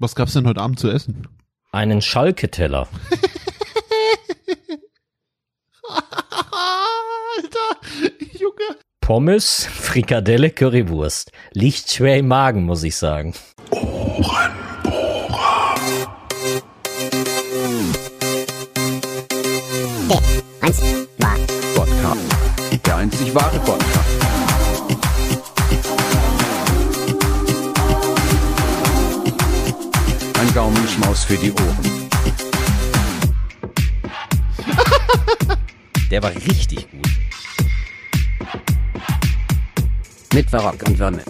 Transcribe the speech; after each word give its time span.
Was 0.00 0.14
gab's 0.14 0.34
denn 0.34 0.46
heute 0.46 0.60
Abend 0.60 0.78
zu 0.78 0.88
essen? 0.88 1.26
Einen 1.72 2.00
Schalke-Teller. 2.00 2.86
Alter, 7.36 7.80
Junge. 8.38 8.78
Pommes, 9.00 9.66
Frikadelle, 9.66 10.50
Currywurst. 10.50 11.32
Liegt 11.52 11.90
schwer 11.90 12.18
im 12.18 12.28
Magen, 12.28 12.64
muss 12.64 12.84
ich 12.84 12.94
sagen. 12.96 13.34
Eins 20.60 20.80
war 21.18 21.36
Podcast. 21.74 22.20
Der 22.86 22.96
einzig 22.96 23.34
wahre 23.34 23.58
Podcast. 23.58 24.27
Gaumenschmaus 31.00 31.24
für 31.24 31.36
die 31.36 31.52
Ohren. 31.52 32.08
Der 36.10 36.22
war 36.22 36.30
richtig 36.30 36.90
gut. 36.90 37.08
mit 40.34 40.50
Barock 40.50 40.82
und 40.86 40.98
Wörmel. 40.98 41.24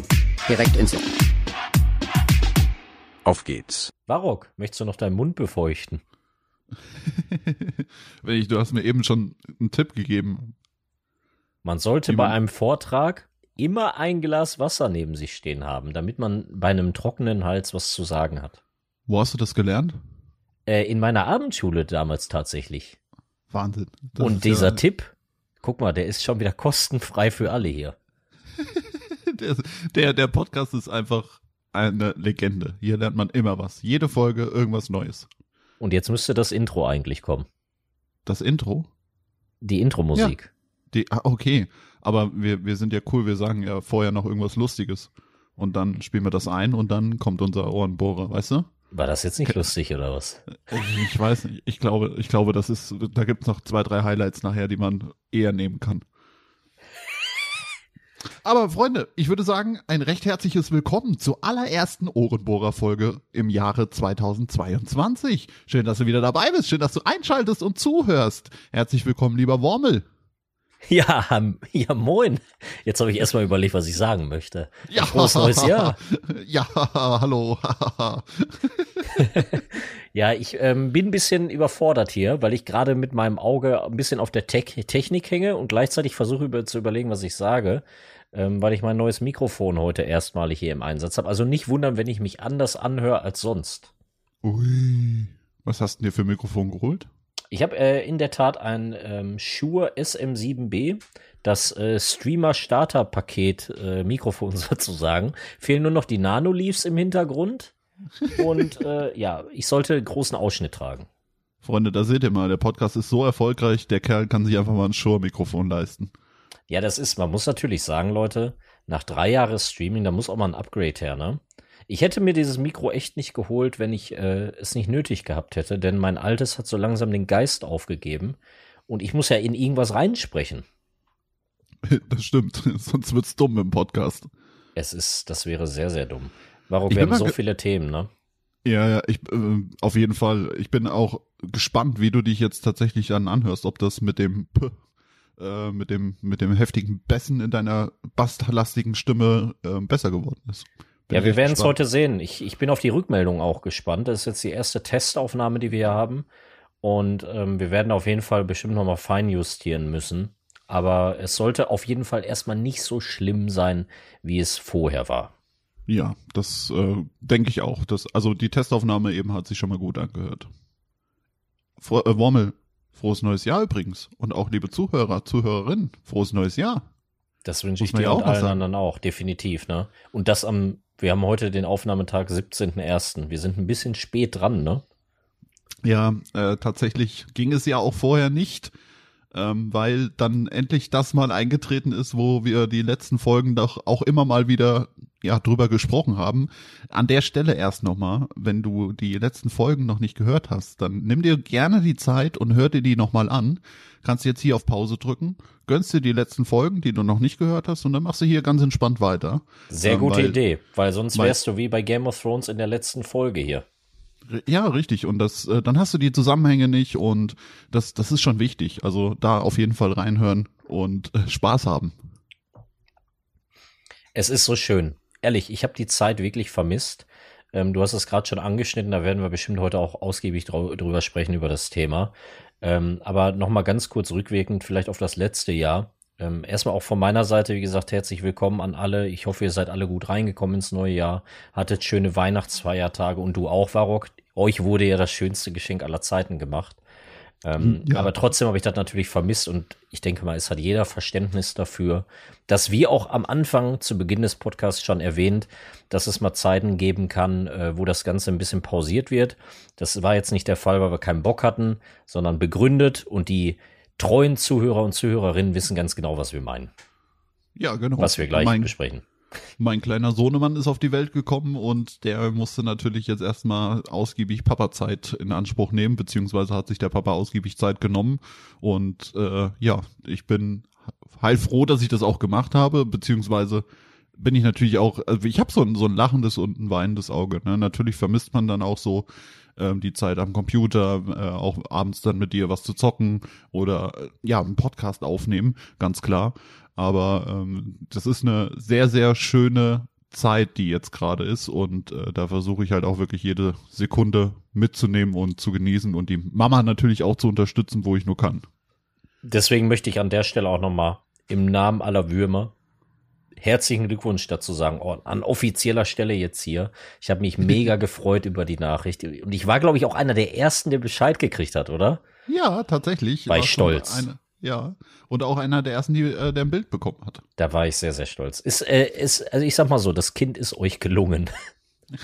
Direkt 0.49 0.77
ins 0.77 0.95
Ohr. 0.95 1.01
Auf 3.25 3.45
geht's. 3.45 3.91
Barock, 4.07 4.51
möchtest 4.57 4.81
du 4.81 4.85
noch 4.87 4.97
deinen 4.97 5.17
Mund 5.17 5.37
befeuchten? 5.37 6.01
Wenn 8.23 8.37
ich, 8.37 8.49
du 8.49 8.59
hast 8.59 8.73
mir 8.73 8.83
eben 8.85 9.05
schon 9.05 9.35
einen 9.61 9.71
Tipp 9.71 9.95
gegeben. 9.95 10.55
Man 11.63 11.79
sollte 11.79 12.13
Wie 12.13 12.17
bei 12.17 12.25
man- 12.25 12.33
einem 12.33 12.49
Vortrag 12.49 13.29
immer 13.57 13.99
ein 13.99 14.21
Glas 14.21 14.59
Wasser 14.59 14.89
neben 14.89 15.15
sich 15.17 15.35
stehen 15.35 15.65
haben, 15.65 15.93
damit 15.93 16.19
man 16.19 16.47
bei 16.51 16.69
einem 16.69 16.95
trockenen 16.95 17.45
Hals 17.45 17.75
was 17.75 17.93
zu 17.93 18.05
sagen 18.05 18.41
hat. 18.41 18.63
Wo 19.09 19.19
hast 19.19 19.33
du 19.33 19.39
das 19.39 19.55
gelernt? 19.55 19.95
Äh, 20.67 20.85
in 20.85 21.01
meiner 21.01 21.27
Abendschule 21.27 21.87
damals 21.87 22.29
tatsächlich. 22.29 22.99
Wahnsinn. 23.51 23.87
Das 24.13 24.27
Und 24.27 24.45
dieser 24.45 24.69
ja, 24.69 24.75
Tipp, 24.75 25.03
guck 25.63 25.81
mal, 25.81 25.93
der 25.93 26.05
ist 26.05 26.23
schon 26.23 26.39
wieder 26.41 26.53
kostenfrei 26.53 27.31
für 27.31 27.51
alle 27.51 27.69
hier. 27.69 27.97
Der, 29.41 29.55
der, 29.95 30.15
der 30.15 30.27
Podcast 30.27 30.75
ist 30.75 30.89
einfach 30.89 31.41
eine 31.73 32.13
Legende. 32.17 32.77
Hier 32.81 32.97
lernt 32.97 33.15
man 33.15 33.31
immer 33.31 33.57
was. 33.57 33.83
Jede 33.83 34.09
Folge 34.09 34.43
irgendwas 34.43 34.91
Neues. 34.91 35.29
Und 35.79 35.93
jetzt 35.93 36.09
müsste 36.09 36.35
das 36.35 36.51
Intro 36.51 36.89
eigentlich 36.89 37.23
kommen. 37.23 37.45
Das 38.25 38.41
Intro? 38.41 38.87
Die 39.61 39.81
Intro-Musik. 39.81 40.53
Die, 40.93 41.07
ah, 41.13 41.21
okay. 41.23 41.69
Aber 42.01 42.33
wir, 42.35 42.65
wir 42.65 42.75
sind 42.75 42.93
ja 42.93 42.99
cool, 43.13 43.27
wir 43.27 43.37
sagen 43.37 43.63
ja 43.63 43.81
vorher 43.81 44.11
noch 44.11 44.25
irgendwas 44.25 44.57
Lustiges. 44.57 45.13
Und 45.55 45.77
dann 45.77 46.03
spielen 46.03 46.25
wir 46.25 46.31
das 46.31 46.49
ein 46.49 46.75
und 46.75 46.91
dann 46.91 47.21
kommt 47.21 47.41
unser 47.41 47.73
Ohrenbohrer, 47.73 48.31
weißt 48.31 48.51
du? 48.51 48.65
War 48.91 49.07
das 49.07 49.23
jetzt 49.23 49.39
nicht 49.39 49.55
lustig 49.55 49.95
oder 49.95 50.15
was? 50.15 50.43
Ich, 50.71 51.19
weiß 51.19 51.45
nicht. 51.45 51.63
Ich 51.67 51.79
glaube, 51.79 52.15
ich 52.17 52.29
glaube, 52.29 52.53
das 52.53 52.71
ist, 52.71 52.95
da 53.13 53.25
gibt's 53.25 53.47
noch 53.47 53.61
zwei, 53.61 53.83
drei 53.83 54.03
Highlights 54.03 54.43
nachher, 54.43 54.67
die 54.67 54.79
man 54.79 55.13
eher 55.31 55.53
nehmen 55.53 55.79
kann. 55.79 56.03
Aber 58.43 58.71
Freunde, 58.71 59.09
ich 59.15 59.29
würde 59.29 59.43
sagen, 59.43 59.79
ein 59.87 60.03
recht 60.03 60.25
herzliches 60.25 60.73
Willkommen 60.73 61.19
zur 61.19 61.39
allerersten 61.43 62.09
Ohrenbohrer-Folge 62.09 63.21
im 63.33 63.51
Jahre 63.51 63.91
2022. 63.91 65.49
Schön, 65.67 65.85
dass 65.85 65.99
du 65.99 66.07
wieder 66.07 66.21
dabei 66.21 66.51
bist. 66.51 66.69
Schön, 66.69 66.81
dass 66.81 66.95
du 66.95 67.01
einschaltest 67.05 67.63
und 67.63 67.79
zuhörst. 67.79 68.51
Herzlich 68.73 69.05
willkommen, 69.05 69.37
lieber 69.37 69.61
Wormel. 69.61 70.05
Ja, 70.89 71.27
ja, 71.73 71.93
moin. 71.93 72.39
Jetzt 72.85 73.01
habe 73.01 73.11
ich 73.11 73.19
erstmal 73.19 73.43
überlegt, 73.43 73.75
was 73.75 73.89
ich 73.89 73.97
sagen 73.97 74.29
möchte. 74.29 74.71
Frohes 75.07 75.35
neues 75.35 75.67
Jahr. 75.67 75.97
Ja, 76.47 76.67
hallo. 76.95 77.59
Ja, 80.13 80.33
ich 80.33 80.57
ähm, 80.59 80.93
bin 80.93 81.07
ein 81.07 81.11
bisschen 81.11 81.49
überfordert 81.49 82.11
hier, 82.11 82.43
weil 82.43 82.53
ich 82.53 82.65
gerade 82.65 82.95
mit 82.95 83.13
meinem 83.13 83.39
Auge 83.39 83.85
ein 83.85 83.97
bisschen 83.97 84.19
auf 84.19 84.33
der 84.33 84.47
Tech 84.47 84.75
Technik 84.87 85.31
hänge 85.31 85.57
und 85.57 85.69
gleichzeitig 85.69 86.17
versuche 86.17 86.47
über 86.47 86.65
zu 86.65 86.79
überlegen, 86.79 87.11
was 87.11 87.23
ich 87.23 87.37
sage, 87.37 87.85
ähm, 88.33 88.61
weil 88.61 88.73
ich 88.73 88.83
mein 88.83 88.97
neues 88.97 89.21
Mikrofon 89.21 89.79
heute 89.79 90.03
erstmalig 90.03 90.59
hier 90.59 90.73
im 90.73 90.83
Einsatz 90.83 91.19
habe. 91.19 91.29
Also 91.29 91.45
nicht 91.45 91.69
wundern, 91.69 91.97
wenn 91.97 92.09
ich 92.09 92.19
mich 92.19 92.41
anders 92.41 92.75
anhöre 92.75 93.23
als 93.23 93.41
sonst. 93.41 93.93
Ui. 94.43 95.29
Was 95.63 95.81
hast 95.81 96.01
du 96.01 96.05
dir 96.05 96.13
für 96.13 96.23
ein 96.23 96.29
Mikrofon 96.29 96.71
geholt? 96.71 97.07
Ich 97.51 97.63
habe 97.63 97.77
äh, 97.79 98.07
in 98.07 98.19
der 98.19 98.31
Tat 98.31 98.59
ein 98.59 98.95
ähm, 99.03 99.39
Shure 99.39 99.93
SM7B, 99.97 101.03
das 101.43 101.75
äh, 101.77 101.99
Streamer-Starter-Paket 101.99 103.75
äh, 103.81 104.05
Mikrofon 104.05 104.57
sozusagen. 104.57 105.33
Fehlen 105.59 105.83
nur 105.83 105.93
noch 105.93 106.05
die 106.05 106.19
Nano-Leaves 106.19 106.85
im 106.85 106.97
Hintergrund. 106.97 107.75
Und 108.39 108.81
äh, 108.85 109.17
ja, 109.19 109.45
ich 109.53 109.67
sollte 109.67 110.01
großen 110.01 110.37
Ausschnitt 110.37 110.73
tragen. 110.73 111.07
Freunde, 111.61 111.91
da 111.91 112.05
seht 112.05 112.23
ihr 112.23 112.31
mal, 112.31 112.49
der 112.49 112.57
Podcast 112.57 112.97
ist 112.97 113.09
so 113.09 113.25
erfolgreich, 113.25 113.89
der 113.89 114.01
Kerl 114.01 114.27
kann 114.27 114.47
sich 114.47 114.57
einfach 114.57 114.73
mal 114.73 114.87
ein 114.87 114.93
Shure-Mikrofon 114.93 115.69
leisten. 115.69 116.13
Ja, 116.67 116.81
das 116.81 116.99
ist, 116.99 117.19
man 117.19 117.31
muss 117.31 117.47
natürlich 117.47 117.83
sagen, 117.83 118.11
Leute, 118.11 118.55
nach 118.87 119.03
drei 119.03 119.31
Jahren 119.31 119.59
Streaming, 119.59 120.05
da 120.05 120.11
muss 120.11 120.31
auch 120.31 120.37
mal 120.37 120.49
ein 120.49 120.55
Upgrade 120.55 121.01
her, 121.01 121.17
ne? 121.17 121.41
Ich 121.91 122.03
hätte 122.03 122.21
mir 122.21 122.35
dieses 122.35 122.59
Mikro 122.59 122.91
echt 122.91 123.17
nicht 123.17 123.33
geholt, 123.33 123.79
wenn 123.79 123.95
ich 123.95 124.13
äh, 124.13 124.53
es 124.61 124.75
nicht 124.75 124.91
nötig 124.91 125.25
gehabt 125.25 125.57
hätte, 125.57 125.79
denn 125.79 125.97
mein 125.97 126.19
altes 126.19 126.59
hat 126.59 126.67
so 126.67 126.77
langsam 126.77 127.11
den 127.11 127.27
Geist 127.27 127.65
aufgegeben 127.65 128.37
und 128.87 129.03
ich 129.03 129.15
muss 129.15 129.31
ja 129.31 129.39
in 129.39 129.55
irgendwas 129.55 129.95
reinsprechen. 129.95 130.65
Das 132.11 132.25
stimmt, 132.25 132.57
sonst 132.77 133.15
wird's 133.15 133.37
dumm 133.37 133.57
im 133.57 133.71
Podcast. 133.71 134.27
Es 134.75 134.93
ist, 134.93 135.31
das 135.31 135.47
wäre 135.47 135.67
sehr, 135.67 135.91
sehr 135.91 136.07
dumm. 136.07 136.31
Warum 136.69 136.91
wir 136.91 137.03
haben 137.03 137.15
so 137.15 137.29
viele 137.29 137.57
Themen, 137.57 137.91
ne? 137.91 138.09
Ja, 138.67 138.89
ja, 138.89 139.03
ich 139.07 139.21
äh, 139.33 139.63
auf 139.81 139.95
jeden 139.95 140.15
Fall. 140.15 140.55
Ich 140.59 140.71
bin 140.71 140.87
auch 140.87 141.23
gespannt, 141.41 142.01
wie 142.01 142.11
du 142.11 142.21
dich 142.21 142.41
jetzt 142.41 142.63
tatsächlich 142.63 143.07
dann 143.07 143.29
anhörst, 143.29 143.65
ob 143.65 143.79
das 143.79 144.01
mit 144.01 144.19
dem 144.19 144.49
P, 144.49 144.71
äh, 145.41 145.71
mit 145.71 145.89
dem 145.89 146.17
mit 146.21 146.41
dem 146.41 146.53
heftigen 146.53 147.01
Bessen 147.07 147.41
in 147.41 147.51
deiner 147.51 147.93
basslastigen 148.17 148.95
Stimme 148.95 149.55
äh, 149.63 149.81
besser 149.81 150.11
geworden 150.11 150.43
ist. 150.51 150.65
Bin 151.09 151.17
Ja, 151.17 151.25
wir 151.25 151.37
werden 151.37 151.55
es 151.55 151.65
heute 151.65 151.87
sehen. 151.87 152.21
Ich, 152.21 152.45
ich 152.45 152.59
bin 152.59 152.71
auf 152.71 152.81
die 152.81 152.91
Rückmeldung 152.91 153.41
auch 153.41 153.63
gespannt. 153.63 154.09
Das 154.09 154.21
ist 154.21 154.27
jetzt 154.27 154.45
die 154.45 154.51
erste 154.51 154.83
Testaufnahme, 154.83 155.59
die 155.59 155.71
wir 155.71 155.79
hier 155.79 155.91
haben. 155.91 156.27
Und 156.81 157.27
ähm, 157.31 157.59
wir 157.59 157.71
werden 157.71 157.93
auf 157.93 158.07
jeden 158.07 158.23
Fall 158.23 158.45
bestimmt 158.45 158.75
nochmal 158.75 158.99
fein 158.99 159.29
justieren 159.29 159.91
müssen. 159.91 160.35
Aber 160.67 161.19
es 161.19 161.35
sollte 161.35 161.71
auf 161.71 161.87
jeden 161.87 162.05
Fall 162.05 162.25
erstmal 162.25 162.57
nicht 162.57 162.83
so 162.83 163.01
schlimm 163.01 163.49
sein, 163.49 163.87
wie 164.23 164.39
es 164.39 164.59
vorher 164.59 165.09
war. 165.09 165.33
Ja, 165.87 166.15
das 166.35 166.71
äh, 166.71 166.97
denke 167.21 167.49
ich 167.49 167.63
auch. 167.63 167.87
Das, 167.87 168.07
also 168.15 168.35
die 168.35 168.51
Testaufnahme 168.51 169.15
eben 169.15 169.33
hat 169.33 169.49
sich 169.49 169.57
schon 169.57 169.71
mal 169.71 169.79
gut 169.79 169.97
angehört. 169.97 170.47
Fro 171.79 172.01
äh, 172.01 172.19
Wormel, 172.19 172.53
frohes 172.93 173.23
neues 173.23 173.47
Jahr 173.47 173.63
übrigens. 173.63 174.11
Und 174.19 174.35
auch 174.35 174.51
liebe 174.51 174.69
Zuhörer, 174.69 175.25
Zuhörerinnen, 175.25 175.91
frohes 176.05 176.35
neues 176.35 176.57
Jahr. 176.57 176.83
Das 177.45 177.65
wünsche 177.65 177.85
ich 177.85 177.93
dir 177.93 178.03
ja 178.03 178.11
und 178.11 178.23
auch 178.23 178.27
mal 178.27 178.35
allen 178.35 178.47
anderen 178.47 178.75
auch, 178.75 178.99
definitiv, 178.99 179.69
ne? 179.69 179.89
Und 180.13 180.29
das 180.29 180.45
am, 180.45 180.83
wir 180.99 181.13
haben 181.13 181.23
heute 181.23 181.51
den 181.51 181.65
Aufnahmetag 181.65 182.29
17.01. 182.29 183.31
Wir 183.31 183.39
sind 183.39 183.57
ein 183.57 183.67
bisschen 183.67 183.95
spät 183.95 184.37
dran, 184.37 184.65
ne? 184.65 184.83
Ja, 185.85 186.15
äh, 186.35 186.57
tatsächlich 186.57 187.27
ging 187.35 187.53
es 187.53 187.65
ja 187.65 187.79
auch 187.79 187.95
vorher 187.95 188.31
nicht, 188.31 188.73
ähm, 189.33 189.73
weil 189.73 190.11
dann 190.17 190.49
endlich 190.49 190.91
das 190.91 191.15
mal 191.15 191.31
eingetreten 191.31 191.93
ist, 191.93 192.17
wo 192.17 192.45
wir 192.45 192.67
die 192.67 192.83
letzten 192.83 193.19
Folgen 193.19 193.55
doch 193.55 193.87
auch 193.87 194.03
immer 194.03 194.25
mal 194.25 194.49
wieder 194.49 194.89
ja 195.23 195.39
drüber 195.41 195.69
gesprochen 195.69 196.17
haben. 196.17 196.49
An 196.91 197.07
der 197.07 197.23
Stelle 197.23 197.55
erst 197.55 197.83
nochmal, 197.83 198.29
wenn 198.37 198.63
du 198.63 198.93
die 198.93 199.15
letzten 199.15 199.51
Folgen 199.51 199.85
noch 199.87 199.99
nicht 200.01 200.17
gehört 200.17 200.51
hast, 200.51 200.81
dann 200.81 201.03
nimm 201.03 201.23
dir 201.23 201.37
gerne 201.37 201.81
die 201.81 201.97
Zeit 201.97 202.37
und 202.37 202.55
hör 202.55 202.69
dir 202.69 202.83
die 202.83 202.97
nochmal 202.97 203.29
an. 203.29 203.61
Kannst 204.05 204.25
jetzt 204.25 204.41
hier 204.41 204.55
auf 204.55 204.65
Pause 204.65 204.97
drücken, 204.97 205.37
gönnst 205.67 205.93
dir 205.93 206.01
die 206.01 206.13
letzten 206.13 206.45
Folgen, 206.45 206.81
die 206.81 206.93
du 206.93 207.03
noch 207.03 207.19
nicht 207.19 207.37
gehört 207.39 207.67
hast, 207.67 207.85
und 207.85 207.93
dann 207.93 208.05
machst 208.05 208.21
du 208.21 208.25
hier 208.27 208.43
ganz 208.43 208.63
entspannt 208.63 209.01
weiter. 209.01 209.43
Sehr 209.69 209.95
Ähm, 209.95 209.99
gute 210.01 210.19
weil- 210.19 210.27
Idee, 210.27 210.59
weil 210.77 210.93
sonst 210.93 211.19
weil- 211.19 211.27
wärst 211.27 211.47
du 211.49 211.57
wie 211.57 211.69
bei 211.69 211.83
Game 211.83 212.07
of 212.07 212.21
Thrones 212.21 212.49
in 212.49 212.57
der 212.59 212.69
letzten 212.69 213.03
Folge 213.03 213.41
hier. 213.41 213.65
Ja, 214.47 214.67
richtig. 214.69 215.05
Und 215.07 215.19
das, 215.19 215.47
äh, 215.49 215.63
dann 215.63 215.79
hast 215.79 215.95
du 215.95 215.99
die 215.99 216.13
Zusammenhänge 216.13 216.69
nicht 216.69 216.97
und 216.97 217.35
das, 217.71 217.95
das 217.95 218.13
ist 218.13 218.21
schon 218.21 218.39
wichtig. 218.39 218.85
Also 218.85 219.15
da 219.19 219.39
auf 219.41 219.57
jeden 219.59 219.73
Fall 219.73 219.93
reinhören 219.93 220.49
und 220.69 221.13
äh, 221.15 221.27
Spaß 221.29 221.67
haben. 221.67 221.93
Es 224.15 224.29
ist 224.31 224.45
so 224.45 224.55
schön. 224.57 224.97
Ehrlich, 225.23 225.51
ich 225.51 225.65
habe 225.65 225.75
die 225.75 225.87
Zeit 225.87 226.21
wirklich 226.23 226.51
vermisst. 226.51 227.07
Ähm, 227.53 227.73
du 227.73 227.83
hast 227.83 227.93
es 227.93 228.07
gerade 228.07 228.27
schon 228.29 228.39
angeschnitten, 228.39 228.93
da 228.93 229.03
werden 229.03 229.23
wir 229.23 229.31
bestimmt 229.31 229.59
heute 229.59 229.79
auch 229.79 230.01
ausgiebig 230.03 230.45
drüber 230.45 231.01
sprechen 231.01 231.35
über 231.35 231.49
das 231.49 231.71
Thema. 231.71 232.13
Ähm, 232.63 233.01
aber 233.05 233.33
noch 233.33 233.49
mal 233.49 233.63
ganz 233.63 233.89
kurz 233.89 234.13
rückwirkend 234.13 234.65
vielleicht 234.65 234.89
auf 234.89 234.99
das 234.99 235.17
letzte 235.17 235.53
Jahr. 235.53 235.93
Ähm, 236.21 236.45
erstmal 236.47 236.75
auch 236.75 236.83
von 236.83 236.99
meiner 236.99 237.25
Seite, 237.25 237.55
wie 237.55 237.61
gesagt, 237.61 237.93
herzlich 237.93 238.23
willkommen 238.23 238.61
an 238.61 238.75
alle. 238.75 239.09
Ich 239.09 239.27
hoffe, 239.27 239.45
ihr 239.45 239.51
seid 239.51 239.71
alle 239.71 239.87
gut 239.89 240.09
reingekommen 240.09 240.57
ins 240.57 240.73
neue 240.73 240.93
Jahr, 240.93 241.23
hattet 241.53 241.85
schöne 241.85 242.17
Weihnachtsfeiertage 242.17 243.21
und 243.21 243.37
du 243.37 243.49
auch, 243.49 243.75
Warok. 243.75 244.09
Euch 244.35 244.63
wurde 244.63 244.85
ja 244.85 244.97
das 244.97 245.11
schönste 245.11 245.53
Geschenk 245.53 245.83
aller 245.83 246.01
Zeiten 246.01 246.39
gemacht. 246.39 246.77
Ähm, 247.45 247.83
Ja. 247.87 248.01
Aber 248.01 248.13
trotzdem 248.13 248.49
habe 248.49 248.57
ich 248.57 248.63
das 248.63 248.75
natürlich 248.75 249.09
vermisst 249.09 249.47
und 249.49 249.77
ich 249.91 250.01
denke 250.01 250.25
mal, 250.25 250.37
es 250.37 250.51
hat 250.51 250.59
jeder 250.59 250.85
Verständnis 250.85 251.55
dafür, 251.55 252.05
dass 252.47 252.71
wie 252.71 252.87
auch 252.87 253.11
am 253.11 253.25
Anfang 253.25 253.81
zu 253.81 253.97
Beginn 253.97 254.23
des 254.23 254.35
Podcasts 254.35 254.83
schon 254.83 255.01
erwähnt, 255.01 255.47
dass 255.89 256.07
es 256.07 256.21
mal 256.21 256.33
Zeiten 256.35 256.79
geben 256.79 257.09
kann, 257.09 257.47
äh, 257.47 257.77
wo 257.77 257.85
das 257.85 258.03
Ganze 258.03 258.31
ein 258.31 258.39
bisschen 258.39 258.63
pausiert 258.63 259.11
wird. 259.11 259.37
Das 259.77 260.03
war 260.03 260.15
jetzt 260.15 260.33
nicht 260.33 260.49
der 260.49 260.57
Fall, 260.57 260.81
weil 260.81 260.91
wir 260.91 260.99
keinen 260.99 261.23
Bock 261.23 261.43
hatten, 261.45 261.79
sondern 262.07 262.39
begründet 262.39 263.05
und 263.07 263.29
die 263.29 263.59
treuen 263.99 264.37
Zuhörer 264.37 264.83
und 264.83 264.93
Zuhörerinnen 264.93 265.55
wissen 265.55 265.75
ganz 265.75 265.95
genau, 265.95 266.17
was 266.19 266.33
wir 266.33 266.41
meinen, 266.41 266.71
Ja, 267.55 267.77
genau. 267.77 267.99
was 267.99 268.19
wir 268.19 268.27
gleich 268.27 268.45
mein, 268.45 268.63
besprechen. 268.63 269.03
Mein 269.59 269.81
kleiner 269.81 270.13
Sohnemann 270.13 270.57
ist 270.57 270.67
auf 270.67 270.79
die 270.79 270.93
Welt 270.93 271.13
gekommen 271.13 271.57
und 271.57 272.05
der 272.05 272.31
musste 272.31 272.63
natürlich 272.63 273.07
jetzt 273.07 273.23
erstmal 273.23 273.83
ausgiebig 273.89 274.45
Papa-Zeit 274.45 275.15
in 275.15 275.33
Anspruch 275.33 275.73
nehmen, 275.73 275.97
beziehungsweise 275.97 276.55
hat 276.55 276.69
sich 276.69 276.79
der 276.79 276.89
Papa 276.89 277.13
ausgiebig 277.13 277.57
Zeit 277.57 277.81
genommen. 277.81 278.21
Und 278.61 279.13
äh, 279.15 279.51
ja, 279.59 279.83
ich 280.07 280.27
bin 280.27 280.65
heilfroh, 281.21 281.67
dass 281.67 281.83
ich 281.83 281.89
das 281.89 282.03
auch 282.03 282.19
gemacht 282.19 282.55
habe, 282.55 282.87
beziehungsweise 282.87 283.65
bin 284.17 284.35
ich 284.35 284.43
natürlich 284.43 284.79
auch, 284.79 285.01
also 285.07 285.27
ich 285.29 285.39
habe 285.39 285.53
so 285.53 285.63
ein, 285.63 285.75
so 285.75 285.87
ein 285.87 285.95
lachendes 285.95 286.39
und 286.39 286.59
ein 286.59 286.71
weinendes 286.71 287.11
Auge. 287.11 287.41
Ne? 287.45 287.57
Natürlich 287.57 287.97
vermisst 287.97 288.35
man 288.35 288.49
dann 288.49 288.63
auch 288.63 288.79
so 288.79 289.07
ähm, 289.57 289.81
die 289.81 289.93
Zeit 289.93 290.19
am 290.19 290.33
Computer, 290.33 291.03
äh, 291.09 291.31
auch 291.31 291.59
abends 291.71 292.01
dann 292.01 292.19
mit 292.19 292.33
dir 292.33 292.49
was 292.49 292.63
zu 292.63 292.75
zocken 292.75 293.21
oder 293.53 293.93
äh, 293.97 294.09
ja, 294.23 294.41
einen 294.41 294.57
Podcast 294.57 295.03
aufnehmen, 295.03 295.55
ganz 295.79 296.03
klar. 296.03 296.35
Aber 296.79 297.27
ähm, 297.29 297.75
das 297.91 298.07
ist 298.07 298.23
eine 298.23 298.53
sehr, 298.55 298.87
sehr 298.87 299.17
schöne 299.17 299.89
Zeit, 300.11 300.59
die 300.59 300.69
jetzt 300.69 300.93
gerade 300.93 301.25
ist 301.25 301.49
und 301.49 301.91
äh, 301.91 302.13
da 302.13 302.29
versuche 302.29 302.63
ich 302.63 302.71
halt 302.71 302.85
auch 302.85 302.99
wirklich 302.99 303.25
jede 303.25 303.55
Sekunde 303.69 304.37
mitzunehmen 304.53 305.17
und 305.17 305.41
zu 305.41 305.51
genießen 305.51 305.97
und 305.97 306.09
die 306.09 306.19
Mama 306.19 306.63
natürlich 306.63 307.03
auch 307.03 307.17
zu 307.17 307.29
unterstützen, 307.29 307.85
wo 307.85 307.97
ich 307.97 308.07
nur 308.07 308.17
kann. 308.17 308.43
Deswegen 309.23 309.67
möchte 309.67 309.91
ich 309.91 309.99
an 309.99 310.09
der 310.09 310.23
Stelle 310.23 310.49
auch 310.49 310.61
nochmal 310.61 310.99
im 311.27 311.47
Namen 311.47 311.83
aller 311.83 312.11
Würmer 312.11 312.53
herzlichen 313.41 313.89
Glückwunsch 313.89 314.29
dazu 314.29 314.53
sagen, 314.53 314.79
oh, 314.81 314.99
an 315.05 315.25
offizieller 315.25 315.85
Stelle 315.85 316.15
jetzt 316.15 316.41
hier. 316.43 316.71
Ich 317.01 317.11
habe 317.11 317.23
mich 317.23 317.39
mega 317.39 317.75
gefreut 317.75 318.25
über 318.25 318.45
die 318.45 318.57
Nachricht 318.57 319.03
und 319.03 319.33
ich 319.33 319.49
war, 319.49 319.59
glaube 319.59 319.79
ich, 319.79 319.85
auch 319.85 319.97
einer 319.97 320.15
der 320.15 320.37
ersten, 320.37 320.71
der 320.71 320.79
Bescheid 320.79 321.19
gekriegt 321.19 321.57
hat, 321.57 321.71
oder? 321.71 322.03
Ja, 322.29 322.63
tatsächlich. 322.63 323.29
War 323.29 323.39
ich 323.39 323.51
stolz. 323.51 323.97
Eine, 323.97 324.21
ja, 324.41 324.77
und 325.09 325.23
auch 325.23 325.37
einer 325.39 325.63
der 325.63 325.73
ersten, 325.75 325.95
die 325.95 326.03
äh, 326.03 326.33
der 326.33 326.45
ein 326.45 326.51
Bild 326.51 326.71
bekommen 326.71 326.99
hat. 327.05 327.21
Da 327.37 327.53
war 327.53 327.67
ich 327.67 327.77
sehr, 327.77 327.93
sehr 327.93 328.07
stolz. 328.07 328.41
Ist, 328.41 328.63
äh, 328.63 328.87
ist, 328.87 329.33
also 329.33 329.45
ich 329.45 329.55
sag 329.55 329.69
mal 329.69 329.79
so, 329.79 329.93
das 329.93 330.15
Kind 330.15 330.39
ist 330.39 330.55
euch 330.57 330.79
gelungen. 330.81 331.29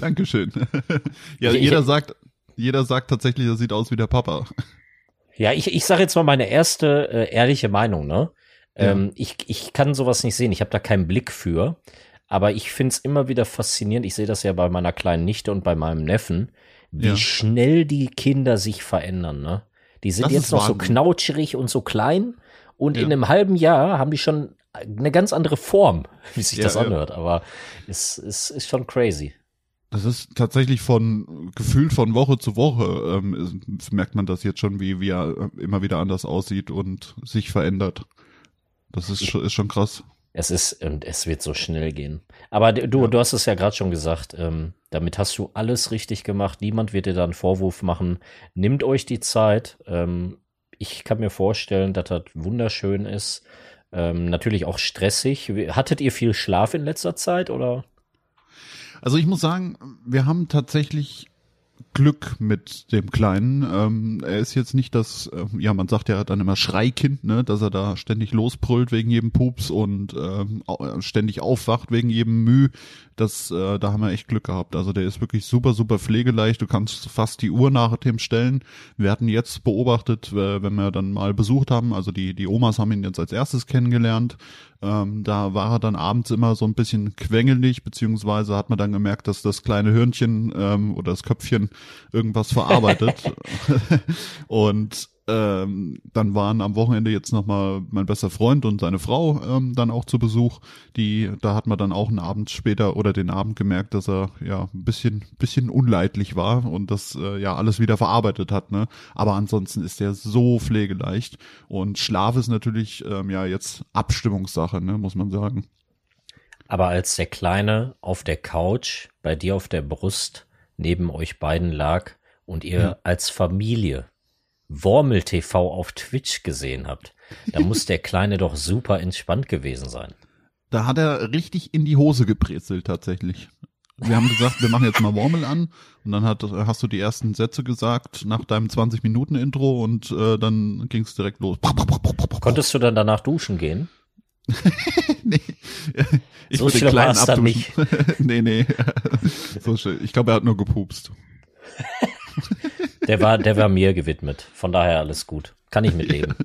Dankeschön. 0.00 0.52
ja, 1.40 1.50
Ich- 1.50 1.56
ich- 1.56 1.62
jeder 1.62 1.82
sagt, 1.82 2.14
jeder 2.56 2.84
sagt 2.84 3.10
tatsächlich, 3.10 3.46
er 3.46 3.56
sieht 3.56 3.72
aus 3.72 3.90
wie 3.90 3.96
der 3.96 4.06
Papa. 4.06 4.46
Ja, 5.36 5.52
ich, 5.52 5.72
ich 5.72 5.84
sage 5.84 6.02
jetzt 6.02 6.14
mal 6.14 6.22
meine 6.22 6.48
erste 6.48 7.08
äh, 7.10 7.32
ehrliche 7.34 7.68
Meinung, 7.68 8.06
ne? 8.06 8.30
Ja. 8.76 8.92
Ähm, 8.92 9.12
ich, 9.14 9.36
ich 9.46 9.72
kann 9.72 9.94
sowas 9.94 10.24
nicht 10.24 10.34
sehen. 10.36 10.52
Ich 10.52 10.60
habe 10.60 10.70
da 10.70 10.78
keinen 10.78 11.06
Blick 11.06 11.30
für. 11.30 11.80
Aber 12.28 12.52
ich 12.52 12.72
find's 12.72 12.98
immer 12.98 13.28
wieder 13.28 13.44
faszinierend. 13.44 14.06
Ich 14.06 14.14
sehe 14.14 14.26
das 14.26 14.42
ja 14.42 14.52
bei 14.54 14.68
meiner 14.70 14.92
kleinen 14.92 15.24
Nichte 15.26 15.52
und 15.52 15.64
bei 15.64 15.74
meinem 15.74 16.04
Neffen, 16.04 16.52
wie 16.90 17.08
Ja. 17.08 17.16
schnell 17.16 17.84
die 17.84 18.06
Kinder 18.08 18.56
sich 18.56 18.82
verändern, 18.82 19.42
ne? 19.42 19.62
Die 20.04 20.10
sind 20.10 20.24
Das 20.26 20.32
jetzt 20.32 20.52
noch 20.52 20.66
so 20.66 20.72
Wahnsinn. 20.74 20.88
knautscherig 20.94 21.56
und 21.56 21.70
so 21.70 21.80
klein. 21.80 22.34
Und 22.76 22.96
Ja. 22.96 23.02
in 23.04 23.12
einem 23.12 23.28
halben 23.28 23.54
Jahr 23.56 23.98
haben 23.98 24.10
die 24.10 24.18
schon 24.18 24.54
eine 24.72 25.10
ganz 25.12 25.32
andere 25.32 25.56
Form, 25.56 26.04
wie 26.34 26.42
sich 26.42 26.58
Ja, 26.58 26.64
das 26.64 26.74
ja. 26.74 26.80
anhört. 26.82 27.10
Aber 27.12 27.42
es, 27.86 28.18
es 28.18 28.50
ist 28.50 28.68
schon 28.68 28.86
crazy. 28.86 29.34
Das 29.90 30.04
ist 30.06 30.34
tatsächlich 30.36 30.80
von 30.80 31.52
gefühlt 31.54 31.92
von 31.92 32.14
Woche 32.14 32.38
zu 32.38 32.56
Woche 32.56 33.18
ähm, 33.18 33.60
merkt 33.90 34.14
man 34.14 34.24
das 34.24 34.42
jetzt 34.42 34.58
schon, 34.58 34.80
wie, 34.80 35.00
wie 35.00 35.10
er 35.10 35.50
immer 35.58 35.82
wieder 35.82 35.98
anders 35.98 36.24
aussieht 36.24 36.70
und 36.70 37.14
sich 37.24 37.52
verändert. 37.52 38.02
Das 38.90 39.10
ist, 39.10 39.26
schon- 39.26 39.44
ist 39.44 39.52
schon 39.52 39.68
krass. 39.68 40.02
Es 40.34 40.50
ist 40.50 40.82
und 40.82 41.04
es 41.04 41.26
wird 41.26 41.42
so 41.42 41.52
schnell 41.52 41.92
gehen. 41.92 42.22
Aber 42.50 42.72
du, 42.72 43.06
du 43.06 43.18
hast 43.18 43.34
es 43.34 43.44
ja 43.44 43.54
gerade 43.54 43.76
schon 43.76 43.90
gesagt. 43.90 44.34
Ähm, 44.38 44.72
damit 44.90 45.18
hast 45.18 45.36
du 45.36 45.50
alles 45.54 45.90
richtig 45.90 46.24
gemacht. 46.24 46.60
Niemand 46.60 46.92
wird 46.92 47.06
dir 47.06 47.14
da 47.14 47.24
einen 47.24 47.34
Vorwurf 47.34 47.82
machen. 47.82 48.18
Nimmt 48.54 48.82
euch 48.82 49.04
die 49.04 49.20
Zeit. 49.20 49.78
Ähm, 49.86 50.38
ich 50.78 51.04
kann 51.04 51.20
mir 51.20 51.30
vorstellen, 51.30 51.92
dass 51.92 52.04
das 52.04 52.22
wunderschön 52.34 53.04
ist. 53.04 53.42
Ähm, 53.92 54.24
natürlich 54.26 54.64
auch 54.64 54.78
stressig. 54.78 55.52
Hattet 55.68 56.00
ihr 56.00 56.12
viel 56.12 56.32
Schlaf 56.32 56.72
in 56.74 56.84
letzter 56.84 57.14
Zeit 57.14 57.50
oder? 57.50 57.84
Also 59.02 59.18
ich 59.18 59.26
muss 59.26 59.40
sagen, 59.40 59.76
wir 60.06 60.24
haben 60.26 60.48
tatsächlich 60.48 61.31
Glück 61.94 62.36
mit 62.38 62.90
dem 62.92 63.10
Kleinen. 63.10 63.62
Ähm, 63.62 64.20
er 64.24 64.38
ist 64.38 64.54
jetzt 64.54 64.74
nicht 64.74 64.94
das, 64.94 65.30
ähm, 65.34 65.60
ja, 65.60 65.74
man 65.74 65.88
sagt 65.88 66.08
ja 66.08 66.24
dann 66.24 66.40
immer 66.40 66.56
Schreikind, 66.56 67.24
ne, 67.24 67.44
dass 67.44 67.62
er 67.62 67.70
da 67.70 67.96
ständig 67.96 68.32
losbrüllt 68.32 68.92
wegen 68.92 69.10
jedem 69.10 69.30
Pups 69.30 69.70
und 69.70 70.14
ähm, 70.14 70.62
au- 70.66 71.00
ständig 71.00 71.40
aufwacht 71.40 71.90
wegen 71.90 72.10
jedem 72.10 72.44
Müh. 72.44 72.68
Das, 73.16 73.50
äh, 73.50 73.78
da 73.78 73.92
haben 73.92 74.02
wir 74.02 74.10
echt 74.10 74.28
Glück 74.28 74.44
gehabt. 74.44 74.74
Also 74.74 74.92
der 74.92 75.04
ist 75.04 75.20
wirklich 75.20 75.44
super, 75.44 75.74
super 75.74 75.98
pflegeleicht. 75.98 76.62
Du 76.62 76.66
kannst 76.66 77.08
fast 77.10 77.42
die 77.42 77.50
Uhr 77.50 77.70
nach 77.70 77.96
dem 77.98 78.18
stellen. 78.18 78.64
Wir 78.96 79.10
hatten 79.10 79.28
jetzt 79.28 79.64
beobachtet, 79.64 80.32
äh, 80.32 80.62
wenn 80.62 80.74
wir 80.74 80.90
dann 80.90 81.12
mal 81.12 81.34
besucht 81.34 81.70
haben, 81.70 81.92
also 81.92 82.10
die, 82.10 82.34
die 82.34 82.46
Omas 82.46 82.78
haben 82.78 82.92
ihn 82.92 83.04
jetzt 83.04 83.18
als 83.18 83.32
erstes 83.32 83.66
kennengelernt. 83.66 84.36
Ähm, 84.82 85.22
da 85.22 85.54
war 85.54 85.72
er 85.72 85.78
dann 85.78 85.94
abends 85.94 86.30
immer 86.30 86.56
so 86.56 86.64
ein 86.64 86.74
bisschen 86.74 87.14
quengelig, 87.14 87.84
beziehungsweise 87.84 88.56
hat 88.56 88.68
man 88.68 88.78
dann 88.78 88.92
gemerkt, 88.92 89.28
dass 89.28 89.40
das 89.40 89.62
kleine 89.62 89.92
Hörnchen 89.92 90.52
ähm, 90.56 90.94
oder 90.96 91.12
das 91.12 91.22
Köpfchen 91.22 91.70
irgendwas 92.12 92.52
verarbeitet. 92.52 93.32
und 94.48 95.08
ähm, 95.28 96.00
dann 96.12 96.34
waren 96.34 96.60
am 96.60 96.74
Wochenende 96.74 97.10
jetzt 97.10 97.32
nochmal 97.32 97.82
mein 97.90 98.06
bester 98.06 98.28
Freund 98.28 98.64
und 98.64 98.80
seine 98.80 98.98
Frau 98.98 99.40
ähm, 99.42 99.72
dann 99.74 99.90
auch 99.90 100.04
zu 100.04 100.18
Besuch. 100.18 100.60
Die, 100.96 101.30
da 101.40 101.54
hat 101.54 101.66
man 101.66 101.78
dann 101.78 101.92
auch 101.92 102.08
einen 102.08 102.18
Abend 102.18 102.50
später 102.50 102.96
oder 102.96 103.12
den 103.12 103.30
Abend 103.30 103.56
gemerkt, 103.56 103.94
dass 103.94 104.08
er 104.08 104.30
ja 104.44 104.68
ein 104.74 104.84
bisschen, 104.84 105.24
bisschen 105.38 105.70
unleidlich 105.70 106.34
war 106.34 106.64
und 106.64 106.90
das 106.90 107.14
äh, 107.14 107.38
ja 107.38 107.54
alles 107.54 107.78
wieder 107.78 107.96
verarbeitet 107.96 108.50
hat. 108.50 108.72
Ne? 108.72 108.88
Aber 109.14 109.34
ansonsten 109.34 109.84
ist 109.84 110.00
er 110.00 110.14
so 110.14 110.58
pflegeleicht 110.58 111.38
und 111.68 111.98
Schlaf 111.98 112.36
ist 112.36 112.48
natürlich 112.48 113.04
ähm, 113.04 113.30
ja 113.30 113.44
jetzt 113.46 113.84
Abstimmungssache, 113.92 114.80
ne, 114.80 114.98
muss 114.98 115.14
man 115.14 115.30
sagen. 115.30 115.66
Aber 116.66 116.88
als 116.88 117.16
der 117.16 117.26
Kleine 117.26 117.94
auf 118.00 118.24
der 118.24 118.38
Couch 118.38 119.08
bei 119.22 119.36
dir 119.36 119.54
auf 119.54 119.68
der 119.68 119.82
Brust 119.82 120.46
neben 120.76 121.10
euch 121.10 121.38
beiden 121.38 121.70
lag 121.70 122.12
und 122.44 122.64
ihr 122.64 122.80
Ja. 122.80 122.96
als 123.04 123.30
Familie 123.30 124.06
Wormel 124.72 125.22
TV 125.22 125.70
auf 125.70 125.92
Twitch 125.92 126.42
gesehen 126.42 126.86
habt, 126.86 127.14
da 127.46 127.60
muss 127.60 127.86
der 127.86 127.98
Kleine 127.98 128.38
doch 128.38 128.56
super 128.56 129.00
entspannt 129.00 129.48
gewesen 129.48 129.88
sein. 129.88 130.14
Da 130.70 130.86
hat 130.86 130.98
er 130.98 131.32
richtig 131.32 131.74
in 131.74 131.84
die 131.84 131.96
Hose 131.96 132.24
gebrezelt 132.24 132.86
tatsächlich. 132.86 133.48
Wir 133.98 134.16
haben 134.16 134.28
gesagt, 134.28 134.62
wir 134.62 134.68
machen 134.68 134.84
jetzt 134.84 135.00
mal 135.00 135.14
Wormel 135.14 135.44
an 135.44 135.68
und 136.04 136.12
dann 136.12 136.24
hat, 136.24 136.42
hast 136.42 136.82
du 136.82 136.88
die 136.88 136.98
ersten 136.98 137.34
Sätze 137.34 137.62
gesagt 137.62 138.24
nach 138.24 138.44
deinem 138.44 138.66
20-Minuten-Intro 138.66 139.84
und 139.84 140.10
äh, 140.10 140.38
dann 140.38 140.86
ging 140.88 141.02
es 141.02 141.14
direkt 141.14 141.40
los. 141.40 141.58
Konntest 142.40 142.74
du 142.74 142.78
dann 142.78 142.94
danach 142.94 143.20
duschen 143.20 143.58
gehen? 143.58 143.88
nee. 145.24 145.40
Ich 146.48 146.58
So 146.58 146.68
schlimm 146.68 146.90
Kleinen 146.90 147.16
war's 147.16 147.26
dann 147.26 147.38
abduschen. 147.38 147.86
nee, 148.18 148.42
nee. 148.42 148.66
so 149.60 149.76
schön. 149.76 150.00
Ich 150.02 150.12
glaube, 150.12 150.32
er 150.32 150.36
hat 150.36 150.44
nur 150.44 150.56
gepupst. 150.56 151.12
Der 153.08 153.20
war, 153.20 153.38
der 153.38 153.56
war 153.56 153.68
mir 153.68 153.94
gewidmet. 153.94 154.46
Von 154.52 154.72
daher 154.72 154.98
alles 154.98 155.26
gut. 155.26 155.54
Kann 155.70 155.84
ich 155.84 155.94
mitleben. 155.94 156.34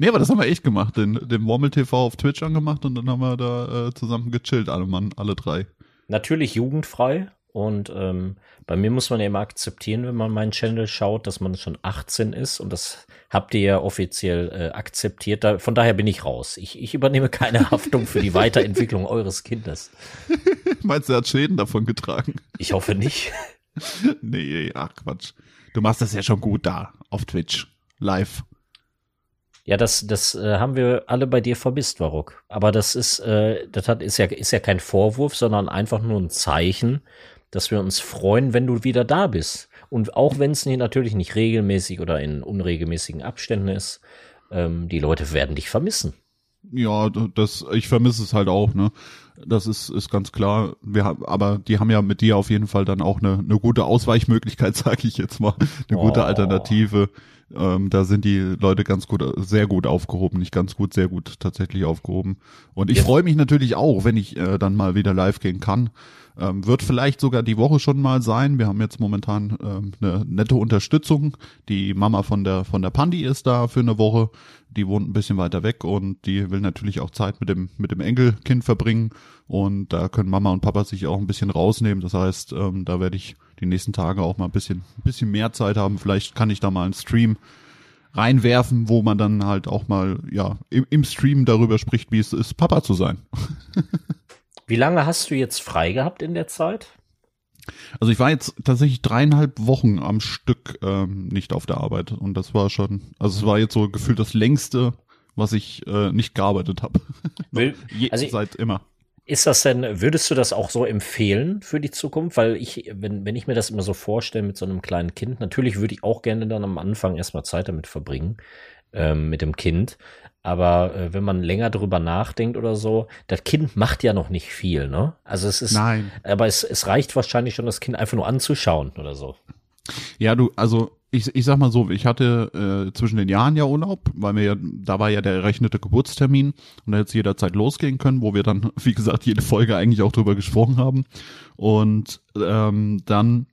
Nee, 0.00 0.06
aber 0.06 0.20
das 0.20 0.28
haben 0.30 0.38
wir 0.38 0.46
echt 0.46 0.62
gemacht. 0.62 0.96
Den, 0.96 1.14
den 1.28 1.44
Wormel 1.44 1.70
TV 1.70 1.96
auf 2.06 2.14
Twitch 2.14 2.44
angemacht 2.44 2.84
und 2.84 2.94
dann 2.94 3.10
haben 3.10 3.18
wir 3.18 3.36
da 3.36 3.88
äh, 3.88 3.92
zusammen 3.92 4.30
gechillt, 4.30 4.68
alle 4.68 4.86
Mann, 4.86 5.10
alle 5.16 5.34
drei. 5.34 5.66
Natürlich 6.06 6.54
jugendfrei. 6.54 7.26
Und 7.52 7.90
ähm, 7.92 8.36
bei 8.66 8.76
mir 8.76 8.90
muss 8.90 9.10
man 9.10 9.18
ja 9.18 9.26
immer 9.26 9.40
akzeptieren, 9.40 10.06
wenn 10.06 10.14
man 10.14 10.30
meinen 10.30 10.52
Channel 10.52 10.86
schaut, 10.86 11.26
dass 11.26 11.40
man 11.40 11.56
schon 11.56 11.78
18 11.82 12.32
ist. 12.32 12.60
Und 12.60 12.72
das 12.72 13.06
habt 13.30 13.54
ihr 13.54 13.60
ja 13.60 13.78
offiziell 13.80 14.52
äh, 14.52 14.76
akzeptiert. 14.76 15.42
Da, 15.42 15.58
von 15.58 15.74
daher 15.74 15.94
bin 15.94 16.06
ich 16.06 16.24
raus. 16.24 16.56
Ich, 16.56 16.80
ich 16.80 16.94
übernehme 16.94 17.28
keine 17.28 17.70
Haftung 17.72 18.06
für 18.06 18.20
die 18.20 18.34
Weiterentwicklung 18.34 19.06
eures 19.06 19.42
Kindes. 19.42 19.90
Meinst 20.82 21.08
du, 21.08 21.14
er 21.14 21.18
hat 21.18 21.26
Schäden 21.26 21.56
davon 21.56 21.86
getragen? 21.86 22.36
Ich 22.58 22.72
hoffe 22.72 22.94
nicht. 22.94 23.32
nee, 24.22 24.70
ach 24.74 24.94
Quatsch. 24.94 25.32
Du 25.78 25.82
machst 25.82 26.00
das 26.00 26.12
ja 26.12 26.24
schon 26.24 26.40
gut 26.40 26.66
da, 26.66 26.92
auf 27.08 27.24
Twitch. 27.24 27.68
Live. 28.00 28.42
Ja, 29.64 29.76
das, 29.76 30.08
das 30.08 30.34
äh, 30.34 30.58
haben 30.58 30.74
wir 30.74 31.04
alle 31.06 31.28
bei 31.28 31.40
dir 31.40 31.54
vermisst, 31.54 32.00
Waruk. 32.00 32.42
Aber 32.48 32.72
das 32.72 32.96
ist, 32.96 33.20
äh, 33.20 33.68
das 33.70 33.86
hat, 33.86 34.02
ist 34.02 34.18
ja, 34.18 34.26
ist 34.26 34.50
ja 34.50 34.58
kein 34.58 34.80
Vorwurf, 34.80 35.36
sondern 35.36 35.68
einfach 35.68 36.02
nur 36.02 36.20
ein 36.20 36.30
Zeichen, 36.30 37.00
dass 37.52 37.70
wir 37.70 37.78
uns 37.78 38.00
freuen, 38.00 38.54
wenn 38.54 38.66
du 38.66 38.82
wieder 38.82 39.04
da 39.04 39.28
bist. 39.28 39.68
Und 39.88 40.16
auch 40.16 40.40
wenn 40.40 40.50
es 40.50 40.66
natürlich 40.66 41.14
nicht 41.14 41.36
regelmäßig 41.36 42.00
oder 42.00 42.20
in 42.20 42.42
unregelmäßigen 42.42 43.22
Abständen 43.22 43.68
ist, 43.68 44.00
ähm, 44.50 44.88
die 44.88 44.98
Leute 44.98 45.32
werden 45.32 45.54
dich 45.54 45.70
vermissen. 45.70 46.12
Ja, 46.72 47.08
das, 47.08 47.64
ich 47.72 47.86
vermisse 47.86 48.24
es 48.24 48.34
halt 48.34 48.48
auch, 48.48 48.74
ne? 48.74 48.90
Das 49.46 49.66
ist, 49.66 49.88
ist 49.88 50.10
ganz 50.10 50.32
klar. 50.32 50.76
Wir 50.82 51.04
haben, 51.04 51.24
aber 51.24 51.58
die 51.58 51.78
haben 51.78 51.90
ja 51.90 52.02
mit 52.02 52.20
dir 52.20 52.36
auf 52.36 52.50
jeden 52.50 52.66
Fall 52.66 52.84
dann 52.84 53.00
auch 53.02 53.18
eine, 53.20 53.38
eine 53.38 53.58
gute 53.58 53.84
Ausweichmöglichkeit, 53.84 54.76
sage 54.76 55.06
ich 55.08 55.16
jetzt 55.18 55.40
mal, 55.40 55.54
eine 55.88 55.98
gute 55.98 56.20
Oh. 56.20 56.24
Alternative. 56.24 57.08
Ähm, 57.56 57.88
da 57.90 58.04
sind 58.04 58.24
die 58.24 58.38
Leute 58.38 58.84
ganz 58.84 59.06
gut, 59.06 59.22
sehr 59.36 59.66
gut 59.66 59.86
aufgehoben, 59.86 60.38
nicht 60.38 60.52
ganz 60.52 60.76
gut, 60.76 60.92
sehr 60.92 61.08
gut 61.08 61.40
tatsächlich 61.40 61.84
aufgehoben. 61.84 62.36
Und 62.74 62.90
ich 62.90 62.98
Ja. 62.98 63.04
freue 63.04 63.22
mich 63.22 63.36
natürlich 63.36 63.74
auch, 63.74 64.04
wenn 64.04 64.16
ich 64.16 64.36
äh, 64.36 64.58
dann 64.58 64.76
mal 64.76 64.94
wieder 64.94 65.14
live 65.14 65.40
gehen 65.40 65.60
kann. 65.60 65.90
Ähm, 66.40 66.64
wird 66.66 66.82
vielleicht 66.82 67.20
sogar 67.20 67.42
die 67.42 67.56
Woche 67.56 67.80
schon 67.80 68.00
mal 68.00 68.22
sein. 68.22 68.58
Wir 68.58 68.68
haben 68.68 68.80
jetzt 68.80 69.00
momentan 69.00 69.58
ähm, 69.60 69.90
eine 70.00 70.24
nette 70.24 70.54
Unterstützung. 70.54 71.36
Die 71.68 71.94
Mama 71.94 72.22
von 72.22 72.44
der 72.44 72.64
von 72.64 72.80
der 72.80 72.90
Pandi 72.90 73.24
ist 73.24 73.46
da 73.48 73.66
für 73.66 73.80
eine 73.80 73.98
Woche. 73.98 74.30
Die 74.70 74.86
wohnt 74.86 75.08
ein 75.08 75.12
bisschen 75.14 75.36
weiter 75.38 75.64
weg 75.64 75.82
und 75.82 76.24
die 76.26 76.48
will 76.50 76.60
natürlich 76.60 77.00
auch 77.00 77.10
Zeit 77.10 77.40
mit 77.40 77.48
dem 77.48 77.70
mit 77.76 77.90
dem 77.90 78.00
Enkelkind 78.00 78.62
verbringen. 78.62 79.10
Und 79.48 79.92
da 79.92 80.08
können 80.08 80.30
Mama 80.30 80.52
und 80.52 80.60
Papa 80.60 80.84
sich 80.84 81.06
auch 81.08 81.18
ein 81.18 81.26
bisschen 81.26 81.50
rausnehmen. 81.50 82.02
Das 82.02 82.14
heißt, 82.14 82.52
ähm, 82.52 82.84
da 82.84 83.00
werde 83.00 83.16
ich 83.16 83.34
die 83.60 83.66
nächsten 83.66 83.92
Tage 83.92 84.22
auch 84.22 84.38
mal 84.38 84.46
ein 84.46 84.50
bisschen 84.50 84.84
ein 84.98 85.02
bisschen 85.04 85.30
mehr 85.30 85.52
Zeit 85.52 85.76
haben. 85.76 85.98
Vielleicht 85.98 86.34
kann 86.34 86.50
ich 86.50 86.60
da 86.60 86.70
mal 86.70 86.84
einen 86.84 86.94
Stream 86.94 87.36
reinwerfen, 88.14 88.88
wo 88.88 89.02
man 89.02 89.18
dann 89.18 89.44
halt 89.44 89.68
auch 89.68 89.88
mal 89.88 90.18
ja 90.30 90.58
im, 90.70 90.86
im 90.90 91.04
Stream 91.04 91.44
darüber 91.44 91.78
spricht, 91.78 92.10
wie 92.12 92.18
es 92.18 92.32
ist, 92.32 92.54
Papa 92.54 92.82
zu 92.82 92.94
sein. 92.94 93.18
Wie 94.66 94.76
lange 94.76 95.06
hast 95.06 95.30
du 95.30 95.34
jetzt 95.34 95.62
frei 95.62 95.92
gehabt 95.92 96.22
in 96.22 96.34
der 96.34 96.46
Zeit? 96.46 96.88
Also 98.00 98.12
ich 98.12 98.18
war 98.18 98.30
jetzt 98.30 98.54
tatsächlich 98.64 99.02
dreieinhalb 99.02 99.54
Wochen 99.58 99.98
am 99.98 100.20
Stück 100.20 100.78
ähm, 100.82 101.28
nicht 101.28 101.52
auf 101.52 101.66
der 101.66 101.78
Arbeit 101.78 102.12
und 102.12 102.34
das 102.34 102.54
war 102.54 102.70
schon, 102.70 103.02
also 103.18 103.38
es 103.38 103.46
war 103.46 103.58
jetzt 103.58 103.74
so 103.74 103.88
gefühlt 103.88 104.18
das 104.18 104.34
längste, 104.34 104.94
was 105.36 105.52
ich 105.52 105.86
äh, 105.86 106.12
nicht 106.12 106.34
gearbeitet 106.34 106.82
habe. 106.82 107.00
Also 108.10 108.28
seit 108.28 108.54
immer. 108.54 108.82
Ist 109.28 109.46
das 109.46 109.60
denn, 109.60 110.00
würdest 110.00 110.30
du 110.30 110.34
das 110.34 110.54
auch 110.54 110.70
so 110.70 110.86
empfehlen 110.86 111.60
für 111.60 111.80
die 111.80 111.90
Zukunft? 111.90 112.38
Weil 112.38 112.56
ich, 112.56 112.90
wenn, 112.94 113.26
wenn 113.26 113.36
ich 113.36 113.46
mir 113.46 113.52
das 113.52 113.68
immer 113.68 113.82
so 113.82 113.92
vorstelle 113.92 114.42
mit 114.42 114.56
so 114.56 114.64
einem 114.64 114.80
kleinen 114.80 115.14
Kind, 115.14 115.38
natürlich 115.38 115.78
würde 115.78 115.92
ich 115.92 116.02
auch 116.02 116.22
gerne 116.22 116.46
dann 116.46 116.64
am 116.64 116.78
Anfang 116.78 117.14
erstmal 117.14 117.44
Zeit 117.44 117.68
damit 117.68 117.86
verbringen, 117.86 118.38
ähm, 118.94 119.28
mit 119.28 119.42
dem 119.42 119.54
Kind. 119.54 119.98
Aber 120.42 120.94
äh, 120.94 121.12
wenn 121.12 121.24
man 121.24 121.42
länger 121.42 121.68
drüber 121.68 121.98
nachdenkt 121.98 122.56
oder 122.56 122.74
so, 122.74 123.06
das 123.26 123.44
Kind 123.44 123.76
macht 123.76 124.02
ja 124.02 124.14
noch 124.14 124.30
nicht 124.30 124.48
viel, 124.48 124.88
ne? 124.88 125.12
Also 125.24 125.46
es 125.46 125.60
ist, 125.60 125.74
Nein. 125.74 126.10
aber 126.22 126.46
es, 126.46 126.64
es 126.64 126.86
reicht 126.86 127.14
wahrscheinlich 127.14 127.54
schon, 127.54 127.66
das 127.66 127.80
Kind 127.80 127.98
einfach 127.98 128.16
nur 128.16 128.26
anzuschauen 128.26 128.92
oder 128.96 129.14
so. 129.14 129.36
Ja, 130.16 130.36
du, 130.36 130.52
also 130.56 130.97
ich, 131.10 131.34
ich 131.34 131.44
sag 131.44 131.58
mal 131.58 131.72
so, 131.72 131.88
ich 131.90 132.04
hatte 132.04 132.88
äh, 132.88 132.92
zwischen 132.92 133.16
den 133.16 133.28
Jahren 133.28 133.56
ja 133.56 133.64
Urlaub, 133.64 134.10
weil 134.14 134.34
mir 134.34 134.44
ja, 134.44 134.56
da 134.60 134.98
war 134.98 135.08
ja 135.10 135.22
der 135.22 135.34
errechnete 135.34 135.78
Geburtstermin 135.78 136.52
und 136.84 136.92
da 136.92 136.98
hätte 136.98 137.08
es 137.08 137.14
jederzeit 137.14 137.54
losgehen 137.54 137.98
können, 137.98 138.20
wo 138.20 138.34
wir 138.34 138.42
dann, 138.42 138.70
wie 138.82 138.94
gesagt, 138.94 139.24
jede 139.24 139.42
Folge 139.42 139.76
eigentlich 139.76 140.02
auch 140.02 140.12
drüber 140.12 140.34
gesprochen 140.34 140.76
haben. 140.76 141.04
Und 141.56 142.20
ähm, 142.36 143.00
dann 143.06 143.46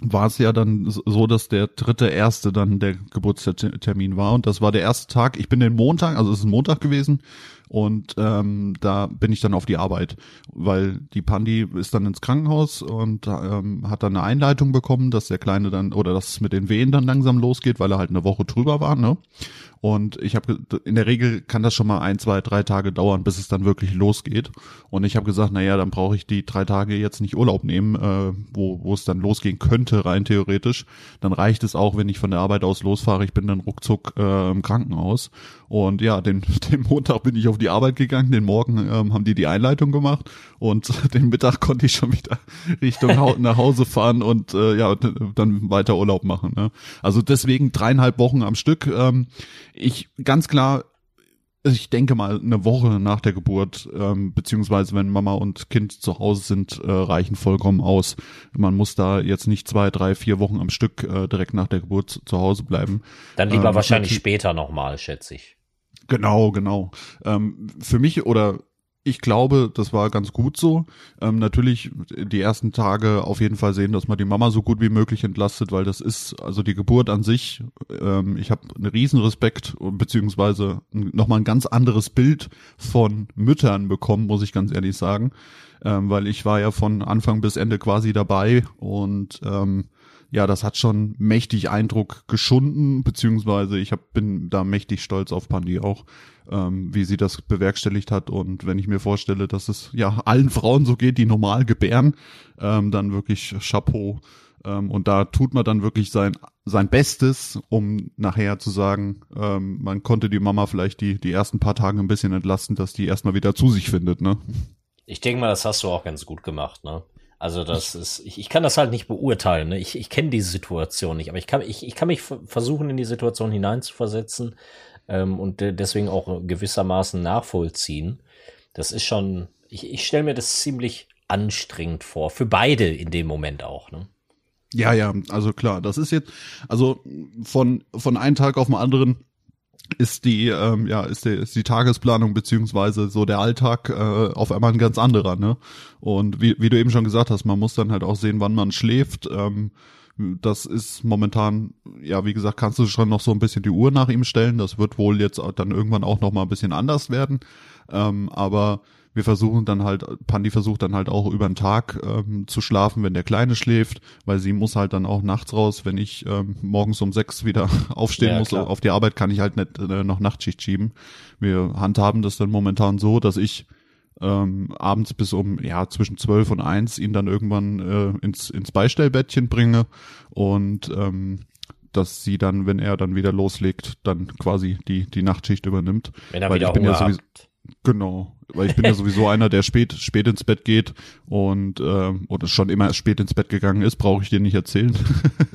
war 0.00 0.26
es 0.26 0.38
ja 0.38 0.52
dann 0.52 0.86
so, 0.88 1.26
dass 1.26 1.48
der 1.48 1.66
dritte 1.66 2.06
erste 2.06 2.52
dann 2.52 2.78
der 2.78 2.94
Geburtstermin 2.94 4.16
war 4.16 4.32
und 4.32 4.46
das 4.46 4.60
war 4.60 4.72
der 4.72 4.82
erste 4.82 5.12
Tag. 5.12 5.38
Ich 5.38 5.48
bin 5.48 5.60
den 5.60 5.74
Montag, 5.74 6.16
also 6.16 6.32
es 6.32 6.38
ist 6.38 6.44
ein 6.44 6.50
Montag 6.50 6.80
gewesen 6.80 7.20
und 7.68 8.14
ähm, 8.18 8.74
da 8.80 9.06
bin 9.06 9.32
ich 9.32 9.40
dann 9.40 9.54
auf 9.54 9.66
die 9.66 9.76
Arbeit, 9.76 10.16
weil 10.52 11.00
die 11.12 11.22
Pandi 11.22 11.66
ist 11.74 11.94
dann 11.94 12.06
ins 12.06 12.20
Krankenhaus 12.20 12.82
und 12.82 13.26
ähm, 13.26 13.88
hat 13.88 14.02
dann 14.02 14.16
eine 14.16 14.24
Einleitung 14.24 14.72
bekommen, 14.72 15.10
dass 15.10 15.28
der 15.28 15.38
Kleine 15.38 15.70
dann 15.70 15.92
oder 15.92 16.14
dass 16.14 16.28
es 16.28 16.40
mit 16.40 16.52
den 16.52 16.68
Wehen 16.68 16.92
dann 16.92 17.04
langsam 17.04 17.38
losgeht, 17.38 17.78
weil 17.78 17.92
er 17.92 17.98
halt 17.98 18.10
eine 18.10 18.24
Woche 18.24 18.44
drüber 18.44 18.80
war, 18.80 18.96
ne? 18.96 19.16
Und 19.80 20.16
ich 20.22 20.34
habe 20.34 20.58
in 20.84 20.94
der 20.94 21.06
Regel 21.06 21.40
kann 21.40 21.62
das 21.62 21.74
schon 21.74 21.86
mal 21.86 21.98
ein, 21.98 22.18
zwei, 22.18 22.40
drei 22.40 22.62
Tage 22.62 22.92
dauern, 22.92 23.24
bis 23.24 23.38
es 23.38 23.48
dann 23.48 23.64
wirklich 23.64 23.94
losgeht. 23.94 24.50
Und 24.90 25.04
ich 25.04 25.16
habe 25.16 25.26
gesagt, 25.26 25.52
na 25.52 25.62
ja, 25.62 25.76
dann 25.76 25.90
brauche 25.90 26.16
ich 26.16 26.26
die 26.26 26.44
drei 26.44 26.64
Tage 26.64 26.96
jetzt 26.96 27.20
nicht 27.20 27.36
Urlaub 27.36 27.64
nehmen, 27.64 27.94
äh, 27.94 28.32
wo 28.52 28.80
wo 28.82 28.94
es 28.94 29.04
dann 29.04 29.20
losgehen 29.20 29.58
könnte 29.58 30.04
rein 30.04 30.24
theoretisch. 30.24 30.86
Dann 31.20 31.32
reicht 31.32 31.64
es 31.64 31.74
auch, 31.74 31.96
wenn 31.96 32.08
ich 32.08 32.18
von 32.18 32.30
der 32.30 32.40
Arbeit 32.40 32.64
aus 32.64 32.82
losfahre. 32.82 33.24
Ich 33.24 33.32
bin 33.32 33.46
dann 33.46 33.60
ruckzuck 33.60 34.14
äh, 34.16 34.50
im 34.50 34.62
Krankenhaus. 34.62 35.30
Und 35.68 36.00
ja, 36.00 36.20
den, 36.20 36.42
den 36.70 36.82
Montag 36.82 37.22
bin 37.22 37.36
ich 37.36 37.48
auf 37.48 37.58
die 37.58 37.68
Arbeit 37.68 37.96
gegangen, 37.96 38.30
den 38.32 38.44
Morgen 38.44 38.78
ähm, 38.78 39.12
haben 39.12 39.24
die 39.24 39.34
die 39.34 39.46
Einleitung 39.46 39.92
gemacht 39.92 40.30
und 40.58 40.90
den 41.14 41.28
Mittag 41.28 41.60
konnte 41.60 41.86
ich 41.86 41.92
schon 41.92 42.12
wieder 42.12 42.38
Richtung 42.82 43.40
nach 43.40 43.56
Hause 43.56 43.84
fahren 43.84 44.22
und 44.22 44.54
äh, 44.54 44.76
ja 44.76 44.94
dann 44.94 45.70
weiter 45.70 45.96
Urlaub 45.96 46.24
machen. 46.24 46.52
Ne? 46.56 46.70
Also 47.02 47.22
deswegen 47.22 47.72
dreieinhalb 47.72 48.18
Wochen 48.18 48.42
am 48.42 48.54
Stück. 48.54 48.86
Ähm, 48.86 49.26
ich 49.74 50.08
ganz 50.22 50.48
klar, 50.48 50.84
ich 51.64 51.90
denke 51.90 52.14
mal 52.14 52.40
eine 52.40 52.64
Woche 52.64 53.00
nach 53.00 53.20
der 53.20 53.32
Geburt 53.32 53.88
ähm, 53.92 54.32
beziehungsweise 54.32 54.94
wenn 54.94 55.08
Mama 55.08 55.34
und 55.34 55.70
Kind 55.70 55.92
zu 55.92 56.18
Hause 56.18 56.42
sind, 56.42 56.80
äh, 56.82 56.90
reichen 56.90 57.36
vollkommen 57.36 57.80
aus. 57.80 58.16
Man 58.52 58.74
muss 58.74 58.94
da 58.94 59.20
jetzt 59.20 59.46
nicht 59.46 59.68
zwei, 59.68 59.90
drei, 59.90 60.14
vier 60.14 60.38
Wochen 60.38 60.60
am 60.60 60.70
Stück 60.70 61.02
äh, 61.02 61.26
direkt 61.26 61.54
nach 61.54 61.66
der 61.66 61.80
Geburt 61.80 62.10
zu, 62.10 62.24
zu 62.24 62.38
Hause 62.38 62.62
bleiben. 62.62 63.02
Dann 63.36 63.50
lieber 63.50 63.70
Ähm, 63.70 63.74
wahrscheinlich 63.74 64.14
später 64.14 64.54
nochmal, 64.54 64.98
schätze 64.98 65.34
ich. 65.34 65.56
Genau, 66.06 66.52
genau. 66.52 66.90
Ähm, 67.24 67.66
für 67.80 67.98
mich 67.98 68.24
oder 68.24 68.60
ich 69.08 69.20
glaube, 69.20 69.70
das 69.72 69.92
war 69.92 70.10
ganz 70.10 70.32
gut 70.32 70.56
so. 70.56 70.84
Ähm, 71.20 71.38
natürlich 71.38 71.90
die 72.10 72.40
ersten 72.40 72.72
Tage 72.72 73.24
auf 73.24 73.40
jeden 73.40 73.56
Fall 73.56 73.74
sehen, 73.74 73.92
dass 73.92 74.08
man 74.08 74.18
die 74.18 74.24
Mama 74.24 74.50
so 74.50 74.62
gut 74.62 74.80
wie 74.80 74.90
möglich 74.90 75.24
entlastet, 75.24 75.72
weil 75.72 75.84
das 75.84 76.00
ist 76.00 76.40
also 76.42 76.62
die 76.62 76.74
Geburt 76.74 77.08
an 77.08 77.22
sich. 77.22 77.62
Ähm, 78.00 78.36
ich 78.36 78.50
habe 78.50 78.62
einen 78.76 78.86
riesen 78.86 79.20
Respekt 79.20 79.76
beziehungsweise 79.80 80.82
nochmal 80.92 81.40
ein 81.40 81.44
ganz 81.44 81.66
anderes 81.66 82.10
Bild 82.10 82.50
von 82.76 83.28
Müttern 83.34 83.88
bekommen, 83.88 84.26
muss 84.26 84.42
ich 84.42 84.52
ganz 84.52 84.72
ehrlich 84.74 84.96
sagen, 84.96 85.32
ähm, 85.84 86.10
weil 86.10 86.26
ich 86.26 86.44
war 86.44 86.60
ja 86.60 86.70
von 86.70 87.02
Anfang 87.02 87.40
bis 87.40 87.56
Ende 87.56 87.78
quasi 87.78 88.12
dabei 88.12 88.64
und 88.78 89.40
ähm, 89.44 89.86
ja, 90.30 90.46
das 90.46 90.62
hat 90.62 90.76
schon 90.76 91.14
mächtig 91.18 91.70
Eindruck 91.70 92.24
geschunden, 92.28 93.02
beziehungsweise 93.02 93.78
ich 93.78 93.92
hab, 93.92 94.12
bin 94.12 94.50
da 94.50 94.62
mächtig 94.62 95.02
stolz 95.02 95.32
auf 95.32 95.48
Pandi 95.48 95.80
auch, 95.80 96.04
ähm, 96.50 96.94
wie 96.94 97.04
sie 97.04 97.16
das 97.16 97.40
bewerkstelligt 97.40 98.10
hat. 98.10 98.28
Und 98.28 98.66
wenn 98.66 98.78
ich 98.78 98.88
mir 98.88 99.00
vorstelle, 99.00 99.48
dass 99.48 99.68
es 99.68 99.90
ja 99.92 100.20
allen 100.24 100.50
Frauen 100.50 100.84
so 100.84 100.96
geht, 100.96 101.18
die 101.18 101.26
normal 101.26 101.64
gebären, 101.64 102.14
ähm, 102.58 102.90
dann 102.90 103.12
wirklich 103.12 103.54
Chapeau. 103.60 104.20
Ähm, 104.64 104.90
und 104.90 105.08
da 105.08 105.24
tut 105.24 105.54
man 105.54 105.64
dann 105.64 105.82
wirklich 105.82 106.10
sein, 106.10 106.36
sein 106.66 106.88
Bestes, 106.88 107.58
um 107.70 108.10
nachher 108.16 108.58
zu 108.58 108.70
sagen, 108.70 109.20
ähm, 109.34 109.78
man 109.82 110.02
konnte 110.02 110.28
die 110.28 110.40
Mama 110.40 110.66
vielleicht 110.66 111.00
die, 111.00 111.18
die 111.18 111.32
ersten 111.32 111.58
paar 111.58 111.74
Tage 111.74 111.98
ein 111.98 112.08
bisschen 112.08 112.32
entlasten, 112.32 112.76
dass 112.76 112.92
die 112.92 113.06
erstmal 113.06 113.34
wieder 113.34 113.54
zu 113.54 113.70
sich 113.70 113.88
findet, 113.88 114.20
ne? 114.20 114.36
Ich 115.06 115.22
denke 115.22 115.40
mal, 115.40 115.48
das 115.48 115.64
hast 115.64 115.82
du 115.82 115.88
auch 115.88 116.04
ganz 116.04 116.26
gut 116.26 116.42
gemacht, 116.42 116.84
ne? 116.84 117.02
Also 117.38 117.62
das 117.62 117.94
ist, 117.94 118.20
ich, 118.24 118.38
ich 118.38 118.48
kann 118.48 118.64
das 118.64 118.78
halt 118.78 118.90
nicht 118.90 119.06
beurteilen. 119.06 119.68
Ne? 119.68 119.78
Ich, 119.78 119.96
ich 119.96 120.10
kenne 120.10 120.28
diese 120.30 120.50
Situation 120.50 121.16
nicht, 121.16 121.28
aber 121.28 121.38
ich 121.38 121.46
kann, 121.46 121.62
ich, 121.62 121.86
ich 121.86 121.94
kann 121.94 122.08
mich 122.08 122.20
versuchen, 122.20 122.90
in 122.90 122.96
die 122.96 123.04
Situation 123.04 123.52
hineinzuversetzen 123.52 124.56
ähm, 125.06 125.38
und 125.38 125.60
de 125.60 125.72
deswegen 125.72 126.08
auch 126.08 126.40
gewissermaßen 126.44 127.22
nachvollziehen. 127.22 128.20
Das 128.74 128.90
ist 128.90 129.04
schon, 129.04 129.48
ich, 129.68 129.88
ich 129.88 130.04
stelle 130.04 130.24
mir 130.24 130.34
das 130.34 130.60
ziemlich 130.60 131.08
anstrengend 131.28 132.02
vor, 132.02 132.30
für 132.30 132.46
beide 132.46 132.88
in 132.88 133.10
dem 133.10 133.28
Moment 133.28 133.62
auch. 133.62 133.92
Ne? 133.92 134.08
Ja, 134.74 134.92
ja, 134.92 135.14
also 135.28 135.52
klar, 135.52 135.80
das 135.80 135.96
ist 135.96 136.10
jetzt, 136.10 136.30
also 136.68 137.04
von, 137.44 137.84
von 137.96 138.16
einem 138.16 138.34
Tag 138.34 138.56
auf 138.56 138.66
den 138.66 138.74
anderen 138.74 139.24
ist 139.96 140.24
die, 140.24 140.48
ähm, 140.48 140.86
ja, 140.86 141.02
ist 141.02 141.24
die, 141.24 141.30
ist 141.30 141.56
die 141.56 141.62
Tagesplanung 141.62 142.34
beziehungsweise 142.34 143.08
so 143.08 143.24
der 143.24 143.38
Alltag 143.38 143.88
äh, 143.90 144.32
auf 144.34 144.52
einmal 144.52 144.72
ein 144.72 144.78
ganz 144.78 144.98
anderer, 144.98 145.36
ne? 145.36 145.56
Und 146.00 146.40
wie, 146.40 146.56
wie 146.58 146.68
du 146.68 146.78
eben 146.78 146.90
schon 146.90 147.04
gesagt 147.04 147.30
hast, 147.30 147.44
man 147.44 147.58
muss 147.58 147.74
dann 147.74 147.90
halt 147.90 148.04
auch 148.04 148.16
sehen, 148.16 148.40
wann 148.40 148.54
man 148.54 148.72
schläft. 148.72 149.28
Ähm, 149.30 149.70
das 150.18 150.66
ist 150.66 151.04
momentan, 151.04 151.74
ja, 152.02 152.24
wie 152.24 152.34
gesagt, 152.34 152.58
kannst 152.58 152.78
du 152.78 152.86
schon 152.86 153.08
noch 153.08 153.20
so 153.20 153.30
ein 153.30 153.38
bisschen 153.38 153.62
die 153.62 153.70
Uhr 153.70 153.90
nach 153.90 154.08
ihm 154.08 154.24
stellen. 154.24 154.58
Das 154.58 154.76
wird 154.76 154.98
wohl 154.98 155.20
jetzt 155.20 155.40
dann 155.56 155.70
irgendwann 155.70 156.04
auch 156.04 156.20
noch 156.20 156.32
mal 156.32 156.42
ein 156.42 156.48
bisschen 156.48 156.72
anders 156.72 157.08
werden. 157.08 157.40
Ähm, 157.90 158.28
aber 158.30 158.82
wir 159.18 159.24
versuchen 159.24 159.64
dann 159.64 159.82
halt, 159.82 160.04
Pandi 160.28 160.50
versucht 160.50 160.80
dann 160.82 160.94
halt 160.94 161.08
auch 161.08 161.28
über 161.28 161.48
den 161.48 161.56
Tag 161.56 161.98
ähm, 162.04 162.46
zu 162.46 162.60
schlafen, 162.60 163.02
wenn 163.02 163.14
der 163.14 163.24
Kleine 163.24 163.56
schläft, 163.56 164.00
weil 164.24 164.38
sie 164.38 164.52
muss 164.52 164.76
halt 164.76 164.92
dann 164.92 165.06
auch 165.06 165.22
nachts 165.22 165.52
raus, 165.52 165.84
wenn 165.84 165.98
ich 165.98 166.24
ähm, 166.24 166.54
morgens 166.62 167.02
um 167.02 167.12
sechs 167.12 167.44
wieder 167.44 167.68
aufstehen 167.90 168.34
Ja, 168.34 168.38
muss. 168.38 168.50
klar. 168.50 168.68
Auf 168.70 168.80
die 168.80 168.90
Arbeit 168.90 169.16
kann 169.16 169.32
ich 169.32 169.40
halt 169.40 169.56
nicht 169.56 169.76
äh, 169.80 170.04
noch 170.04 170.20
Nachtschicht 170.20 170.62
schieben. 170.62 170.92
Wir 171.40 171.72
handhaben 171.74 172.22
das 172.22 172.36
dann 172.36 172.48
momentan 172.48 172.98
so, 172.98 173.18
dass 173.18 173.36
ich 173.36 173.66
ähm, 174.20 174.72
abends 174.78 175.14
bis 175.14 175.32
um 175.32 175.58
ja 175.58 175.88
zwischen 175.88 176.16
zwölf 176.16 176.52
und 176.52 176.60
eins 176.60 177.00
ihn 177.00 177.12
dann 177.12 177.26
irgendwann 177.26 177.80
äh, 177.80 178.24
ins 178.24 178.50
ins 178.50 178.70
Beistellbettchen 178.70 179.48
bringe 179.48 179.86
und 180.30 180.92
ähm, 180.96 181.40
dass 181.90 182.22
sie 182.22 182.38
dann, 182.38 182.66
wenn 182.66 182.78
er 182.78 182.96
dann 182.96 183.16
wieder 183.16 183.32
loslegt, 183.32 183.94
dann 184.04 184.28
quasi 184.38 184.78
die 184.86 185.06
die 185.10 185.22
Nachtschicht 185.22 185.66
übernimmt. 185.66 186.12
Wenn 186.30 186.42
er 186.42 186.50
Weil 186.50 186.60
wieder 186.60 186.68
ich 186.68 186.72
bin 186.74 186.84
ja 186.84 186.94
sowieso-. 186.94 187.18
Genau. 187.82 188.37
Weil 188.54 188.68
ich 188.68 188.76
bin 188.76 188.84
ja 188.84 188.94
sowieso 188.94 189.28
einer, 189.28 189.48
der 189.48 189.62
spät 189.62 189.92
spät 189.94 190.26
ins 190.28 190.44
Bett 190.44 190.64
geht 190.64 190.94
und 191.26 191.80
ähm, 191.80 192.24
oder 192.28 192.46
schon 192.46 192.68
immer 192.68 192.92
spät 192.94 193.20
ins 193.20 193.34
Bett 193.34 193.48
gegangen 193.48 193.82
ist, 193.82 193.96
brauche 193.96 194.22
ich 194.22 194.30
dir 194.30 194.40
nicht 194.40 194.54
erzählen. 194.54 194.94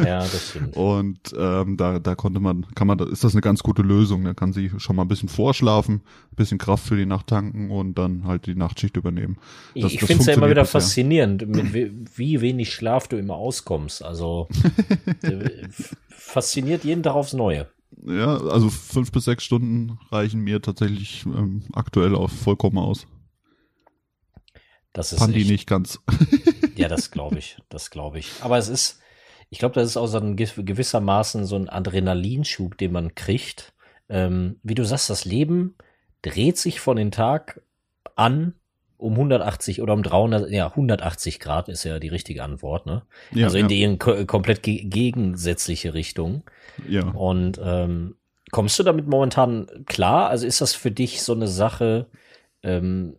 Ja, 0.04 0.20
das 0.20 0.50
stimmt. 0.50 0.76
Und 0.76 1.20
ähm, 1.38 1.78
da, 1.78 2.00
da 2.00 2.16
konnte 2.16 2.40
man, 2.40 2.66
kann 2.76 2.88
man, 2.88 3.00
ist 3.00 3.24
das 3.24 3.34
eine 3.34 3.42
ganz 3.42 3.64
gute 3.64 3.84
Lösung. 3.84 4.24
Da 4.26 4.34
kann 4.34 4.52
sie 4.52 4.72
schon 4.78 4.96
mal 4.96 5.04
ein 5.04 5.08
bisschen 5.08 5.30
vorschlafen, 5.30 6.02
ein 6.32 6.36
bisschen 6.36 6.58
Kraft 6.58 6.86
für 6.88 6.98
die 6.98 7.06
Nacht 7.06 7.28
tanken 7.28 7.70
und 7.72 7.98
dann 7.98 8.26
halt 8.26 8.46
die 8.48 8.56
Nachtschicht 8.56 8.98
übernehmen. 8.98 9.38
Ich, 9.76 9.84
Das- 9.84 9.94
ich 9.94 10.00
finde 10.04 10.22
es 10.22 10.26
ja 10.28 10.34
immer 10.34 10.50
wieder 10.50 10.64
bisher. 10.64 10.82
faszinierend, 10.82 11.48
mit 11.48 11.74
wie, 11.74 11.92
wie 12.16 12.42
wenig 12.42 12.74
Schlaf 12.74 13.08
du 13.08 13.18
immer 13.18 13.36
auskommst. 13.36 14.04
Also 14.04 14.48
äh, 15.22 15.68
fasziniert 16.10 16.84
jeden 16.84 17.04
Tag 17.04 17.14
aufs 17.16 17.34
Neue. 17.34 17.68
Ja, 18.06 18.38
also 18.38 18.70
fünf 18.70 19.12
bis 19.12 19.26
sechs 19.26 19.44
Stunden 19.44 19.98
reichen 20.12 20.42
mir 20.42 20.62
tatsächlich 20.62 21.26
ähm, 21.26 21.64
aktuell 21.74 22.16
auch 22.16 22.30
vollkommen 22.30 22.78
aus. 22.78 23.08
Das 24.92 25.14
ist 25.14 25.20
Fand 25.20 25.36
die 25.36 25.40
echt, 25.42 25.50
nicht 25.50 25.68
ganz. 25.68 26.00
Ja, 26.76 26.88
das 26.88 27.12
glaube 27.12 27.38
ich, 27.40 27.58
das 27.70 27.92
glaube 27.92 28.20
ich. 28.20 28.32
Aber 28.42 28.58
es 28.58 28.68
ist, 28.68 29.00
ich 29.50 29.60
glaube, 29.60 29.76
das 29.76 29.88
ist 29.88 29.98
auch 29.98 30.08
so 30.08 30.18
ein 30.18 30.36
gew- 30.36 30.64
gewissermaßen 30.64 31.46
so 31.46 31.56
ein 31.56 31.70
Adrenalinschub, 31.70 32.78
den 32.78 32.92
man 32.92 33.14
kriegt. 33.16 33.74
Ähm, 34.10 34.60
wie 34.64 34.76
du 34.76 34.84
sagst, 34.84 35.10
das 35.10 35.26
Leben 35.26 35.76
dreht 36.24 36.58
sich 36.58 36.80
von 36.80 36.98
den 36.98 37.12
Tag 37.12 37.62
an 38.16 38.56
um 38.98 39.14
180 39.14 39.82
oder 39.82 39.94
um 39.94 40.02
300, 40.02 40.50
ja, 40.50 40.68
180 40.70 41.40
Grad 41.40 41.68
ist 41.70 41.84
ja 41.84 42.00
die 42.00 42.08
richtige 42.08 42.44
Antwort, 42.44 42.86
ne? 42.86 43.04
Ja, 43.32 43.46
also 43.48 43.58
in 43.58 43.70
ja, 43.70 43.88
die 43.90 43.98
komplett 43.98 44.64
ge 44.64 44.84
gegensätzliche 44.86 45.94
Richtung. 45.94 46.44
Ja. 46.88 47.08
Und 47.10 47.60
ähm, 47.64 48.16
kommst 48.52 48.78
du 48.80 48.84
damit 48.84 49.08
momentan 49.08 49.68
klar? 49.86 50.30
Also 50.30 50.46
ist 50.46 50.62
das 50.62 50.74
für 50.74 50.92
dich 50.92 51.22
so 51.22 51.34
eine 51.34 51.48
Sache, 51.48 52.08
ähm, 52.62 53.16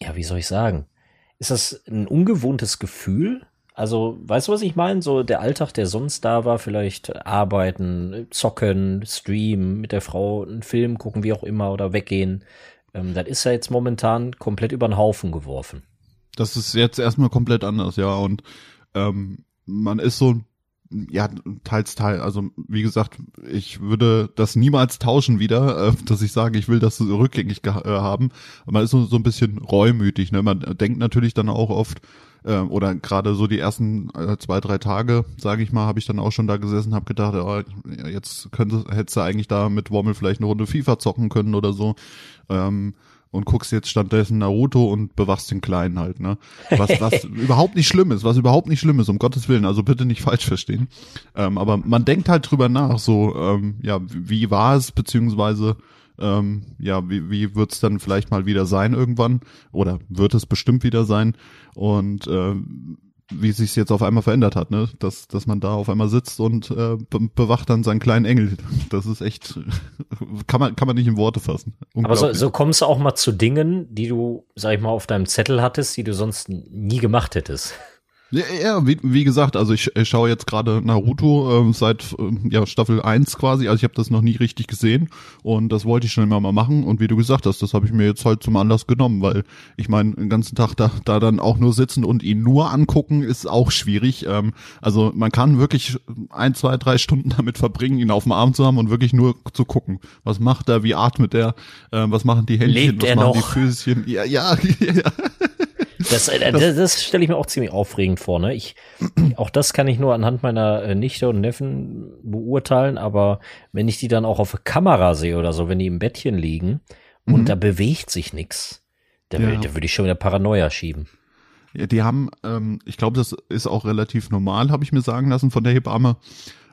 ja, 0.00 0.16
wie 0.16 0.22
soll 0.22 0.38
ich 0.38 0.46
sagen? 0.46 0.86
Ist 1.38 1.50
das 1.50 1.82
ein 1.88 2.06
ungewohntes 2.06 2.78
Gefühl? 2.78 3.42
Also, 3.74 4.18
weißt 4.22 4.48
du, 4.48 4.52
was 4.52 4.62
ich 4.62 4.76
meine? 4.76 5.00
So 5.00 5.22
der 5.22 5.40
Alltag, 5.40 5.72
der 5.72 5.86
sonst 5.86 6.24
da 6.24 6.44
war, 6.44 6.58
vielleicht 6.58 7.24
arbeiten, 7.24 8.26
zocken, 8.30 9.02
streamen, 9.06 9.80
mit 9.80 9.92
der 9.92 10.02
Frau 10.02 10.44
einen 10.44 10.62
Film 10.62 10.98
gucken, 10.98 11.22
wie 11.22 11.32
auch 11.32 11.42
immer, 11.42 11.72
oder 11.72 11.92
weggehen. 11.92 12.44
Ähm, 12.92 13.14
das 13.14 13.26
ist 13.26 13.44
ja 13.44 13.52
jetzt 13.52 13.70
momentan 13.70 14.32
komplett 14.34 14.72
über 14.72 14.86
den 14.86 14.98
Haufen 14.98 15.32
geworfen. 15.32 15.82
Das 16.36 16.56
ist 16.56 16.74
jetzt 16.74 16.98
erstmal 16.98 17.30
komplett 17.30 17.64
anders, 17.64 17.96
ja. 17.96 18.14
Und 18.14 18.42
ähm, 18.94 19.44
man 19.64 19.98
ist 19.98 20.18
so, 20.18 20.40
ja, 20.90 21.28
teils, 21.64 21.94
teil. 21.94 22.20
Also 22.20 22.50
wie 22.68 22.82
gesagt, 22.82 23.18
ich 23.48 23.80
würde 23.80 24.30
das 24.34 24.56
niemals 24.56 24.98
tauschen 24.98 25.38
wieder, 25.38 25.88
äh, 25.88 25.92
dass 26.04 26.22
ich 26.22 26.32
sage, 26.32 26.58
ich 26.58 26.68
will 26.68 26.80
das 26.80 26.96
so 26.96 27.16
rückgängig 27.16 27.64
äh, 27.64 27.70
haben. 27.70 28.30
Man 28.66 28.84
ist 28.84 28.90
so, 28.90 29.04
so 29.04 29.16
ein 29.16 29.22
bisschen 29.22 29.58
reumütig. 29.58 30.32
Ne? 30.32 30.42
Man 30.42 30.60
denkt 30.60 30.98
natürlich 30.98 31.34
dann 31.34 31.48
auch 31.48 31.70
oft, 31.70 32.00
äh, 32.44 32.58
oder 32.58 32.94
gerade 32.94 33.34
so 33.34 33.46
die 33.46 33.58
ersten 33.58 34.10
äh, 34.14 34.36
zwei, 34.38 34.60
drei 34.60 34.78
Tage, 34.78 35.24
sage 35.36 35.62
ich 35.62 35.72
mal, 35.72 35.86
habe 35.86 35.98
ich 35.98 36.06
dann 36.06 36.18
auch 36.18 36.32
schon 36.32 36.46
da 36.46 36.56
gesessen, 36.56 36.94
habe 36.94 37.04
gedacht, 37.04 37.34
ja, 37.34 38.08
jetzt 38.08 38.50
könnte, 38.50 38.84
hättest 38.90 39.16
du 39.16 39.20
eigentlich 39.20 39.48
da 39.48 39.68
mit 39.68 39.90
Wommel 39.90 40.14
vielleicht 40.14 40.40
eine 40.40 40.46
Runde 40.46 40.66
FIFA 40.66 40.98
zocken 40.98 41.28
können 41.28 41.54
oder 41.54 41.72
so. 41.72 41.94
Ähm, 42.48 42.94
und 43.30 43.44
guckst 43.44 43.70
jetzt 43.72 43.88
stattdessen 43.88 44.38
Naruto 44.38 44.84
und 44.84 45.14
bewachst 45.14 45.50
den 45.50 45.60
Kleinen 45.60 45.98
halt, 45.98 46.20
ne? 46.20 46.36
Was, 46.70 47.00
was 47.00 47.24
überhaupt 47.24 47.76
nicht 47.76 47.88
schlimm 47.88 48.10
ist, 48.10 48.24
was 48.24 48.36
überhaupt 48.36 48.68
nicht 48.68 48.80
schlimm 48.80 48.98
ist, 49.00 49.08
um 49.08 49.18
Gottes 49.18 49.48
Willen, 49.48 49.64
also 49.64 49.82
bitte 49.82 50.04
nicht 50.04 50.22
falsch 50.22 50.46
verstehen. 50.46 50.88
Ähm, 51.36 51.56
aber 51.58 51.76
man 51.76 52.04
denkt 52.04 52.28
halt 52.28 52.50
drüber 52.50 52.68
nach, 52.68 52.98
so, 52.98 53.34
ähm, 53.36 53.76
ja, 53.82 54.00
wie, 54.02 54.50
war 54.50 54.76
es, 54.76 54.90
beziehungsweise, 54.90 55.76
ähm, 56.18 56.62
ja, 56.78 57.08
wie, 57.08 57.30
wie 57.30 57.54
wird's 57.54 57.80
dann 57.80 58.00
vielleicht 58.00 58.30
mal 58.30 58.46
wieder 58.46 58.66
sein 58.66 58.94
irgendwann? 58.94 59.40
Oder 59.70 60.00
wird 60.08 60.34
es 60.34 60.46
bestimmt 60.46 60.82
wieder 60.82 61.04
sein? 61.04 61.34
Und 61.74 62.26
ähm, 62.26 62.98
wie 63.30 63.52
sich's 63.52 63.76
jetzt 63.76 63.92
auf 63.92 64.02
einmal 64.02 64.22
verändert 64.22 64.56
hat, 64.56 64.70
ne? 64.70 64.88
Dass, 64.98 65.28
dass 65.28 65.46
man 65.46 65.60
da 65.60 65.72
auf 65.72 65.88
einmal 65.88 66.08
sitzt 66.08 66.40
und 66.40 66.70
äh, 66.70 66.96
be 66.96 67.20
bewacht 67.34 67.70
dann 67.70 67.84
seinen 67.84 68.00
kleinen 68.00 68.24
Engel. 68.24 68.56
Das 68.90 69.06
ist 69.06 69.20
echt, 69.20 69.58
kann 70.46 70.60
man, 70.60 70.76
kann 70.76 70.86
man 70.86 70.96
nicht 70.96 71.06
in 71.06 71.16
Worte 71.16 71.40
fassen. 71.40 71.74
Aber 71.94 72.16
so, 72.16 72.32
so 72.32 72.50
kommst 72.50 72.80
du 72.80 72.86
auch 72.86 72.98
mal 72.98 73.14
zu 73.14 73.32
Dingen, 73.32 73.86
die 73.94 74.08
du, 74.08 74.44
sag 74.54 74.74
ich 74.74 74.80
mal, 74.80 74.90
auf 74.90 75.06
deinem 75.06 75.26
Zettel 75.26 75.62
hattest, 75.62 75.96
die 75.96 76.04
du 76.04 76.12
sonst 76.12 76.48
nie 76.48 76.98
gemacht 76.98 77.34
hättest. 77.34 77.74
Ja, 78.30 78.44
ja 78.62 78.86
wie, 78.86 78.98
wie 79.02 79.24
gesagt, 79.24 79.56
also 79.56 79.72
ich, 79.72 79.94
ich 79.96 80.08
schaue 80.08 80.28
jetzt 80.28 80.46
gerade 80.46 80.80
Naruto 80.84 81.60
ähm, 81.60 81.72
seit 81.72 82.14
ähm, 82.18 82.48
ja, 82.50 82.64
Staffel 82.66 83.02
1 83.02 83.36
quasi, 83.36 83.66
also 83.66 83.76
ich 83.76 83.84
habe 83.84 83.94
das 83.94 84.10
noch 84.10 84.20
nie 84.20 84.36
richtig 84.36 84.68
gesehen 84.68 85.08
und 85.42 85.70
das 85.70 85.84
wollte 85.84 86.06
ich 86.06 86.12
schon 86.12 86.24
immer 86.24 86.40
mal 86.40 86.52
machen 86.52 86.84
und 86.84 87.00
wie 87.00 87.08
du 87.08 87.16
gesagt 87.16 87.46
hast, 87.46 87.60
das 87.60 87.74
habe 87.74 87.86
ich 87.86 87.92
mir 87.92 88.06
jetzt 88.06 88.24
halt 88.24 88.42
zum 88.42 88.56
Anlass 88.56 88.86
genommen, 88.86 89.20
weil 89.20 89.42
ich 89.76 89.88
meine, 89.88 90.12
den 90.14 90.28
ganzen 90.28 90.54
Tag 90.54 90.74
da, 90.74 90.92
da 91.04 91.18
dann 91.18 91.40
auch 91.40 91.58
nur 91.58 91.72
sitzen 91.72 92.04
und 92.04 92.22
ihn 92.22 92.42
nur 92.42 92.70
angucken 92.70 93.22
ist 93.22 93.48
auch 93.48 93.72
schwierig. 93.72 94.26
Ähm, 94.26 94.52
also 94.80 95.12
man 95.14 95.32
kann 95.32 95.58
wirklich 95.58 95.98
ein, 96.30 96.54
zwei, 96.54 96.76
drei 96.76 96.98
Stunden 96.98 97.30
damit 97.36 97.58
verbringen, 97.58 97.98
ihn 97.98 98.12
auf 98.12 98.24
dem 98.24 98.32
Arm 98.32 98.54
zu 98.54 98.64
haben 98.64 98.78
und 98.78 98.90
wirklich 98.90 99.12
nur 99.12 99.34
zu 99.52 99.64
gucken. 99.64 99.98
Was 100.22 100.38
macht 100.38 100.68
er, 100.68 100.84
wie 100.84 100.94
atmet 100.94 101.34
er, 101.34 101.54
äh, 101.90 102.04
was 102.08 102.24
machen 102.24 102.46
die 102.46 102.58
Händchen, 102.58 102.98
Lebt 102.98 103.02
was 103.02 103.14
machen 103.16 103.26
noch? 103.26 103.32
die 103.32 103.42
Füßchen. 103.42 104.04
Ja, 104.06 104.24
ja, 104.24 104.56
ja. 104.80 105.02
Das, 106.10 106.28
äh, 106.28 106.52
das, 106.52 106.76
das 106.76 107.04
stelle 107.04 107.22
ich 107.24 107.28
mir 107.28 107.36
auch 107.36 107.46
ziemlich 107.46 107.72
aufregend 107.72 108.20
vor. 108.20 108.38
Ne? 108.40 108.54
Ich, 108.54 108.74
auch 109.36 109.50
das 109.50 109.72
kann 109.72 109.86
ich 109.88 109.98
nur 109.98 110.14
anhand 110.14 110.42
meiner 110.42 110.82
äh, 110.82 110.94
Nichte 110.94 111.28
und 111.28 111.40
Neffen 111.40 112.12
beurteilen, 112.22 112.96
aber 112.96 113.40
wenn 113.72 113.88
ich 113.88 113.98
die 113.98 114.08
dann 114.08 114.24
auch 114.24 114.38
auf 114.38 114.56
Kamera 114.64 115.14
sehe 115.14 115.36
oder 115.38 115.52
so, 115.52 115.68
wenn 115.68 115.78
die 115.78 115.86
im 115.86 115.98
Bettchen 115.98 116.36
liegen 116.38 116.80
und 117.26 117.42
Mhm. 117.42 117.44
da 117.44 117.54
bewegt 117.54 118.10
sich 118.10 118.32
nix, 118.32 118.82
da, 119.28 119.38
Ja. 119.38 119.74
würde 119.74 119.84
ich 119.84 119.92
schon 119.92 120.06
wieder 120.06 120.14
Paranoia 120.14 120.70
schieben. 120.70 121.06
Ja, 121.74 121.86
die 121.86 122.02
haben, 122.02 122.30
ähm, 122.42 122.78
ich 122.84 122.96
glaube, 122.96 123.16
das 123.18 123.36
ist 123.48 123.66
auch 123.66 123.84
relativ 123.84 124.30
normal, 124.30 124.70
habe 124.70 124.82
ich 124.84 124.92
mir 124.92 125.02
sagen 125.02 125.28
lassen 125.28 125.50
von 125.50 125.62
der 125.62 125.72
Hebamme, 125.72 126.16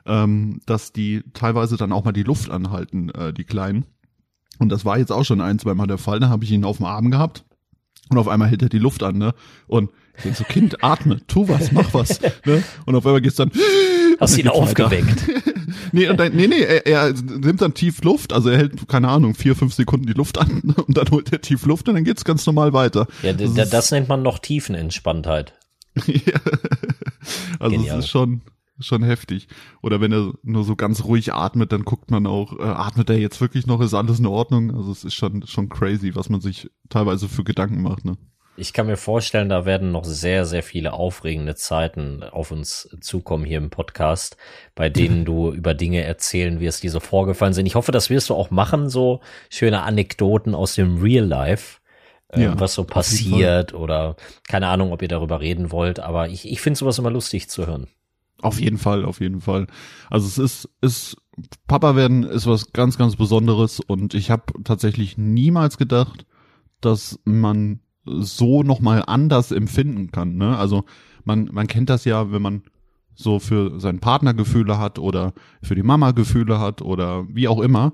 ähm, 0.06 0.60
dass 0.66 0.92
die 0.92 1.22
teilweise 1.34 1.76
dann 1.76 1.92
auch 1.92 2.04
mal 2.04 2.12
die 2.12 2.22
Luft 2.24 2.50
anhalten, 2.50 3.10
äh, 3.10 3.32
die 3.32 3.44
Kleinen. 3.44 3.84
Und 4.58 4.70
das 4.70 4.84
war 4.84 4.98
jetzt 4.98 5.12
auch 5.12 5.24
schon 5.24 5.40
ein, 5.40 5.58
zwei 5.58 5.74
Mal 5.74 5.86
der 5.86 5.98
Fall. 5.98 6.18
Da 6.18 6.30
habe 6.30 6.44
ich 6.44 6.50
ihn 6.50 6.64
auf 6.64 6.78
dem 6.78 6.86
Arm 6.86 7.10
gehabt 7.12 7.44
und 8.10 8.18
auf 8.18 8.28
einmal 8.28 8.48
hält 8.48 8.62
er 8.62 8.68
die 8.68 8.78
Luft 8.78 9.02
an, 9.02 9.18
ne? 9.18 9.34
Und 9.66 9.90
ich 10.16 10.22
denk 10.24 10.36
so, 10.36 10.44
Kind, 10.44 10.82
atme, 10.82 11.20
tu 11.28 11.48
was, 11.48 11.70
mach 11.72 11.94
was. 11.94 12.20
Ne? 12.44 12.62
Und 12.86 12.94
auf 12.96 13.06
einmal 13.06 13.20
geht's 13.20 13.36
dann. 13.36 13.50
Hast 14.18 14.36
ihn 14.36 14.46
dann 14.46 14.54
weiter. 14.54 14.62
aufgeweckt. 14.86 15.24
Nee, 15.92 16.08
und 16.08 16.18
dann, 16.18 16.34
nee, 16.34 16.46
nee, 16.46 16.60
er, 16.62 16.86
er 16.86 17.12
nimmt 17.12 17.60
dann 17.62 17.72
tief 17.74 18.02
Luft, 18.02 18.32
also 18.32 18.48
er 18.50 18.56
hält, 18.58 18.88
keine 18.88 19.08
Ahnung, 19.08 19.34
vier, 19.34 19.54
fünf 19.54 19.72
Sekunden 19.74 20.06
die 20.06 20.12
Luft 20.14 20.36
an 20.38 20.74
und 20.86 20.96
dann 20.96 21.10
holt 21.10 21.30
er 21.32 21.40
tief 21.42 21.64
Luft 21.66 21.88
und 21.88 21.94
dann 21.94 22.04
geht's 22.04 22.24
ganz 22.24 22.44
normal 22.46 22.72
weiter. 22.72 23.06
Ja, 23.22 23.32
d- 23.34 23.48
Das 23.54 23.70
das 23.70 23.90
nennt 23.90 24.08
man 24.08 24.22
noch 24.22 24.38
Tiefenentspanntheit. 24.38 25.54
Ja. 26.06 26.40
Also 27.58 27.76
Genial. 27.76 27.98
es 27.98 28.04
ist 28.06 28.10
schon 28.10 28.40
schon 28.80 29.02
heftig. 29.02 29.48
Oder 29.82 30.00
wenn 30.00 30.12
er 30.12 30.32
nur 30.42 30.64
so 30.64 30.76
ganz 30.76 31.04
ruhig 31.04 31.32
atmet, 31.32 31.72
dann 31.72 31.84
guckt 31.84 32.10
man 32.10 32.26
auch, 32.26 32.58
äh, 32.58 32.62
atmet 32.62 33.10
er 33.10 33.18
jetzt 33.18 33.40
wirklich 33.40 33.66
noch, 33.66 33.80
ist 33.80 33.94
alles 33.94 34.18
in 34.18 34.26
Ordnung? 34.26 34.74
Also 34.74 34.92
es 34.92 35.04
ist 35.04 35.14
schon 35.14 35.46
schon 35.46 35.68
crazy, 35.68 36.14
was 36.14 36.28
man 36.28 36.40
sich 36.40 36.70
teilweise 36.88 37.28
für 37.28 37.44
Gedanken 37.44 37.82
macht, 37.82 38.04
ne? 38.04 38.16
Ich 38.60 38.72
kann 38.72 38.88
mir 38.88 38.96
vorstellen, 38.96 39.48
da 39.48 39.66
werden 39.66 39.92
noch 39.92 40.04
sehr, 40.04 40.44
sehr 40.44 40.64
viele 40.64 40.92
aufregende 40.92 41.54
Zeiten 41.54 42.24
auf 42.24 42.50
uns 42.50 42.88
zukommen 43.00 43.44
hier 43.44 43.58
im 43.58 43.70
Podcast, 43.70 44.36
bei 44.74 44.88
denen 44.88 45.24
du 45.24 45.52
über 45.52 45.74
Dinge 45.74 46.02
erzählen 46.02 46.58
wirst, 46.58 46.82
die 46.82 46.88
so 46.88 46.98
vorgefallen 46.98 47.54
sind. 47.54 47.66
Ich 47.66 47.76
hoffe, 47.76 47.92
das 47.92 48.10
wirst 48.10 48.30
du 48.30 48.34
auch 48.34 48.50
machen, 48.50 48.88
so 48.88 49.20
schöne 49.48 49.82
Anekdoten 49.82 50.56
aus 50.56 50.74
dem 50.74 51.00
Real 51.00 51.24
Life, 51.24 51.78
ähm, 52.32 52.42
Ja, 52.42 52.60
was 52.60 52.74
so 52.74 52.82
passiert 52.82 53.74
oder 53.74 54.16
keine 54.48 54.66
Ahnung, 54.66 54.92
ob 54.92 55.02
ihr 55.02 55.08
darüber 55.08 55.40
reden 55.40 55.70
wollt, 55.70 56.00
aber 56.00 56.28
ich, 56.28 56.50
ich 56.50 56.60
finde 56.60 56.78
sowas 56.78 56.98
immer 56.98 57.10
lustig 57.12 57.48
zu 57.48 57.66
hören. 57.66 57.86
Auf 58.40 58.60
jeden 58.60 58.78
Fall, 58.78 59.04
auf 59.04 59.20
jeden 59.20 59.40
Fall. 59.40 59.66
Also 60.10 60.26
es 60.26 60.38
ist, 60.38 60.68
ist 60.80 61.16
Papa 61.66 61.96
werden 61.96 62.24
ist 62.24 62.46
was 62.46 62.72
ganz, 62.72 62.98
ganz 62.98 63.16
Besonderes 63.16 63.80
und 63.80 64.14
ich 64.14 64.30
habe 64.30 64.44
tatsächlich 64.64 65.18
niemals 65.18 65.78
gedacht, 65.78 66.26
dass 66.80 67.20
man 67.24 67.80
so 68.04 68.62
nochmal 68.62 69.04
anders 69.06 69.52
empfinden 69.52 70.10
kann. 70.10 70.36
Ne? 70.36 70.56
Also 70.56 70.84
man, 71.24 71.48
man 71.52 71.66
kennt 71.66 71.90
das 71.90 72.04
ja, 72.04 72.32
wenn 72.32 72.42
man 72.42 72.62
so 73.14 73.40
für 73.40 73.80
seinen 73.80 73.98
Partner 73.98 74.32
Gefühle 74.32 74.78
hat 74.78 74.98
oder 74.98 75.32
für 75.62 75.74
die 75.74 75.82
Mama 75.82 76.12
Gefühle 76.12 76.60
hat 76.60 76.82
oder 76.82 77.26
wie 77.28 77.48
auch 77.48 77.60
immer. 77.60 77.92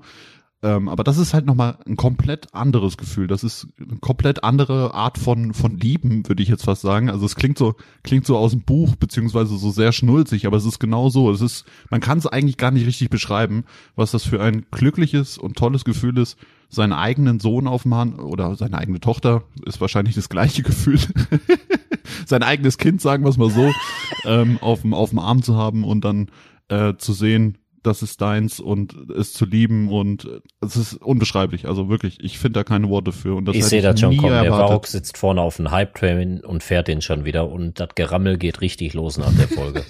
Ähm, 0.63 0.89
aber 0.89 1.03
das 1.03 1.17
ist 1.17 1.33
halt 1.33 1.45
nochmal 1.45 1.77
ein 1.85 1.95
komplett 1.95 2.53
anderes 2.53 2.97
Gefühl. 2.97 3.27
Das 3.27 3.43
ist 3.43 3.67
eine 3.79 3.99
komplett 3.99 4.43
andere 4.43 4.93
Art 4.93 5.17
von, 5.17 5.53
von 5.53 5.77
Lieben, 5.77 6.27
würde 6.27 6.41
ich 6.41 6.49
jetzt 6.49 6.63
fast 6.63 6.81
sagen. 6.81 7.09
Also 7.09 7.25
es 7.25 7.35
klingt 7.35 7.57
so, 7.57 7.75
klingt 8.03 8.25
so 8.25 8.37
aus 8.37 8.51
dem 8.51 8.61
Buch, 8.61 8.95
beziehungsweise 8.95 9.57
so 9.57 9.69
sehr 9.69 9.91
schnulzig, 9.91 10.47
aber 10.47 10.57
es 10.57 10.65
ist 10.65 10.79
genau 10.79 11.09
so. 11.09 11.29
Es 11.29 11.41
ist, 11.41 11.65
man 11.89 12.01
kann 12.01 12.17
es 12.17 12.25
eigentlich 12.25 12.57
gar 12.57 12.71
nicht 12.71 12.87
richtig 12.87 13.09
beschreiben, 13.09 13.65
was 13.95 14.11
das 14.11 14.23
für 14.23 14.41
ein 14.41 14.65
glückliches 14.71 15.37
und 15.37 15.55
tolles 15.57 15.85
Gefühl 15.85 16.17
ist, 16.17 16.37
seinen 16.69 16.93
eigenen 16.93 17.39
Sohn 17.39 17.67
auf 17.67 17.83
dem 17.83 17.93
Hand 17.93 18.19
oder 18.19 18.55
seine 18.55 18.77
eigene 18.77 18.99
Tochter 18.99 19.43
ist 19.65 19.81
wahrscheinlich 19.81 20.15
das 20.15 20.29
gleiche 20.29 20.63
Gefühl. 20.63 20.99
Sein 22.25 22.43
eigenes 22.43 22.77
Kind, 22.77 23.01
sagen 23.01 23.23
wir 23.23 23.29
es 23.29 23.37
mal 23.37 23.49
so, 23.49 23.71
ähm, 24.25 24.57
auf 24.61 24.81
dem, 24.81 24.93
auf 24.93 25.09
dem 25.11 25.19
Arm 25.19 25.43
zu 25.43 25.55
haben 25.55 25.83
und 25.83 26.05
dann 26.05 26.29
äh, 26.69 26.93
zu 26.97 27.13
sehen, 27.13 27.57
das 27.85 28.01
ist 28.01 28.21
deins 28.21 28.59
und 28.59 28.95
es 29.11 29.33
zu 29.33 29.45
lieben 29.45 29.89
und 29.89 30.27
es 30.61 30.75
ist 30.75 30.93
unbeschreiblich. 30.95 31.67
Also 31.67 31.89
wirklich, 31.89 32.23
ich 32.23 32.39
finde 32.39 32.59
da 32.59 32.63
keine 32.63 32.89
Worte 32.89 33.11
für. 33.11 33.35
Und 33.35 33.45
das 33.45 33.55
ich 33.55 33.65
sehe 33.65 33.81
das 33.81 33.99
schon 33.99 34.17
kommen. 34.17 34.31
Der 34.31 34.43
erwartet. 34.43 34.69
Varrock 34.69 34.87
sitzt 34.87 35.17
vorne 35.17 35.41
auf 35.41 35.57
dem 35.57 35.71
Hype-Train 35.71 36.41
und 36.41 36.63
fährt 36.63 36.87
den 36.87 37.01
schon 37.01 37.25
wieder 37.25 37.49
und 37.49 37.79
das 37.79 37.89
Gerammel 37.95 38.37
geht 38.37 38.61
richtig 38.61 38.93
los 38.93 39.17
nach 39.17 39.33
der 39.35 39.47
Folge. 39.47 39.83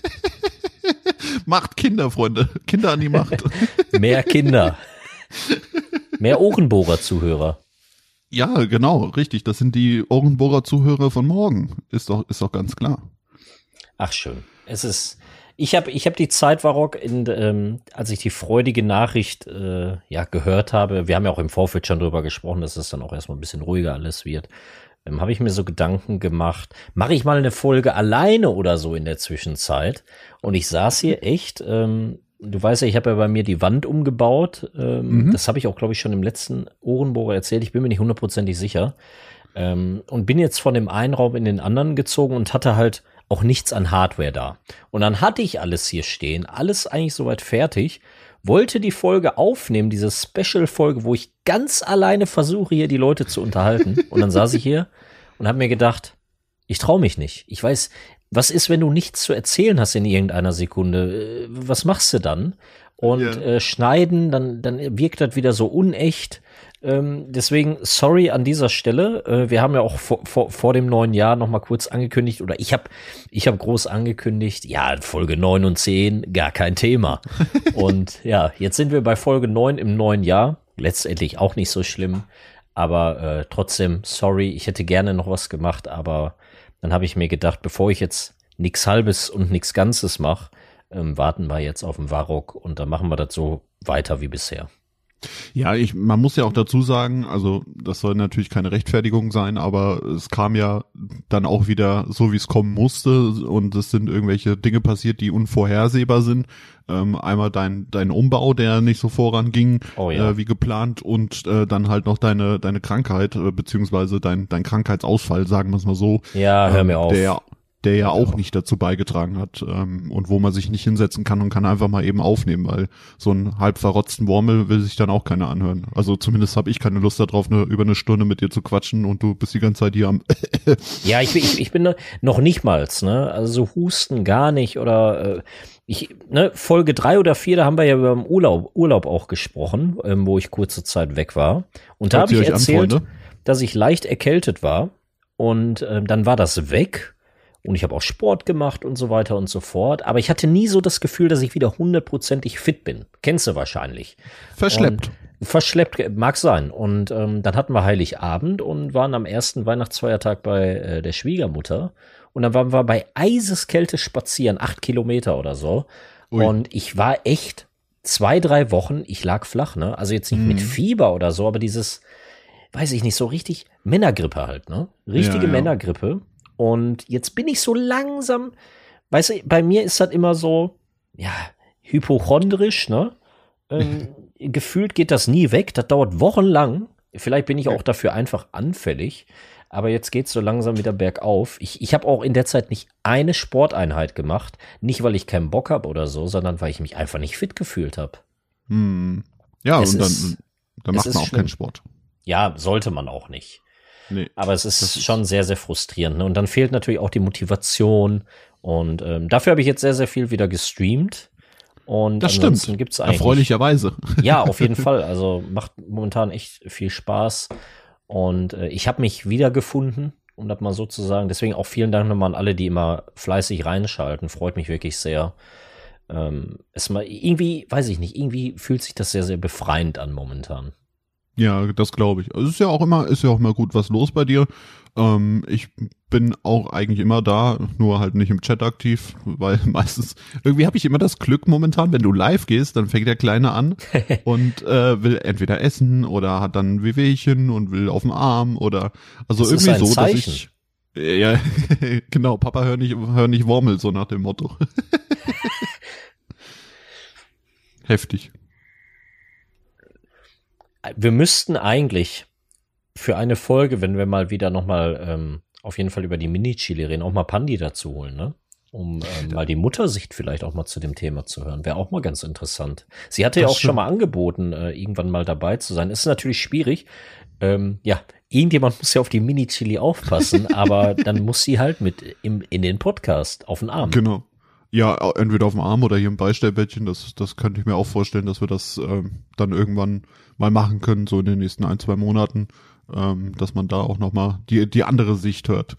Macht 1.45 1.77
Kinder, 1.77 2.11
Freunde. 2.11 2.49
Kinder 2.67 2.91
an 2.91 2.99
die 2.99 3.09
Macht. 3.09 3.43
Mehr 3.99 4.23
Kinder. 4.23 4.77
Mehr 6.19 6.39
Ohrenbohrer-Zuhörer. 6.41 7.59
ja, 8.29 8.65
genau, 8.65 9.05
richtig. 9.05 9.43
Das 9.43 9.57
sind 9.57 9.75
die 9.75 10.03
Ohrenbohrer 10.07 10.63
Zuhörer 10.63 11.11
von 11.11 11.27
morgen. 11.27 11.75
Ist 11.91 12.09
doch, 12.09 12.27
ist 12.29 12.41
doch 12.41 12.51
ganz 12.51 12.75
klar. 12.75 13.01
Ach 13.97 14.11
schön. 14.11 14.43
Es 14.65 14.83
ist. 14.83 15.17
Ich 15.57 15.75
habe 15.75 15.89
ich 15.91 16.05
hab 16.05 16.15
die 16.15 16.27
Zeit, 16.27 16.63
Varrock, 16.63 17.01
in, 17.01 17.25
ähm, 17.29 17.79
als 17.93 18.09
ich 18.09 18.19
die 18.19 18.29
freudige 18.29 18.83
Nachricht 18.83 19.47
äh, 19.47 19.97
ja 20.09 20.25
gehört 20.25 20.73
habe. 20.73 21.07
Wir 21.07 21.15
haben 21.15 21.25
ja 21.25 21.31
auch 21.31 21.39
im 21.39 21.49
Vorfeld 21.49 21.87
schon 21.87 21.99
drüber 21.99 22.23
gesprochen, 22.23 22.61
dass 22.61 22.75
es 22.75 22.89
dann 22.89 23.01
auch 23.01 23.13
erstmal 23.13 23.37
ein 23.37 23.41
bisschen 23.41 23.61
ruhiger 23.61 23.93
alles 23.93 24.25
wird. 24.25 24.49
Ähm, 25.05 25.21
habe 25.21 25.31
ich 25.31 25.39
mir 25.39 25.51
so 25.51 25.63
Gedanken 25.63 26.19
gemacht, 26.19 26.73
mache 26.93 27.13
ich 27.13 27.23
mal 27.23 27.37
eine 27.37 27.51
Folge 27.51 27.93
alleine 27.95 28.49
oder 28.49 28.77
so 28.77 28.95
in 28.95 29.05
der 29.05 29.17
Zwischenzeit. 29.17 30.03
Und 30.41 30.55
ich 30.55 30.67
saß 30.67 30.99
hier 30.99 31.23
echt. 31.23 31.63
Ähm, 31.65 32.19
du 32.39 32.61
weißt 32.61 32.81
ja, 32.81 32.87
ich 32.87 32.95
habe 32.97 33.11
ja 33.11 33.15
bei 33.15 33.27
mir 33.29 33.43
die 33.43 33.61
Wand 33.61 33.85
umgebaut. 33.85 34.69
Ähm, 34.77 35.25
Mhm. 35.25 35.31
Das 35.31 35.47
habe 35.47 35.57
ich 35.57 35.67
auch, 35.67 35.75
glaube 35.75 35.93
ich, 35.93 35.99
schon 35.99 36.11
im 36.13 36.23
letzten 36.23 36.65
Ohrenbohrer 36.81 37.35
erzählt. 37.35 37.63
Ich 37.63 37.71
bin 37.71 37.81
mir 37.81 37.89
nicht 37.89 37.99
hundertprozentig 37.99 38.57
sicher. 38.57 38.95
Ähm, 39.55 40.03
und 40.09 40.25
bin 40.25 40.37
jetzt 40.37 40.59
von 40.59 40.73
dem 40.73 40.89
einen 40.89 41.13
Raum 41.13 41.35
in 41.37 41.45
den 41.45 41.61
anderen 41.61 41.95
gezogen 41.95 42.35
und 42.35 42.53
hatte 42.53 42.75
halt 42.75 43.03
auch 43.29 43.43
nichts 43.43 43.73
an 43.73 43.91
Hardware 43.91 44.31
da. 44.31 44.57
Und 44.91 45.01
dann 45.01 45.21
hatte 45.21 45.41
ich 45.41 45.59
alles 45.59 45.87
hier 45.87 46.03
stehen, 46.03 46.45
alles 46.45 46.87
eigentlich 46.87 47.13
soweit 47.15 47.41
fertig, 47.41 48.01
wollte 48.43 48.79
die 48.79 48.91
Folge 48.91 49.37
aufnehmen, 49.37 49.89
diese 49.89 50.11
Special-Folge, 50.11 51.03
wo 51.03 51.15
ich 51.15 51.31
ganz 51.45 51.81
alleine 51.81 52.27
versuche, 52.27 52.75
hier 52.75 52.87
die 52.87 52.97
Leute 52.97 53.25
zu 53.25 53.41
unterhalten. 53.41 53.97
Und 54.09 54.21
dann 54.21 54.29
saß 54.31 54.53
ich 54.53 54.61
hier 54.63 54.87
und 55.39 55.47
habe 55.47 55.57
mir 55.57 55.69
gedacht, 55.69 56.15
ich 56.67 56.77
traue 56.77 56.99
mich 56.99 57.17
nicht. 57.17 57.45
Ich 57.47 57.63
weiß, 57.63 57.89
was 58.31 58.51
ist, 58.51 58.69
wenn 58.69 58.79
du 58.81 58.91
nichts 58.91 59.21
zu 59.23 59.33
erzählen 59.33 59.79
hast 59.79 59.95
in 59.95 60.05
irgendeiner 60.05 60.53
Sekunde? 60.53 61.45
Äh, 61.45 61.47
Was 61.49 61.85
machst 61.85 62.13
du 62.13 62.19
dann? 62.19 62.55
Und 62.97 63.21
Ja. 63.21 63.31
äh, 63.41 63.59
schneiden, 63.59 64.29
dann, 64.31 64.61
dann 64.61 64.97
wirkt 64.97 65.21
das 65.21 65.35
wieder 65.35 65.53
so 65.53 65.65
unecht. 65.67 66.41
Ähm, 66.85 67.25
deswegen, 67.29 67.77
sorry 67.81 68.29
an 68.29 68.43
dieser 68.43 68.69
Stelle. 68.69 69.25
Äh, 69.25 69.49
wir 69.49 69.61
haben 69.61 69.73
ja 69.73 69.81
auch 69.81 69.97
vor, 69.97 70.19
vor, 70.25 70.51
vor 70.51 70.73
dem 70.73 70.85
neuen 70.85 71.13
Jahr 71.15 71.35
noch 71.35 71.47
mal 71.47 71.59
kurz 71.59 71.87
angekündigt, 71.87 72.41
oder 72.41 72.59
ich 72.59 72.73
habe 72.73 72.83
ich 73.31 73.47
hab 73.47 73.57
groß 73.57 73.87
angekündigt, 73.87 74.65
ja, 74.65 74.95
Folge 75.01 75.35
9 75.35 75.65
und 75.65 75.79
10, 75.79 76.31
gar 76.31 76.51
kein 76.51 76.75
Thema. 76.75 77.21
und 77.73 78.23
ja, 78.23 78.51
jetzt 78.59 78.77
sind 78.77 78.91
wir 78.91 79.01
bei 79.01 79.15
Folge 79.15 79.47
9 79.47 79.79
im 79.79 79.97
neuen 79.97 80.23
Jahr. 80.23 80.57
Letztendlich 80.77 81.39
auch 81.39 81.55
nicht 81.55 81.71
so 81.71 81.81
schlimm. 81.81 82.23
Aber 82.75 83.21
äh, 83.21 83.45
trotzdem, 83.49 84.01
sorry, 84.03 84.51
ich 84.51 84.67
hätte 84.67 84.83
gerne 84.83 85.13
noch 85.13 85.29
was 85.29 85.49
gemacht, 85.49 85.87
aber 85.87 86.35
dann 86.81 86.93
habe 86.93 87.05
ich 87.05 87.15
mir 87.15 87.29
gedacht, 87.29 87.61
bevor 87.61 87.89
ich 87.89 87.99
jetzt 87.99 88.35
nix 88.57 88.85
Halbes 88.85 89.29
und 89.29 89.49
nix 89.49 89.73
Ganzes 89.73 90.19
mache, 90.19 90.51
ähm, 90.91 91.17
warten 91.17 91.47
wir 91.47 91.59
jetzt 91.59 91.83
auf 91.83 91.95
den 91.95 92.11
Varrock 92.11 92.53
und 92.53 92.77
dann 92.77 92.89
machen 92.89 93.09
wir 93.09 93.15
das 93.15 93.33
so 93.33 93.61
weiter 93.83 94.21
wie 94.21 94.27
bisher. 94.27 94.69
Ja, 95.53 95.73
ich, 95.75 95.93
man 95.93 96.21
muss 96.21 96.35
ja 96.35 96.43
auch 96.43 96.53
dazu 96.53 96.81
sagen, 96.81 97.25
also 97.25 97.63
das 97.65 97.99
soll 97.99 98.15
natürlich 98.15 98.49
keine 98.49 98.71
Rechtfertigung 98.71 99.31
sein, 99.31 99.57
aber 99.57 100.03
es 100.03 100.29
kam 100.29 100.55
ja 100.55 100.83
dann 101.29 101.45
auch 101.45 101.67
wieder 101.67 102.05
so, 102.09 102.31
wie 102.31 102.37
es 102.37 102.47
kommen 102.47 102.73
musste 102.73 103.29
und 103.29 103.73
es 103.75 103.91
sind 103.91 104.09
irgendwelche 104.09 104.57
Dinge 104.57 104.81
passiert, 104.81 105.21
die 105.21 105.31
unvorhersehbar 105.31 106.21
sind. 106.21 106.47
Ähm, 106.87 107.15
einmal 107.15 107.49
dein 107.49 107.87
dein 107.89 108.11
Umbau, 108.11 108.53
der 108.53 108.81
nicht 108.81 108.99
so 108.99 109.09
voranging 109.09 109.79
Oh 109.95 110.11
ja. 110.11 110.29
äh, 110.29 110.37
wie 110.37 110.45
geplant 110.45 111.01
und 111.01 111.47
äh, 111.47 111.65
dann 111.65 111.87
halt 111.87 112.05
noch 112.05 112.19
deine 112.19 112.59
deine 112.59 112.79
Krankheit 112.79 113.35
äh, 113.35 113.51
beziehungsweise 113.51 114.19
dein 114.19 114.47
dein 114.49 114.61
Krankheitsausfall, 114.61 115.47
sagen 115.47 115.71
wir 115.71 115.77
es 115.77 115.85
mal 115.85 115.95
so. 115.95 116.21
Ja, 116.35 116.69
hör 116.69 116.81
ähm, 116.81 116.87
mir 116.87 116.99
auf. 116.99 117.11
Der 117.11 117.41
der 117.85 117.95
ja 117.95 118.09
auch 118.09 118.35
nicht 118.35 118.55
dazu 118.55 118.77
beigetragen 118.77 119.37
hat 119.37 119.63
ähm, 119.67 120.11
und 120.11 120.27
wo 120.29 120.39
man 120.39 120.51
sich 120.51 120.69
nicht 120.69 120.83
hinsetzen 120.83 121.23
kann 121.23 121.41
und 121.41 121.49
kann 121.49 121.65
einfach 121.65 121.87
mal 121.87 122.03
eben 122.03 122.19
aufnehmen, 122.21 122.65
weil 122.67 122.87
so 123.17 123.31
einen 123.31 123.57
halb 123.59 123.77
verrotzten 123.77 124.27
Wormel 124.27 124.67
will 124.69 124.81
sich 124.81 124.95
dann 124.95 125.09
auch 125.09 125.23
keiner 125.23 125.49
anhören. 125.49 125.87
Also 125.95 126.15
zumindest 126.17 126.57
habe 126.57 126.69
ich 126.69 126.79
keine 126.79 126.99
Lust 126.99 127.19
darauf, 127.19 127.49
eine, 127.49 127.61
über 127.63 127.83
eine 127.83 127.95
Stunde 127.95 128.25
mit 128.25 128.41
dir 128.41 128.49
zu 128.49 128.61
quatschen 128.61 129.05
und 129.05 129.23
du 129.23 129.35
bist 129.35 129.53
die 129.53 129.59
ganze 129.59 129.79
Zeit 129.79 129.93
hier 129.95 130.07
am 130.09 130.21
Ja, 131.03 131.21
ich, 131.21 131.33
bin- 131.33 131.43
ich, 131.43 131.59
ich 131.61 131.71
bin 131.71 131.93
noch 132.21 132.39
nicht 132.39 132.63
mal, 132.63 132.87
ne? 133.01 133.31
Also 133.31 133.53
so 133.65 133.75
Husten 133.75 134.23
gar 134.23 134.51
nicht 134.51 134.79
oder 134.79 135.37
äh, 135.37 135.41
ich, 135.85 136.09
ne, 136.29 136.51
Folge 136.55 136.93
drei 136.95 137.19
oder 137.19 137.35
vier, 137.35 137.57
da 137.57 137.65
haben 137.65 137.77
wir 137.77 137.83
ja 137.85 137.95
über 137.95 138.15
den 138.15 138.25
Urlaub, 138.27 138.71
Urlaub 138.73 139.05
auch 139.05 139.27
gesprochen, 139.27 139.97
ähm, 140.03 140.25
wo 140.25 140.37
ich 140.37 140.49
kurze 140.49 140.83
Zeit 140.83 141.15
weg 141.15 141.35
war. 141.35 141.65
Und 141.99 142.13
da 142.13 142.19
Hört 142.19 142.29
habe 142.29 142.35
sie 142.37 142.41
ich 142.41 142.47
an, 142.47 142.53
erzählt, 142.53 142.91
Freunde? 142.91 143.07
dass 143.43 143.61
ich 143.61 143.73
leicht 143.75 144.05
erkältet 144.05 144.63
war 144.63 144.89
und 145.37 145.85
ähm, 145.87 146.07
dann 146.07 146.25
war 146.25 146.35
das 146.35 146.71
weg. 146.71 147.14
Und 147.67 147.75
ich 147.75 147.83
habe 147.83 147.95
auch 147.95 148.01
Sport 148.01 148.45
gemacht 148.45 148.85
und 148.85 148.95
so 148.97 149.09
weiter 149.09 149.35
und 149.37 149.49
so 149.49 149.59
fort. 149.59 150.05
Aber 150.05 150.19
ich 150.19 150.29
hatte 150.29 150.47
nie 150.47 150.67
so 150.67 150.81
das 150.81 150.99
Gefühl, 150.99 151.27
dass 151.27 151.41
ich 151.41 151.55
wieder 151.55 151.77
hundertprozentig 151.77 152.59
fit 152.59 152.83
bin. 152.83 153.05
Kennst 153.21 153.47
du 153.47 153.55
wahrscheinlich. 153.55 154.17
verschleppt. 154.55 155.11
Und 155.39 155.47
verschleppt, 155.47 156.15
mag 156.15 156.37
sein. 156.37 156.71
Und 156.71 157.11
ähm, 157.11 157.41
dann 157.41 157.55
hatten 157.55 157.73
wir 157.73 157.83
Heiligabend 157.83 158.61
und 158.61 158.93
waren 158.93 159.13
am 159.13 159.25
ersten 159.25 159.65
Weihnachtsfeiertag 159.65 160.43
bei 160.43 160.75
äh, 160.75 161.01
der 161.01 161.11
Schwiegermutter. 161.11 161.91
Und 162.33 162.41
dann 162.43 162.53
waren 162.53 162.71
wir 162.73 162.83
bei 162.83 163.05
Eiseskälte 163.13 163.97
spazieren, 163.97 164.59
acht 164.59 164.81
Kilometer 164.81 165.37
oder 165.37 165.55
so. 165.55 165.85
Ui. 166.31 166.45
Und 166.45 166.73
ich 166.73 166.97
war 166.97 167.19
echt 167.23 167.67
zwei, 168.03 168.39
drei 168.39 168.71
Wochen, 168.71 169.03
ich 169.07 169.23
lag 169.23 169.45
flach, 169.45 169.75
ne? 169.75 169.97
Also 169.97 170.13
jetzt 170.13 170.31
nicht 170.31 170.41
mit 170.41 170.57
Mhm. 170.57 170.61
Fieber 170.61 171.13
oder 171.13 171.31
so, 171.31 171.47
aber 171.47 171.59
dieses, 171.59 172.01
weiß 172.73 172.91
ich 172.91 173.03
nicht, 173.03 173.15
so 173.15 173.25
richtig 173.25 173.65
Männergrippe 173.83 174.45
halt, 174.47 174.69
ne? 174.69 174.87
Richtige 175.07 175.37
Ja, 175.37 175.43
ja. 175.45 175.51
Männergrippe. 175.51 176.21
Und 176.57 177.07
jetzt 177.09 177.35
bin 177.35 177.47
ich 177.47 177.59
so 177.61 177.73
langsam, 177.73 178.51
weißt 179.11 179.29
du, 179.31 179.39
bei 179.45 179.61
mir 179.63 179.83
ist 179.83 179.99
das 179.99 180.09
immer 180.11 180.35
so, 180.35 180.77
ja, 181.15 181.31
hypochondrisch, 181.81 182.89
ne? 182.89 183.15
Ähm, 183.69 184.09
gefühlt 184.39 184.95
geht 184.95 185.11
das 185.11 185.27
nie 185.27 185.51
weg, 185.51 185.73
das 185.73 185.87
dauert 185.87 186.19
wochenlang. 186.19 186.87
Vielleicht 187.15 187.45
bin 187.47 187.57
ich 187.57 187.69
auch 187.69 187.81
dafür 187.81 188.13
einfach 188.13 188.47
anfällig, 188.51 189.25
aber 189.69 189.89
jetzt 189.89 190.11
geht's 190.11 190.33
so 190.33 190.41
langsam 190.41 190.77
wieder 190.77 190.91
bergauf. 190.91 191.57
Ich, 191.61 191.81
ich 191.81 191.93
habe 191.93 192.05
auch 192.07 192.21
in 192.23 192.33
der 192.33 192.45
Zeit 192.45 192.69
nicht 192.69 192.89
eine 193.03 193.33
Sporteinheit 193.33 194.15
gemacht, 194.15 194.57
nicht 194.81 195.01
weil 195.01 195.15
ich 195.15 195.25
keinen 195.25 195.49
Bock 195.49 195.69
habe 195.69 195.87
oder 195.87 196.07
so, 196.07 196.27
sondern 196.27 196.59
weil 196.59 196.71
ich 196.71 196.81
mich 196.81 196.97
einfach 196.97 197.19
nicht 197.19 197.37
fit 197.37 197.55
gefühlt 197.55 197.97
habe. 197.97 198.19
Hm. 198.67 199.23
Ja, 199.63 199.81
Es 199.81 199.93
und 199.93 199.99
dann, 199.99 200.07
ist- 200.07 200.37
dann 200.83 200.95
es 200.95 201.05
macht 201.05 201.13
man 201.13 201.23
auch 201.23 201.27
schlimm. 201.27 201.37
keinen 201.39 201.47
Sport. 201.47 201.81
Ja, 202.25 202.53
sollte 202.57 202.91
man 202.91 203.07
auch 203.07 203.29
nicht. 203.29 203.61
Nee. 204.09 204.29
Aber 204.35 204.53
es 204.53 204.65
ist, 204.65 205.03
schon 205.03 205.25
sehr, 205.25 205.43
sehr 205.43 205.57
frustrierend. 205.57 206.17
Ne? 206.17 206.25
Und 206.25 206.35
dann 206.35 206.47
fehlt 206.47 206.71
natürlich 206.71 206.99
auch 206.99 207.09
die 207.09 207.19
Motivation. 207.19 208.23
Und 208.61 209.01
ähm, 209.01 209.29
dafür 209.29 209.51
habe 209.51 209.61
ich 209.61 209.67
jetzt 209.67 209.81
sehr, 209.81 209.93
sehr 209.93 210.07
viel 210.07 210.31
wieder 210.31 210.47
gestreamt. 210.47 211.29
Und 211.85 212.21
Das 212.21 212.33
stimmt. 212.33 212.77
gibt's 212.77 212.99
eigentlich. 212.99 213.19
Erfreulicherweise. 213.19 213.93
Ja, 214.21 214.41
auf 214.47 214.59
jeden 214.59 214.75
Fall. 214.75 215.03
Also 215.03 215.43
macht 215.49 215.71
momentan 215.77 216.31
echt 216.31 216.71
viel 216.71 216.89
Spaß. 216.89 217.49
Und 218.07 218.53
äh, 218.53 218.67
ich 218.67 218.87
habe 218.87 219.01
mich 219.01 219.29
wiedergefunden, 219.29 220.13
um 220.35 220.47
das 220.47 220.61
mal 220.61 220.73
so 220.73 220.85
zu 220.85 221.01
sagen. 221.01 221.27
Deswegen 221.27 221.53
auch 221.53 221.65
vielen 221.65 221.91
Dank 221.91 222.07
nochmal 222.09 222.29
an 222.29 222.35
alle, 222.35 222.55
die 222.55 222.65
immer 222.65 223.03
fleißig 223.15 223.65
reinschalten. 223.65 224.29
Freut 224.29 224.55
mich 224.55 224.67
wirklich 224.67 224.97
sehr. 224.97 225.33
Ähm, 226.09 226.59
es 226.71 226.89
mal 226.89 227.03
irgendwie, 227.03 227.65
weiß 227.69 227.87
ich 227.89 227.99
nicht, 227.99 228.15
irgendwie 228.15 228.53
fühlt 228.57 228.83
sich 228.83 228.93
das 228.93 229.11
sehr, 229.11 229.23
sehr 229.23 229.37
befreiend 229.37 229.97
an 229.97 230.11
momentan. 230.11 230.73
Ja, 231.37 231.65
das 231.73 231.91
glaube 231.91 232.21
ich. 232.21 232.33
Also 232.33 232.47
Es 232.47 232.53
ist 232.53 232.59
ja 232.59 232.67
auch 232.67 232.81
immer, 232.81 233.07
ist 233.07 233.23
ja 233.23 233.29
auch 233.29 233.39
immer 233.39 233.53
gut 233.53 233.73
was 233.73 233.89
los 233.89 234.11
bei 234.11 234.25
dir. 234.25 234.47
Ähm, 234.97 235.43
ich 235.47 235.67
bin 236.09 236.33
auch 236.43 236.69
eigentlich 236.71 236.99
immer 236.99 237.21
da, 237.21 237.57
nur 237.77 237.99
halt 237.99 238.15
nicht 238.15 238.29
im 238.29 238.39
Chat 238.41 238.63
aktiv, 238.63 239.15
weil 239.25 239.59
meistens 239.65 240.15
irgendwie 240.43 240.65
habe 240.65 240.77
ich 240.77 240.85
immer 240.85 240.97
das 240.97 241.19
Glück 241.19 241.47
momentan, 241.47 241.91
wenn 241.91 242.01
du 242.01 242.13
live 242.13 242.45
gehst, 242.45 242.75
dann 242.77 242.87
fängt 242.87 243.07
der 243.07 243.17
Kleine 243.17 243.51
an 243.51 243.75
und 244.23 244.61
äh, 244.63 245.03
will 245.03 245.17
entweder 245.17 245.61
essen 245.61 246.05
oder 246.05 246.39
hat 246.39 246.55
dann 246.55 246.75
ein 246.75 246.83
Wehwehchen 246.83 247.49
und 247.49 247.71
will 247.71 247.89
auf 247.89 248.03
den 248.03 248.11
Arm 248.11 248.57
oder 248.57 248.91
also 249.27 249.43
Das 249.43 249.51
irgendwie 249.51 249.79
so, 249.79 249.85
dass 249.85 249.93
Zeichen. 249.93 250.31
ich 250.33 250.49
ja, 250.97 251.37
genau, 252.09 252.37
Papa 252.37 252.63
hör 252.63 252.77
nicht, 252.77 252.95
hör 252.95 253.27
nicht 253.27 253.45
Wormel, 253.47 253.81
so 253.81 253.91
nach 253.91 254.05
dem 254.05 254.21
Motto. 254.21 254.55
Heftig. 257.83 258.31
Wir 260.95 261.11
müssten 261.11 261.57
eigentlich 261.57 262.25
für 262.95 263.17
eine 263.17 263.35
Folge, 263.35 263.81
wenn 263.81 263.97
wir 263.97 264.05
mal 264.05 264.29
wieder 264.29 264.49
nochmal 264.49 265.05
ähm, 265.07 265.41
auf 265.63 265.77
jeden 265.77 265.89
Fall 265.89 266.03
über 266.03 266.17
die 266.17 266.27
Mini-Chili 266.27 266.85
reden, 266.85 267.01
auch 267.01 267.11
mal 267.11 267.23
Pandi 267.23 267.57
dazu 267.57 267.93
holen, 267.93 268.15
ne? 268.15 268.35
Um 268.71 269.01
ähm, 269.21 269.29
mal 269.33 269.45
die 269.45 269.55
Muttersicht 269.55 270.13
vielleicht 270.13 270.43
auch 270.43 270.53
mal 270.53 270.65
zu 270.65 270.81
dem 270.81 270.95
Thema 270.95 271.25
zu 271.25 271.45
hören. 271.45 271.63
Wäre 271.63 271.77
auch 271.77 271.91
mal 271.91 272.01
ganz 272.01 272.23
interessant. 272.23 272.85
Sie 273.09 273.25
hatte 273.25 273.39
ja 273.39 273.47
Das 273.47 273.55
auch 273.55 273.59
schon 273.59 273.75
mal 273.75 273.87
angeboten, 273.87 274.51
äh, 274.51 274.71
irgendwann 274.71 275.09
mal 275.09 275.23
dabei 275.23 275.57
zu 275.57 275.73
sein. 275.73 275.89
Ist 275.89 276.05
natürlich 276.05 276.41
schwierig. 276.41 276.85
Ähm, 277.39 277.79
ja, 277.83 278.01
irgendjemand 278.27 278.77
muss 278.79 278.93
ja 278.93 279.01
auf 279.01 279.07
die 279.07 279.21
Mini-Chili 279.21 279.77
aufpassen, 279.77 280.53
aber 280.53 280.93
dann 281.05 281.23
muss 281.23 281.43
sie 281.43 281.57
halt 281.57 281.79
mit 281.79 282.03
im, 282.21 282.43
in 282.49 282.61
den 282.61 282.77
Podcast 282.77 283.47
auf 283.47 283.59
den 283.59 283.69
Arm. 283.69 283.91
Genau. 283.91 284.23
Ja, 284.75 284.93
entweder 285.15 285.45
auf 285.45 285.53
dem 285.53 285.61
Arm 285.61 285.83
oder 285.83 285.95
hier 285.95 286.09
im 286.09 286.17
Beistellbettchen. 286.17 286.85
Das, 286.85 287.15
das 287.15 287.37
könnte 287.37 287.61
ich 287.61 287.65
mir 287.65 287.75
auch 287.75 287.85
vorstellen, 287.85 288.25
dass 288.25 288.41
wir 288.41 288.47
das 288.49 288.77
ähm, 288.77 289.23
dann 289.37 289.53
irgendwann 289.53 290.01
mal 290.37 290.51
machen 290.51 290.81
können, 290.81 291.07
so 291.07 291.17
in 291.21 291.25
den 291.25 291.39
nächsten 291.39 291.63
ein, 291.63 291.79
zwei 291.79 291.95
Monaten, 291.95 292.49
ähm, 292.93 293.31
dass 293.37 293.55
man 293.55 293.69
da 293.69 293.77
auch 293.77 293.99
nochmal 293.99 294.39
die, 294.49 294.69
die 294.69 294.83
andere 294.83 295.15
Sicht 295.15 295.47
hört. 295.47 295.77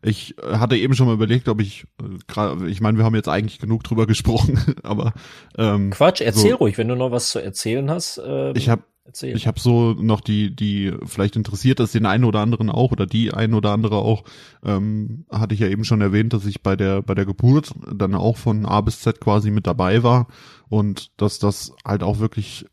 Ich 0.00 0.38
äh, 0.38 0.58
hatte 0.58 0.76
eben 0.76 0.94
schon 0.94 1.08
mal 1.08 1.14
überlegt, 1.14 1.48
ob 1.48 1.60
ich, 1.60 1.86
äh, 2.00 2.18
gerade, 2.28 2.68
ich 2.68 2.80
meine, 2.80 2.98
wir 2.98 3.04
haben 3.04 3.16
jetzt 3.16 3.28
eigentlich 3.28 3.58
genug 3.58 3.82
drüber 3.82 4.06
gesprochen, 4.06 4.76
aber 4.84 5.12
ähm, 5.58 5.90
Quatsch, 5.90 6.20
erzähl 6.20 6.52
so, 6.52 6.58
ruhig, 6.58 6.78
wenn 6.78 6.86
du 6.86 6.94
noch 6.94 7.10
was 7.10 7.30
zu 7.30 7.40
erzählen 7.40 7.90
hast. 7.90 8.22
Ähm, 8.24 8.52
ich 8.54 8.68
habe 8.68 8.84
erzähl. 9.06 9.36
ich 9.36 9.46
habe 9.46 9.60
so 9.60 9.92
noch 9.92 10.20
die, 10.20 10.54
die, 10.54 10.92
vielleicht 11.04 11.36
interessiert 11.36 11.80
das 11.80 11.92
den 11.92 12.06
einen 12.06 12.24
oder 12.24 12.40
anderen 12.40 12.70
auch 12.70 12.92
oder 12.92 13.06
die 13.06 13.32
einen 13.32 13.54
oder 13.54 13.72
andere 13.72 13.96
auch, 13.96 14.24
ähm, 14.64 15.24
hatte 15.30 15.54
ich 15.54 15.60
ja 15.60 15.68
eben 15.68 15.84
schon 15.84 16.00
erwähnt, 16.00 16.32
dass 16.32 16.46
ich 16.46 16.62
bei 16.62 16.76
der, 16.76 17.02
bei 17.02 17.14
der 17.14 17.26
Geburt 17.26 17.72
dann 17.94 18.14
auch 18.14 18.36
von 18.36 18.66
A 18.66 18.80
bis 18.80 19.00
Z 19.00 19.20
quasi 19.20 19.50
mit 19.50 19.66
dabei 19.66 20.02
war 20.02 20.28
und 20.68 21.10
dass 21.20 21.38
das 21.38 21.72
halt 21.84 22.02
auch 22.02 22.18
wirklich 22.18 22.66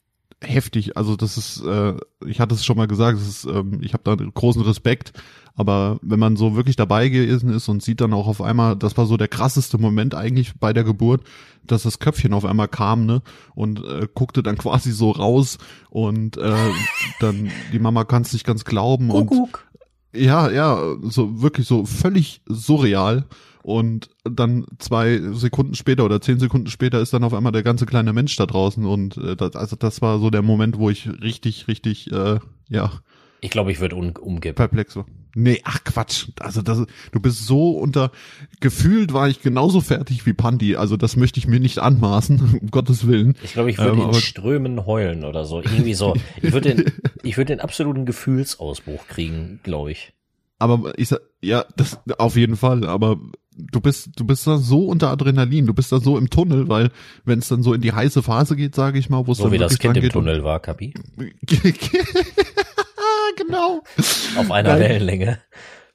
heftig, 0.43 0.97
also 0.97 1.15
das 1.15 1.38
ist, 1.38 1.63
äh, 1.65 1.93
ich 2.25 2.39
hatte 2.39 2.56
es 2.56 2.65
schon 2.65 2.77
mal 2.77 2.88
gesagt, 2.88 3.17
es 3.19 3.27
ist, 3.27 3.45
ähm, 3.45 3.79
ich 3.82 3.93
habe 3.93 4.03
da 4.03 4.15
großen 4.15 4.62
Respekt, 4.62 5.13
aber 5.56 5.99
wenn 6.01 6.19
man 6.19 6.36
so 6.36 6.56
wirklich 6.56 6.75
dabei 6.75 7.10
gewesen 7.10 7.49
ist 7.49 7.69
und 7.69 7.84
sieht 7.84 8.01
dann 8.01 8.13
auch 8.13 8.27
auf 8.27 8.41
einmal, 8.41 8.75
das 8.75 8.97
war 8.97 9.06
so 9.06 9.17
der 9.17 9.27
krasseste 9.27 9.77
Moment 9.77 10.15
eigentlich 10.15 10.53
bei 10.60 10.73
der 10.73 10.84
Geburt, 10.84 11.21
dass 11.65 11.84
das 11.84 11.99
Köpfchen 11.99 12.34
auf 12.34 12.45
einmal 12.45 12.67
kam, 12.67 13.06
ne? 13.06 13.21
Und 13.56 13.84
äh, 13.84 14.08
guckte 14.13 14.43
dann 14.43 14.58
quasi 14.60 14.91
so 14.91 15.12
raus 15.12 15.58
und 15.89 16.38
äh, 16.38 16.71
dann 17.19 17.49
die 17.71 17.79
Mama 17.79 18.03
kann 18.03 18.23
es 18.23 18.34
nicht 18.34 18.45
ganz 18.45 18.65
glauben 18.65 19.12
und 19.12 19.27
Kuckuck. 19.27 19.65
ja, 20.13 20.49
ja, 20.49 20.95
so 21.03 21.41
wirklich 21.41 21.67
so 21.67 21.86
völlig 21.86 22.41
surreal. 22.47 23.25
Und 23.63 24.10
dann 24.23 24.65
zwei 24.78 25.19
Sekunden 25.32 25.73
später 25.73 26.04
oder 26.06 26.21
zehn 26.21 26.38
Sekunden 26.39 26.67
später 26.67 26.99
ist 26.99 27.13
dann 27.13 27.23
auf 27.23 27.34
einmal 27.34 27.52
der 27.54 27.63
ganze 27.63 27.86
kleine 27.86 28.13
Mensch 28.13 28.36
da 28.36 28.45
draußen. 28.45 28.86
Und 28.86 29.17
äh, 29.17 29.36
das, 29.36 29.56
also 29.56 29.76
das 29.76 30.02
war 30.02 30.19
so 30.19 30.30
der 30.30 30.41
Moment, 30.41 30.78
wo 30.78 30.89
ich 30.89 31.10
richtig, 31.21 31.67
richtig, 31.67 32.12
äh, 32.12 32.39
ja, 32.69 32.91
Ich 33.41 33.49
glaube, 33.52 33.71
ich 33.71 33.80
würde 33.80 33.95
um, 33.95 34.12
umgeben. 34.19 34.56
perplex 34.56 34.95
war. 34.95 35.06
Nee, 35.36 35.62
ach 35.63 35.84
Quatsch. 35.84 36.28
Also 36.39 36.62
das, 36.62 36.86
du 37.12 37.19
bist 37.19 37.47
so 37.47 37.71
unter, 37.71 38.12
gefühlt 38.60 39.13
war 39.13 39.30
ich 39.30 39.41
genauso 39.41 39.82
fertig 39.82 40.26
wie 40.28 40.34
Pandi. 40.34 40.76
Also 40.76 40.95
das 40.95 41.15
möchte 41.15 41.39
ich 41.39 41.47
mir 41.47 41.60
nicht 41.60 41.80
anmaßen, 41.80 42.60
um 42.62 42.69
Gottes 42.69 43.08
Willen. 43.08 43.36
Ich 43.43 43.54
glaube, 43.54 43.71
ich 43.71 43.78
würde 43.80 43.99
Ähm, 43.99 44.10
in 44.10 44.13
Strömen 44.13 44.86
heulen 44.86 45.23
oder 45.23 45.45
so. 45.45 45.62
Irgendwie 45.62 45.93
so. 45.95 46.15
Ich 46.41 46.52
würde 46.54 46.76
den, 46.76 46.91
ich 47.23 47.38
würde 47.38 47.54
den 47.54 47.62
absoluten 47.62 48.06
Gefühlsausbruch 48.06 49.08
kriegen, 49.08 49.60
glaube 49.63 49.91
ich. 49.93 50.13
Aber 50.60 50.93
ich 50.97 51.08
sag, 51.10 51.21
ja, 51.41 51.65
das 51.76 51.99
auf 52.17 52.36
jeden 52.38 52.56
Fall, 52.56 52.86
aber 52.86 53.17
du 53.58 53.82
bist 53.82 54.10
du 54.16 54.26
bist 54.26 54.48
da 54.48 54.58
so 54.58 54.86
unter 54.88 55.10
Adrenalin, 55.10 55.66
du 55.66 55.74
bist 55.74 55.92
da 55.92 56.00
so 56.00 56.18
im 56.18 56.30
Tunnel, 56.30 56.70
weil 56.70 56.92
wenn 57.26 57.39
es 57.39 57.48
dann 57.48 57.63
so 57.63 57.74
in 57.74 57.82
die 57.82 57.92
heiße 57.94 58.24
Phase 58.24 58.56
geht, 58.56 58.76
sage 58.76 59.00
ich 59.00 59.10
mal, 59.10 59.28
wo 59.28 59.32
es 59.34 59.38
So 59.38 59.46
dann 59.46 59.54
wie 59.54 59.58
das 59.58 59.80
Kind 59.80 59.98
im 59.98 60.10
Tunnel 60.10 60.44
war, 60.44 60.60
Kapi. 60.60 60.94
genau. 63.38 63.84
Auf 64.38 64.52
einer 64.52 64.70
Nein. 64.70 64.80
Wellenlänge. 64.80 65.39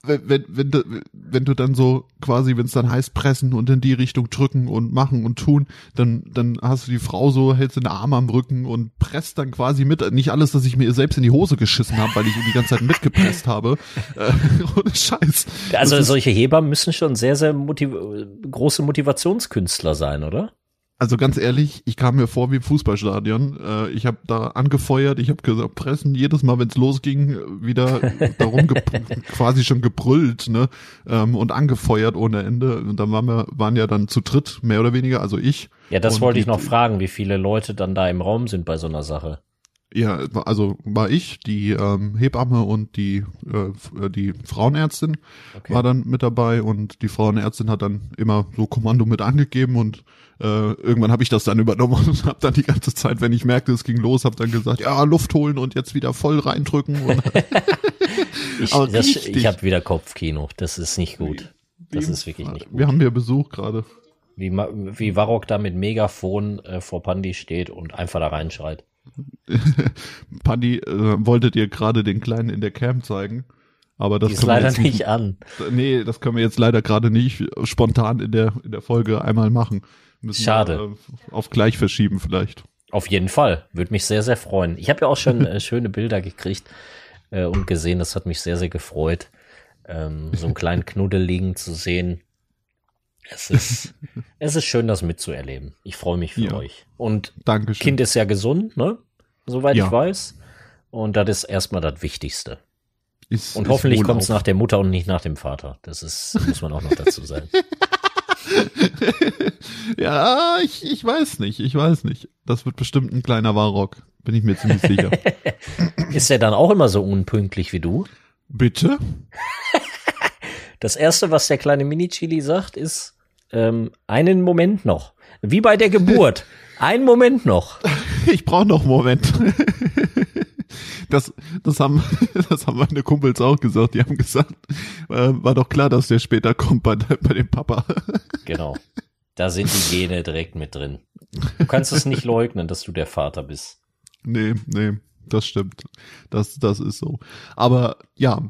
Wenn, 0.09 0.29
wenn, 0.29 0.45
wenn, 0.49 0.71
du, 0.71 0.83
wenn 1.13 1.45
du 1.45 1.55
dann 1.55 1.75
so 1.75 2.07
quasi, 2.21 2.57
wenn 2.57 2.67
es 2.67 2.73
dann 2.73 2.91
heißt 2.91 3.15
pressen 3.15 3.53
und 3.53 3.71
in 3.71 3.81
die 3.81 3.93
Richtung 3.93 4.31
drücken 4.31 4.69
und 4.69 4.93
machen 4.93 5.25
und 5.25 5.39
tun, 5.39 5.67
dann, 5.95 6.25
dann 6.33 6.59
hast 6.61 6.87
du 6.87 6.91
die 6.91 6.99
Frau 6.99 7.31
so, 7.31 7.55
hältst 7.55 7.77
den 7.77 7.87
Arm 7.87 8.13
am 8.13 8.29
Rücken 8.29 8.67
und 8.67 8.99
presst 8.99 9.39
dann 9.39 9.51
quasi 9.51 9.85
mit. 9.85 10.13
Nicht 10.13 10.31
alles, 10.31 10.53
dass 10.53 10.65
ich 10.65 10.77
mir 10.77 10.93
selbst 10.93 11.17
in 11.17 11.23
die 11.23 11.31
Hose 11.31 11.57
geschissen 11.57 11.97
habe, 11.99 12.11
weil 12.15 12.27
ich 12.27 12.35
die 12.35 12.53
ganze 12.53 12.71
Zeit 12.71 12.83
mitgepresst 12.83 13.47
habe. 13.47 13.77
Äh, 14.17 14.33
ohne 14.77 14.95
Scheiß. 14.95 15.47
Also 15.75 16.01
solche 16.03 16.31
Hebammen 16.31 16.71
müssen 16.71 16.93
schon 16.93 17.15
sehr, 17.15 17.37
sehr 17.37 17.53
motiv 17.53 17.91
große 18.51 18.83
Motivationskünstler 18.83 19.95
sein, 19.95 20.25
oder? 20.25 20.53
Also 21.01 21.17
ganz 21.17 21.39
ehrlich, 21.39 21.83
ich 21.85 21.95
kam 21.95 22.17
mir 22.17 22.27
vor 22.27 22.51
wie 22.51 22.57
im 22.57 22.63
Fußballstadion. 22.63 23.61
Äh, 23.65 23.91
ich 23.91 24.05
habe 24.05 24.19
da 24.27 24.49
angefeuert, 24.49 25.21
ich 25.21 25.31
habe 25.31 25.41
gesagt, 25.43 25.77
pressen, 25.77 26.17
jedes 26.17 26.43
Mal, 26.43 26.59
wenn 26.59 26.69
es 26.69 26.77
losging, 26.77 27.37
wieder 27.63 28.01
darum 28.39 28.67
quasi 29.29 29.63
schon 29.63 29.81
gebrüllt, 29.81 30.49
ne? 30.49 30.69
Ähm, 31.09 31.37
und 31.37 31.53
angefeuert 31.53 32.17
ohne 32.17 32.43
Ende. 32.43 32.79
Und 32.79 32.99
dann 32.99 33.13
waren 33.13 33.27
wir, 33.27 33.47
waren 33.51 33.77
ja 33.77 33.87
dann 33.87 34.09
zu 34.09 34.21
dritt, 34.21 34.59
mehr 34.63 34.81
oder 34.81 34.93
weniger, 34.93 35.21
also 35.21 35.39
ich. 35.39 35.71
Ja, 35.91 36.01
das 36.01 36.21
wollte 36.21 36.41
ich 36.41 36.47
noch 36.47 36.61
fragen, 36.61 36.99
wie 36.99 37.09
viele 37.09 37.37
Leute 37.37 37.75
dann 37.75 37.95
da 37.95 38.09
im 38.09 38.21
Raum 38.21 38.49
sind 38.49 38.65
bei 38.65 38.77
so 38.77 38.89
einer 38.89 39.05
Sache. 39.05 39.39
Ja, 39.95 40.19
also 40.45 40.77
war 40.85 41.09
ich, 41.09 41.41
die 41.41 41.71
ähm, 41.71 42.17
Hebamme 42.17 42.63
und 42.63 42.97
die, 42.97 43.25
äh, 43.51 44.05
äh, 44.05 44.11
die 44.11 44.35
Frauenärztin 44.45 45.17
Okay. 45.57 45.73
war 45.73 45.83
dann 45.83 46.03
mit 46.07 46.23
dabei 46.23 46.63
und 46.63 47.01
die 47.01 47.09
Frauenärztin 47.09 47.71
hat 47.71 47.81
dann 47.81 48.11
immer 48.19 48.47
so 48.55 48.67
Kommando 48.67 49.07
mit 49.07 49.23
angegeben 49.23 49.77
und 49.77 50.05
äh, 50.41 50.45
irgendwann 50.45 51.11
habe 51.11 51.23
ich 51.23 51.31
das 51.31 51.45
dann 51.45 51.59
übernommen 51.59 51.95
und 52.07 52.25
habe 52.27 52.39
dann 52.41 52.53
die 52.53 52.65
ganze 52.65 52.93
Zeit, 52.93 53.23
wenn 53.23 53.33
ich 53.33 53.47
merkte, 53.47 53.73
es 53.73 53.83
ging 53.83 53.97
los, 53.97 54.25
habe 54.25 54.37
dann 54.37 54.51
gesagt, 54.51 54.81
ja, 54.81 55.03
Luft 55.05 55.33
holen 55.33 55.57
und 55.57 55.75
jetzt 55.75 55.95
wieder 55.95 56.13
voll 56.13 56.39
reindrücken. 56.39 56.99
Ich, 58.61 58.73
aber 58.73 58.87
das, 58.89 59.07
richtig. 59.07 59.37
ich 59.37 59.47
habe 59.47 59.63
wieder 59.63 59.81
Kopfkino. 59.81 60.49
Das 60.57 60.79
ist 60.79 60.99
nicht 60.99 61.19
gut. 61.19 61.53
Das 61.91 62.09
ist 62.09 62.27
wirklich 62.27 62.49
nicht 62.51 62.69
gut. 62.69 62.79
Wir 62.79 62.87
haben 62.87 62.99
hier 63.01 63.11
Besuch 63.11 63.51
gerade. 63.51 63.85
Wie, 64.37 64.51
wie 64.51 65.17
Varrock 65.17 65.47
da 65.47 65.59
mit 65.59 65.75
Megafon 65.75 66.59
äh, 66.61 66.81
vor 66.81 67.03
Pandi 67.03 67.35
steht 67.35 67.71
und 67.71 67.95
einfach 67.95 68.21
da 68.21 68.29
reinschreit. 68.29 68.85
Paddy 70.45 70.79
äh, 70.79 71.17
wollte 71.19 71.51
dir 71.51 71.69
gerade 71.69 72.05
den 72.05 72.21
Kleinen 72.21 72.51
in 72.51 72.61
der 72.61 72.71
Cam 72.71 73.03
zeigen. 73.03 73.45
Aber 73.97 74.19
das 74.21 74.33
ist 74.33 74.45
leider 74.45 74.69
jetzt 74.69 74.79
nicht 74.79 75.09
an. 75.09 75.39
Nee, 75.73 76.05
das 76.05 76.21
können 76.21 76.37
wir 76.37 76.43
jetzt 76.43 76.59
leider 76.59 76.83
gerade 76.83 77.11
nicht 77.11 77.43
spontan 77.65 78.21
in 78.21 78.31
der, 78.31 78.53
in 78.63 78.71
der 78.71 78.81
Folge 78.81 79.23
einmal 79.23 79.51
machen. 79.51 79.83
Müssen 80.21 80.45
Schade. 80.45 80.79
Wir, 80.79 80.85
äh, 80.93 81.33
auf 81.33 81.51
gleich 81.51 81.77
verschieben 81.79 82.21
vielleicht. 82.21 82.63
Auf 82.91 83.09
jeden 83.09 83.29
Fall. 83.29 83.67
Würde 83.73 83.93
mich 83.93 84.05
sehr, 84.05 84.23
sehr 84.23 84.37
freuen. 84.37 84.79
Ich 84.79 84.89
habe 84.89 85.01
ja 85.03 85.09
auch 85.09 85.17
schon 85.17 85.45
äh, 85.47 85.59
schöne 85.61 85.89
Bilder 85.89 86.21
gekriegt 86.21 86.69
äh, 87.31 87.45
und 87.45 87.67
gesehen. 87.67 87.99
Das 87.99 88.15
hat 88.15 88.25
mich 88.25 88.41
sehr, 88.41 88.57
sehr 88.57 88.69
gefreut, 88.69 89.31
ähm, 89.87 90.31
so 90.33 90.47
einen 90.47 90.55
kleinen 90.55 90.87
Knuddel 90.87 91.21
liegen 91.21 91.57
zu 91.57 91.75
sehen. 91.75 92.21
Es 93.31 93.51
ist, 93.51 93.95
es 94.39 94.57
ist 94.57 94.65
schön, 94.65 94.87
das 94.89 95.03
mitzuerleben. 95.03 95.75
Ich 95.83 95.97
freue 95.97 96.17
mich 96.17 96.35
für 96.35 96.41
Ja. 96.43 96.55
euch. 96.55 96.87
Und 96.97 97.35
Dankeschön. 97.45 97.85
Kind 97.85 98.01
ist 98.01 98.15
ja 98.15 98.25
gesund, 98.25 98.77
ne? 98.77 98.97
Soweit 99.49 99.77
Ja. 99.77 99.87
ich 99.87 99.93
weiß. 99.93 100.35
Und 100.91 101.17
das 101.17 101.29
ist 101.29 101.45
erstmal 101.45 101.81
das 101.83 102.01
Wichtigste. 102.03 102.59
Ist- 103.29 103.57
Und 103.57 103.69
hoffentlich 103.69 104.03
kommt 104.05 104.23
es 104.23 104.29
nach 104.29 104.43
der 104.43 104.55
Mutter 104.55 104.79
und 104.79 104.89
nicht 104.91 105.07
nach 105.07 105.21
dem 105.21 105.37
Vater. 105.37 105.79
Das 105.83 106.03
ist, 106.03 106.39
muss 106.47 106.63
man 106.63 106.73
auch 106.73 106.81
noch 106.83 106.95
dazu 106.95 107.25
sagen. 107.27 107.49
Ja, 109.99 110.59
ich, 110.63 110.85
ich 110.85 111.05
weiß 111.05 111.39
nicht, 111.41 111.61
ich 111.61 111.75
weiß 111.75 112.05
nicht. 112.05 112.29
Das 112.47 112.65
wird 112.67 112.77
bestimmt 112.77 113.13
ein 113.13 113.23
kleiner 113.23 113.55
Warrock. 113.55 113.97
Bin 114.25 114.35
ich 114.35 114.43
mir 114.45 114.57
ziemlich 114.57 114.81
sicher. 114.83 115.11
Ist 116.13 116.31
er 116.31 116.39
dann 116.39 116.55
auch 116.55 116.71
immer 116.71 116.89
so 116.89 117.03
unpünktlich 117.03 117.73
wie 117.73 117.81
du? 117.81 118.05
Bitte? 118.49 118.99
Das 120.81 120.95
erste, 120.95 121.33
was 121.33 121.49
der 121.49 121.59
kleine 121.59 121.85
Mini-Chili 121.85 122.41
sagt, 122.41 122.77
ist, 122.77 123.17
ähm, 123.51 123.91
einen 124.07 124.43
Moment 124.43 124.85
noch. 124.85 125.13
Wie 125.43 125.61
bei 125.61 125.77
der 125.77 125.91
Geburt. 125.91 126.45
Ein 126.79 127.05
Moment 127.05 127.47
noch. 127.47 127.81
Ich 128.31 128.45
brauche 128.45 128.67
noch 128.67 128.81
einen 128.81 128.91
Moment. 128.91 129.33
Das, 131.11 131.33
das, 131.63 131.81
haben, 131.81 132.03
das 132.51 132.67
haben 132.67 132.77
meine 132.77 133.03
Kumpels 133.03 133.41
auch 133.41 133.57
gesagt. 133.57 133.95
Die 133.95 134.01
haben 134.01 134.19
gesagt, 134.19 134.53
äh, 135.09 135.31
war 135.33 135.55
doch 135.55 135.71
klar, 135.71 135.89
dass 135.89 136.09
der 136.09 136.19
später 136.19 136.53
kommt 136.53 136.83
bei, 136.83 136.97
bei 136.97 137.33
dem 137.33 137.49
Papa. 137.49 137.87
Genau. 138.45 138.77
Da 139.35 139.49
sind 139.49 139.71
die 139.73 139.97
Gene 139.97 140.23
direkt 140.23 140.55
mit 140.55 140.75
drin. 140.75 140.99
Du 141.59 141.65
kannst 141.65 141.93
es 141.93 142.05
nicht 142.05 142.25
leugnen, 142.25 142.69
dass 142.69 142.83
du 142.83 142.93
der 142.93 143.07
Vater 143.07 143.43
bist. 143.43 143.81
Nee, 144.23 144.53
nee, 144.67 144.99
das 145.33 145.47
stimmt. 145.47 145.85
Das, 146.31 146.59
das 146.59 146.81
ist 146.81 146.99
so. 146.99 147.19
Aber 147.57 147.97
ja, 148.17 148.43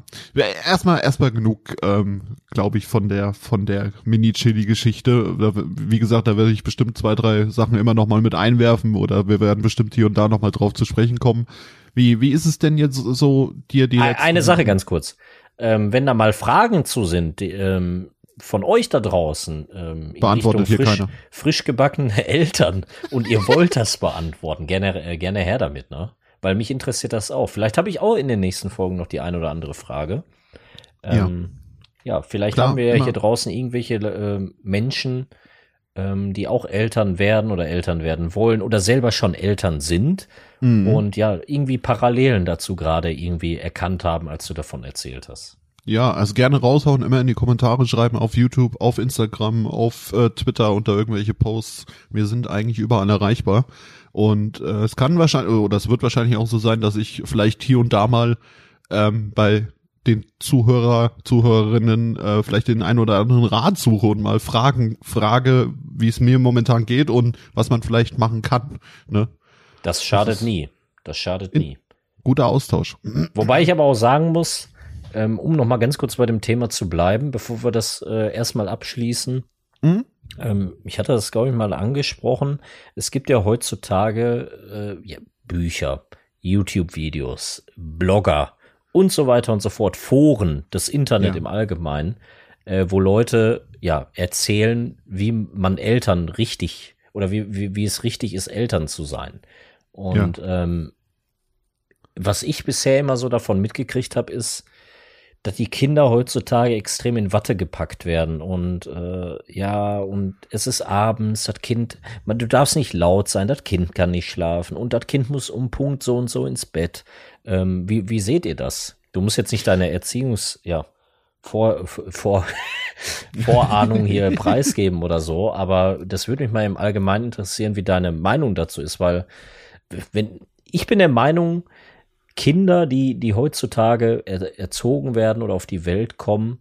erstmal, 0.65 1.01
erstmal 1.01 1.31
genug, 1.31 1.75
ähm, 1.83 2.21
glaube 2.51 2.77
ich, 2.77 2.87
von 2.87 3.09
der, 3.09 3.33
von 3.33 3.65
der 3.65 3.91
Mini-Chili-Geschichte. 4.03 5.35
Wie 5.77 5.99
gesagt, 5.99 6.27
da 6.27 6.37
werde 6.37 6.51
ich 6.51 6.63
bestimmt 6.63 6.97
zwei, 6.97 7.15
drei 7.15 7.45
Sachen 7.49 7.77
immer 7.77 7.93
noch 7.93 8.07
mal 8.07 8.21
mit 8.21 8.35
einwerfen 8.35 8.95
oder 8.95 9.27
wir 9.27 9.39
werden 9.39 9.61
bestimmt 9.61 9.95
hier 9.95 10.05
und 10.05 10.17
da 10.17 10.27
noch 10.27 10.41
mal 10.41 10.51
drauf 10.51 10.73
zu 10.73 10.85
sprechen 10.85 11.19
kommen. 11.19 11.45
Wie, 11.93 12.21
wie 12.21 12.31
ist 12.31 12.45
es 12.45 12.59
denn 12.59 12.77
jetzt 12.77 12.95
so 12.95 13.53
dir 13.71 13.87
die 13.87 13.97
E- 13.97 14.15
Eine 14.15 14.41
Sache 14.41 14.65
ganz 14.65 14.85
kurz. 14.85 15.17
Ähm, 15.57 15.91
wenn 15.91 16.05
da 16.05 16.13
mal 16.13 16.33
Fragen 16.33 16.85
zu 16.85 17.05
sind, 17.05 17.39
die, 17.41 17.51
ähm, 17.51 18.11
von 18.41 18.63
euch 18.63 18.87
da 18.87 19.01
draußen, 19.01 19.67
ähm, 19.73 20.13
Beantwortet 20.19 20.67
hier 20.67 20.77
frisch, 20.77 20.89
keiner. 20.97 21.09
frisch 21.29 21.63
gebackene 21.65 22.25
Eltern 22.27 22.85
und 23.11 23.27
ihr 23.27 23.45
wollt 23.49 23.75
das 23.75 23.97
beantworten, 23.97 24.65
gerne, 24.65 25.03
äh, 25.03 25.17
gerne 25.17 25.39
her 25.41 25.57
damit, 25.57 25.91
ne? 25.91 26.11
Weil 26.41 26.55
mich 26.55 26.71
interessiert 26.71 27.13
das 27.13 27.31
auch. 27.31 27.47
Vielleicht 27.47 27.77
habe 27.77 27.89
ich 27.89 27.99
auch 27.99 28.15
in 28.15 28.27
den 28.27 28.39
nächsten 28.39 28.69
Folgen 28.69 28.95
noch 28.95 29.07
die 29.07 29.19
eine 29.19 29.37
oder 29.37 29.49
andere 29.49 29.73
Frage. 29.73 30.23
Ähm, 31.03 31.57
ja. 32.03 32.21
vielleicht 32.21 32.55
Klar, 32.55 32.69
haben 32.69 32.77
wir 32.77 32.95
ja 32.95 33.03
hier 33.03 33.13
draußen 33.13 33.51
irgendwelche 33.51 33.95
äh, 33.95 34.49
Menschen, 34.63 35.27
ähm, 35.95 36.33
die 36.33 36.47
auch 36.47 36.65
Eltern 36.65 37.19
werden 37.19 37.51
oder 37.51 37.67
Eltern 37.67 38.03
werden 38.03 38.35
wollen 38.35 38.61
oder 38.61 38.79
selber 38.79 39.11
schon 39.11 39.33
Eltern 39.33 39.79
sind 39.81 40.27
Mhm. 40.61 40.87
und 40.87 41.15
ja, 41.15 41.39
irgendwie 41.47 41.77
Parallelen 41.77 42.45
dazu 42.45 42.75
gerade 42.75 43.11
irgendwie 43.13 43.57
erkannt 43.57 44.03
haben, 44.03 44.27
als 44.27 44.47
du 44.47 44.53
davon 44.53 44.83
erzählt 44.83 45.29
hast. 45.29 45.57
Ja, 45.89 46.11
also 46.11 46.35
gerne 46.35 46.61
raushauen, 46.61 47.01
immer 47.01 47.19
in 47.19 47.25
die 47.25 47.33
Kommentare 47.33 47.87
schreiben, 47.87 48.15
auf 48.15 48.37
YouTube, 48.37 48.79
auf 48.79 48.99
Instagram, 48.99 49.65
auf 49.65 50.13
äh, 50.13 50.29
Twitter 50.29 50.71
unter 50.71 50.95
irgendwelche 50.95 51.33
Posts. 51.33 51.87
Wir 52.11 52.27
sind 52.27 52.47
eigentlich 52.47 52.77
überall 52.77 53.09
erreichbar. 53.09 53.65
Und 54.11 54.61
äh, 54.61 54.83
es 54.83 54.95
kann 54.95 55.17
wahrscheinlich, 55.17 55.51
oder 55.51 55.77
es 55.77 55.89
wird 55.89 56.03
wahrscheinlich 56.03 56.37
auch 56.37 56.45
so 56.45 56.59
sein, 56.59 56.79
dass 56.79 56.95
ich 56.95 57.23
vielleicht 57.25 57.63
hier 57.63 57.79
und 57.79 57.91
da 57.91 58.05
mal 58.05 58.37
ähm, 58.91 59.31
bei 59.33 59.65
den 60.05 60.27
Zuhörer, 60.37 61.13
Zuhörerinnen 61.23 62.17
äh, 62.17 62.43
vielleicht 62.43 62.67
den 62.67 62.83
einen 62.83 62.99
oder 62.99 63.17
anderen 63.17 63.45
Rat 63.45 63.79
suche 63.79 64.05
und 64.05 64.21
mal 64.21 64.39
fragen, 64.39 64.95
frage, 65.01 65.73
wie 65.83 66.09
es 66.09 66.19
mir 66.19 66.37
momentan 66.37 66.85
geht 66.85 67.09
und 67.09 67.35
was 67.55 67.71
man 67.71 67.81
vielleicht 67.81 68.19
machen 68.19 68.43
kann. 68.43 68.77
Ne? 69.07 69.27
Das 69.81 70.03
schadet 70.03 70.35
Das 70.35 70.41
nie. 70.43 70.69
Das 71.03 71.17
schadet 71.17 71.55
nie. 71.55 71.79
Guter 72.23 72.45
Austausch. 72.45 72.95
Wobei 73.33 73.63
ich 73.63 73.71
aber 73.71 73.85
auch 73.85 73.95
sagen 73.95 74.33
muss, 74.33 74.69
ähm, 75.13 75.39
um 75.39 75.53
noch 75.53 75.65
mal 75.65 75.77
ganz 75.77 75.97
kurz 75.97 76.15
bei 76.17 76.25
dem 76.25 76.41
Thema 76.41 76.69
zu 76.69 76.89
bleiben, 76.89 77.31
bevor 77.31 77.63
wir 77.63 77.71
das 77.71 78.03
äh, 78.07 78.33
erstmal 78.33 78.67
abschließen. 78.67 79.43
Mhm. 79.81 80.05
Ähm, 80.37 80.73
ich 80.83 80.99
hatte 80.99 81.13
das, 81.13 81.31
glaube 81.31 81.49
ich, 81.49 81.55
mal 81.55 81.73
angesprochen. 81.73 82.59
Es 82.95 83.11
gibt 83.11 83.29
ja 83.29 83.43
heutzutage 83.43 84.99
äh, 85.03 85.07
ja, 85.07 85.17
Bücher, 85.45 86.05
YouTube-Videos, 86.41 87.65
Blogger 87.75 88.53
und 88.91 89.11
so 89.11 89.27
weiter 89.27 89.53
und 89.53 89.61
so 89.61 89.69
fort, 89.69 89.97
Foren, 89.97 90.65
das 90.69 90.89
Internet 90.89 91.33
Ja. 91.33 91.37
im 91.37 91.47
Allgemeinen, 91.47 92.17
äh, 92.65 92.85
wo 92.89 92.99
Leute 92.99 93.67
ja 93.79 94.09
erzählen, 94.13 95.01
wie 95.05 95.31
man 95.31 95.77
Eltern 95.77 96.29
richtig 96.29 96.95
oder 97.13 97.31
wie, 97.31 97.53
wie, 97.53 97.75
wie 97.75 97.85
es 97.85 98.03
richtig 98.03 98.33
ist, 98.33 98.47
Eltern 98.47 98.87
zu 98.87 99.03
sein. 99.03 99.39
Und 99.91 100.41
ähm, 100.43 100.93
was 102.15 102.43
ich 102.43 102.65
bisher 102.65 102.99
immer 102.99 103.17
so 103.17 103.29
davon 103.29 103.61
mitgekriegt 103.61 104.15
habe, 104.15 104.31
ist, 104.31 104.65
dass 105.43 105.55
die 105.55 105.67
Kinder 105.67 106.09
heutzutage 106.09 106.75
extrem 106.75 107.15
in 107.15 107.31
Watte 107.31 107.55
gepackt 107.55 108.05
werden 108.05 108.41
und 108.41 108.87
äh, 108.87 109.37
ja, 109.47 109.99
und 109.99 110.35
es 110.49 110.67
ist 110.67 110.81
abends, 110.81 111.45
das 111.45 111.61
Kind, 111.61 111.97
man, 112.25 112.37
du 112.37 112.47
darfst 112.47 112.75
nicht 112.75 112.93
laut 112.93 113.29
sein, 113.29 113.47
das 113.47 113.63
Kind 113.63 113.95
kann 113.95 114.11
nicht 114.11 114.29
schlafen 114.29 114.75
und 114.75 114.91
das 114.91 115.07
Kind 115.07 115.29
muss 115.29 115.49
um 115.49 115.71
Punkt 115.71 116.03
so 116.03 116.17
und 116.17 116.29
so 116.29 116.45
ins 116.45 116.65
Bett. 116.65 117.05
Ähm, 117.45 117.87
wie, 117.87 118.09
wie 118.09 118.19
seht 118.19 118.45
ihr 118.45 118.55
das? 118.55 118.97
Du 119.13 119.21
musst 119.21 119.37
jetzt 119.37 119.51
nicht 119.53 119.65
deine 119.65 119.89
Erziehungs, 119.91 120.59
ja, 120.63 120.85
vor, 121.41 121.87
vor, 121.87 122.45
Vorahnung 123.39 124.05
hier 124.05 124.31
preisgeben 124.35 125.03
oder 125.03 125.21
so, 125.21 125.53
aber 125.53 125.99
das 126.05 126.27
würde 126.27 126.43
mich 126.43 126.51
mal 126.51 126.65
im 126.65 126.75
Allgemeinen 126.75 127.25
interessieren, 127.25 127.77
wie 127.77 127.83
deine 127.83 128.11
Meinung 128.11 128.55
dazu 128.55 128.81
ist, 128.81 128.99
weil 128.99 129.25
wenn 130.11 130.41
ich 130.71 130.85
bin 130.85 130.99
der 130.99 131.09
Meinung, 131.09 131.63
Kinder, 132.39 132.85
die, 132.85 133.19
die 133.19 133.33
heutzutage 133.33 134.23
er, 134.25 134.57
erzogen 134.57 135.13
werden 135.13 135.43
oder 135.43 135.53
auf 135.53 135.65
die 135.65 135.85
Welt 135.85 136.15
kommen, 136.15 136.59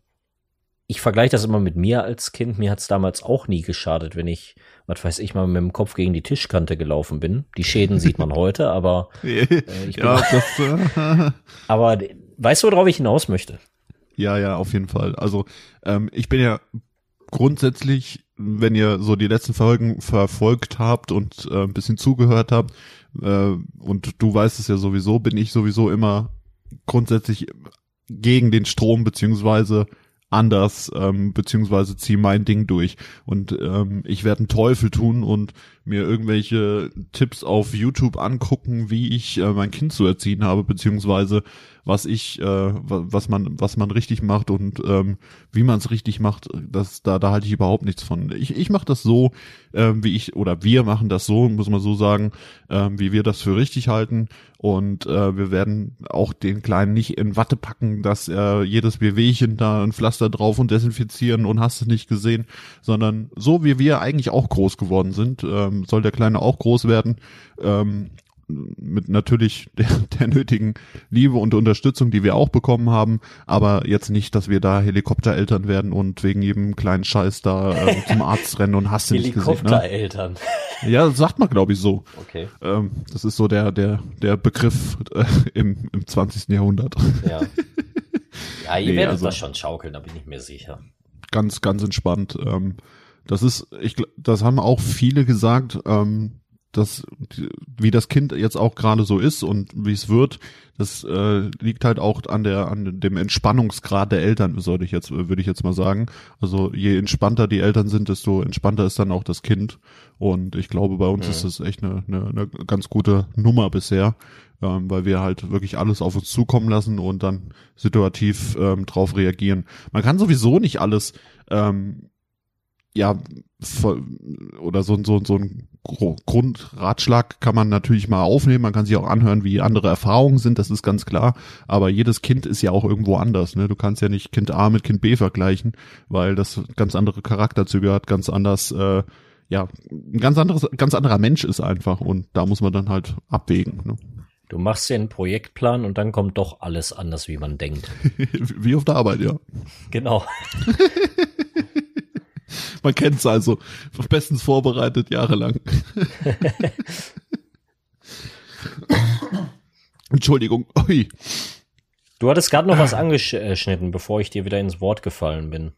ich 0.89 1.01
vergleiche 1.01 1.31
das 1.31 1.45
immer 1.45 1.61
mit 1.61 1.77
mir 1.77 2.03
als 2.03 2.33
Kind. 2.33 2.59
Mir 2.59 2.73
hat 2.73 2.81
es 2.81 2.89
damals 2.89 3.23
auch 3.23 3.47
nie 3.47 3.63
geschadet, 3.63 4.17
wenn 4.17 4.27
ich, 4.27 4.57
was 4.89 5.05
weiß 5.05 5.21
ich, 5.21 5.35
mal 5.35 5.47
mit 5.47 5.63
dem 5.63 5.73
Kopf 5.73 5.95
gegen 5.95 6.13
die 6.15 6.23
Tischkante 6.23 6.77
gelaufen 6.77 7.21
bin. 7.21 7.45
Die 7.57 7.63
Schäden 7.63 8.01
sieht 8.01 8.19
man 8.19 8.33
heute, 8.33 8.71
aber, 8.71 9.09
ich 9.23 9.49
bin- 9.49 9.63
ja, 9.97 10.21
das, 10.33 10.59
äh, 10.59 11.31
aber 11.69 11.99
weißt 12.39 12.65
du, 12.65 12.73
worauf 12.73 12.89
ich 12.89 12.97
hinaus 12.97 13.29
möchte? 13.29 13.61
ja, 14.17 14.37
ja, 14.37 14.57
auf 14.57 14.73
jeden 14.73 14.89
Fall. 14.89 15.15
Also 15.15 15.45
ähm, 15.85 16.11
ich 16.13 16.29
bin 16.29 16.41
ja 16.41 16.59
grundsätzlich, 17.31 18.25
wenn 18.37 18.75
ihr 18.75 18.99
so 18.99 19.15
die 19.15 19.29
letzten 19.29 19.55
Folgen 19.55 20.01
verfolgt 20.01 20.79
habt 20.81 21.13
und 21.13 21.47
äh, 21.53 21.63
ein 21.63 21.73
bisschen 21.73 21.99
zugehört 21.99 22.51
habt, 22.51 22.73
äh, 23.23 23.57
und 23.79 24.11
du 24.19 24.35
weißt 24.35 24.59
es 24.59 24.69
ja 24.69 24.77
sowieso, 24.77 25.19
bin 25.19 25.37
ich 25.37 25.53
sowieso 25.53 25.91
immer 25.91 26.31
grundsätzlich 26.87 27.47
gegen 28.09 28.51
den 28.51 28.65
Strom 28.65 29.05
beziehungsweise 29.05 29.87
anders, 30.31 30.91
ähm, 30.95 31.33
beziehungsweise 31.33 31.97
ziehe 31.97 32.19
mein 32.19 32.45
Ding 32.45 32.67
durch. 32.67 32.97
Und 33.25 33.53
ähm, 33.53 34.03
ich 34.07 34.25
werde 34.25 34.41
einen 34.41 34.49
Teufel 34.49 34.91
tun 34.91 35.23
und 35.23 35.53
mir 35.85 36.03
irgendwelche 36.03 36.91
Tipps 37.13 37.45
auf 37.45 37.75
YouTube 37.75 38.19
angucken, 38.19 38.91
wie 38.91 39.09
ich 39.09 39.39
äh, 39.39 39.53
mein 39.53 39.71
Kind 39.71 39.93
zu 39.93 40.07
erziehen 40.07 40.45
habe, 40.45 40.65
beziehungsweise 40.65 41.43
was 41.89 42.05
ich, 42.05 42.39
äh, 42.41 42.45
wa- 42.45 43.07
was 43.09 43.29
man, 43.31 43.59
was 43.59 43.77
man 43.79 43.91
richtig 43.91 44.23
macht 44.23 44.51
und 44.51 44.81
ähm, 44.87 45.17
wie 45.51 45.63
man 45.63 45.79
es 45.79 45.91
richtig 45.91 46.21
macht, 46.21 46.49
das, 46.71 47.03
da, 47.03 47.19
da 47.19 47.31
halte 47.31 47.47
ich 47.47 47.53
überhaupt 47.53 47.85
nichts 47.85 48.03
von. 48.03 48.31
Ich, 48.33 48.55
ich 48.55 48.69
mache 48.69 48.85
das 48.85 49.03
so, 49.03 49.33
ähm, 49.73 50.05
wie 50.05 50.15
ich, 50.15 50.37
oder 50.37 50.63
wir 50.63 50.83
machen 50.85 51.09
das 51.09 51.25
so, 51.25 51.49
muss 51.49 51.71
man 51.71 51.81
so 51.81 51.95
sagen, 51.95 52.33
ähm, 52.69 52.99
wie 53.01 53.11
wir 53.13 53.23
das 53.23 53.41
für 53.41 53.57
richtig 53.57 53.89
halten. 53.89 54.29
Und 54.59 55.07
äh, 55.07 55.37
wir 55.37 55.51
werden 55.51 55.97
auch 56.11 56.33
den 56.33 56.63
Kleinen 56.63 56.93
nicht 56.93 57.17
in 57.17 57.37
Watte 57.37 57.57
packen, 57.57 58.03
dass 58.03 58.29
er 58.29 58.65
jedes 58.65 59.01
Wehwehchen 59.01 59.57
da 59.57 59.83
ein 59.85 59.93
Pflaster 59.93 60.29
drauf 60.29 60.59
und 60.59 60.71
desinfizieren 60.71 61.47
und 61.47 61.61
hast 61.61 61.81
es 61.81 61.87
nicht 61.89 62.09
gesehen, 62.09 62.45
sondern 62.83 63.31
so 63.37 63.65
wie 63.65 63.79
wir 63.79 64.01
eigentlich 64.01 64.31
auch 64.31 64.49
groß 64.49 64.77
geworden 64.77 65.13
sind, 65.13 65.43
ähm, 65.45 65.85
soll 65.85 66.03
der 66.03 66.11
Kleine 66.13 66.43
auch 66.43 66.59
groß 66.59 66.87
werden. 66.87 67.17
Ähm, 67.63 68.11
mit 68.49 69.09
natürlich 69.09 69.69
der, 69.79 69.87
der 70.19 70.27
nötigen 70.29 70.75
Liebe 71.11 71.35
und 71.37 71.55
Unterstützung, 71.55 72.11
die 72.11 72.23
wir 72.23 72.35
auch 72.35 72.49
bekommen 72.49 72.91
haben, 72.91 73.21
aber 73.47 73.87
jetzt 73.87 74.11
nicht, 74.11 74.35
dass 74.35 74.49
wir 74.49 74.61
da 74.61 74.81
Helikoptereltern 74.81 75.69
werden 75.69 75.93
und 75.93 76.23
wegen 76.25 76.43
jedem 76.43 76.75
kleinen 76.77 77.05
Scheiß 77.05 77.43
da 77.43 77.77
ähm, 77.77 78.03
zum 78.09 78.23
Arzt 78.23 78.59
rennen 78.59 78.75
und 78.75 78.91
hast 78.91 79.11
du 79.11 79.15
nicht 79.15 79.35
gesehen. 79.35 79.47
Ne? 79.65 79.81
Helikoptereltern. 79.81 80.35
Ja, 80.87 81.07
das 81.09 81.17
sagt 81.17 81.41
man 81.41 81.49
glaube 81.49 81.73
ich 81.73 81.81
so. 81.81 82.05
Okay, 82.21 82.47
Ähm, 82.63 82.93
das 83.13 83.25
ist 83.25 83.35
so 83.37 83.49
der 83.49 83.73
der 83.73 84.01
der 84.23 84.37
Begriff 84.37 84.97
äh, 85.13 85.25
im 85.55 85.89
im 85.93 86.07
20. 86.07 86.49
Jahrhundert. 86.51 86.95
ja. 87.29 87.41
Ja, 88.65 88.79
ihr 88.79 88.91
Nee, 88.93 88.97
werdet 88.99 89.13
also- 89.15 89.27
das 89.27 89.37
schon 89.37 89.55
schaukeln, 89.57 89.93
da 89.93 89.99
bin 89.99 90.15
ich 90.15 90.27
mir 90.27 90.39
sicher. 90.41 90.79
ganz, 91.33 91.61
ganz 91.63 91.83
entspannt. 91.83 92.39
Ähm, 92.47 92.77
das 93.27 93.43
ist, 93.43 93.67
ich, 93.81 93.97
das 94.17 94.45
haben 94.45 94.59
auch 94.61 94.79
viele 94.81 95.25
gesagt, 95.25 95.79
ähm, 95.85 96.33
die- 97.37 97.49
wie 97.79 97.91
das 97.91 98.09
Kind 98.09 98.33
jetzt 98.33 98.57
auch 98.57 98.75
gerade 98.75 99.05
so 99.05 99.19
ist 99.19 99.43
und 99.43 99.71
wie 99.75 99.93
es 99.93 100.09
wird, 100.09 100.39
das 100.79 101.03
äh, 101.05 101.51
liegt 101.61 101.85
halt 101.85 101.99
auch 101.99 102.23
an 102.29 102.45
der 102.45 102.69
an 102.69 103.01
dem 103.01 103.17
Entspannungsgrad 103.17 104.13
der 104.13 104.23
Eltern, 104.23 104.59
sollte 104.61 104.85
ich 104.85 104.93
jetzt 104.93 105.11
würde 105.11 105.41
ich 105.41 105.47
jetzt 105.47 105.65
mal 105.65 105.73
sagen. 105.73 106.07
Also 106.41 106.73
je 106.73 106.97
entspannter 106.97 107.49
die 107.49 107.59
Eltern 107.61 107.89
sind, 107.89 108.09
desto 108.09 108.43
entspannter 108.43 108.87
ist 108.87 108.99
dann 108.99 109.11
auch 109.13 109.25
das 109.25 109.43
Kind. 109.43 109.79
Und 110.19 110.55
ich 110.57 110.69
glaube, 110.69 110.99
bei 110.99 111.07
uns 111.09 111.27
Mhm. 111.27 111.31
ist 111.33 111.45
das 111.45 111.61
echt 111.61 111.83
eine, 111.83 112.05
eine, 112.07 112.27
eine 112.29 112.47
ganz 112.67 112.89
gute 112.89 113.27
Nummer 113.37 113.71
bisher, 113.71 114.15
ähm, 114.63 114.89
weil 114.91 115.05
wir 115.05 115.21
halt 115.21 115.51
wirklich 115.51 115.79
alles 115.79 116.01
auf 116.03 116.15
uns 116.17 116.31
zukommen 116.31 116.69
lassen 116.69 116.99
und 117.01 117.23
dann 117.25 117.53
situativ 117.75 118.57
ähm, 118.59 118.87
drauf 118.87 119.17
reagieren. 119.17 119.65
Man 119.93 120.03
kann 120.03 120.19
sowieso 120.19 120.59
nicht 120.61 120.81
alles 120.81 121.13
ähm, 121.51 122.11
ja, 122.99 123.17
oder 124.61 124.83
so, 124.83 124.99
so, 125.05 125.21
so 125.25 125.37
ein 125.37 125.69
Grundratschlag 125.83 127.41
kann 127.41 127.55
man 127.55 127.69
natürlich 127.69 128.09
mal 128.09 128.23
aufnehmen. 128.23 128.63
Man 128.63 128.73
kann 128.73 128.87
sich 128.87 128.97
auch 128.97 129.07
anhören, 129.07 129.45
wie 129.45 129.61
andere 129.61 129.89
Erfahrungen 129.89 130.39
sind, 130.39 130.59
das 130.59 130.71
ist 130.71 130.83
ganz 130.83 131.07
klar. 131.07 131.35
Aber 131.67 131.89
jedes 131.89 132.21
Kind 132.23 132.45
ist 132.45 132.61
ja 132.61 132.73
auch 132.73 132.85
irgendwo 132.85 133.17
anders. 133.17 133.57
Ne? 133.57 133.69
Du 133.69 133.75
kannst 133.75 134.03
ja 134.03 134.09
nicht 134.09 134.33
Kind 134.33 134.51
A 134.51 134.69
mit 134.69 134.83
Kind 134.83 135.01
B 135.01 135.17
vergleichen, 135.17 135.73
weil 136.09 136.35
das 136.35 136.61
ganz 136.77 136.95
andere 136.95 137.23
Charakterzüge 137.23 137.93
hat, 137.93 138.07
ganz 138.07 138.29
anders, 138.29 138.73
äh, 138.73 139.03
ja, 139.49 139.69
ein 139.91 140.21
ganz 140.21 140.37
anderes, 140.39 140.69
ganz 140.77 140.95
anderer 140.95 141.19
Mensch 141.19 141.45
ist 141.45 141.61
einfach. 141.61 142.01
Und 142.01 142.27
da 142.33 142.47
muss 142.47 142.61
man 142.61 142.73
dann 142.73 142.89
halt 142.89 143.15
abwägen. 143.29 143.81
Ne? 143.85 143.97
Du 144.49 144.59
machst 144.59 144.89
dir 144.89 144.95
einen 144.95 145.09
Projektplan 145.09 145.85
und 145.85 145.99
dann 145.99 146.11
kommt 146.13 146.39
doch 146.39 146.61
alles 146.61 146.93
anders, 146.93 147.29
wie 147.29 147.39
man 147.39 147.59
denkt. 147.59 147.89
wie 148.33 148.75
auf 148.75 148.85
der 148.85 148.97
Arbeit, 148.97 149.21
ja. 149.21 149.35
Genau. 149.91 150.25
Man 152.83 152.95
kennt's 152.95 153.27
also. 153.27 153.59
Bestens 154.09 154.43
vorbereitet, 154.43 155.11
jahrelang. 155.11 155.61
Entschuldigung. 160.11 160.67
Ui. 160.89 161.09
Du 162.19 162.31
hattest 162.31 162.51
gerade 162.51 162.67
noch 162.69 162.79
was 162.79 162.95
angeschnitten, 162.95 163.91
bevor 163.91 164.21
ich 164.21 164.31
dir 164.31 164.45
wieder 164.45 164.59
ins 164.59 164.81
Wort 164.81 165.03
gefallen 165.03 165.51
bin. 165.51 165.73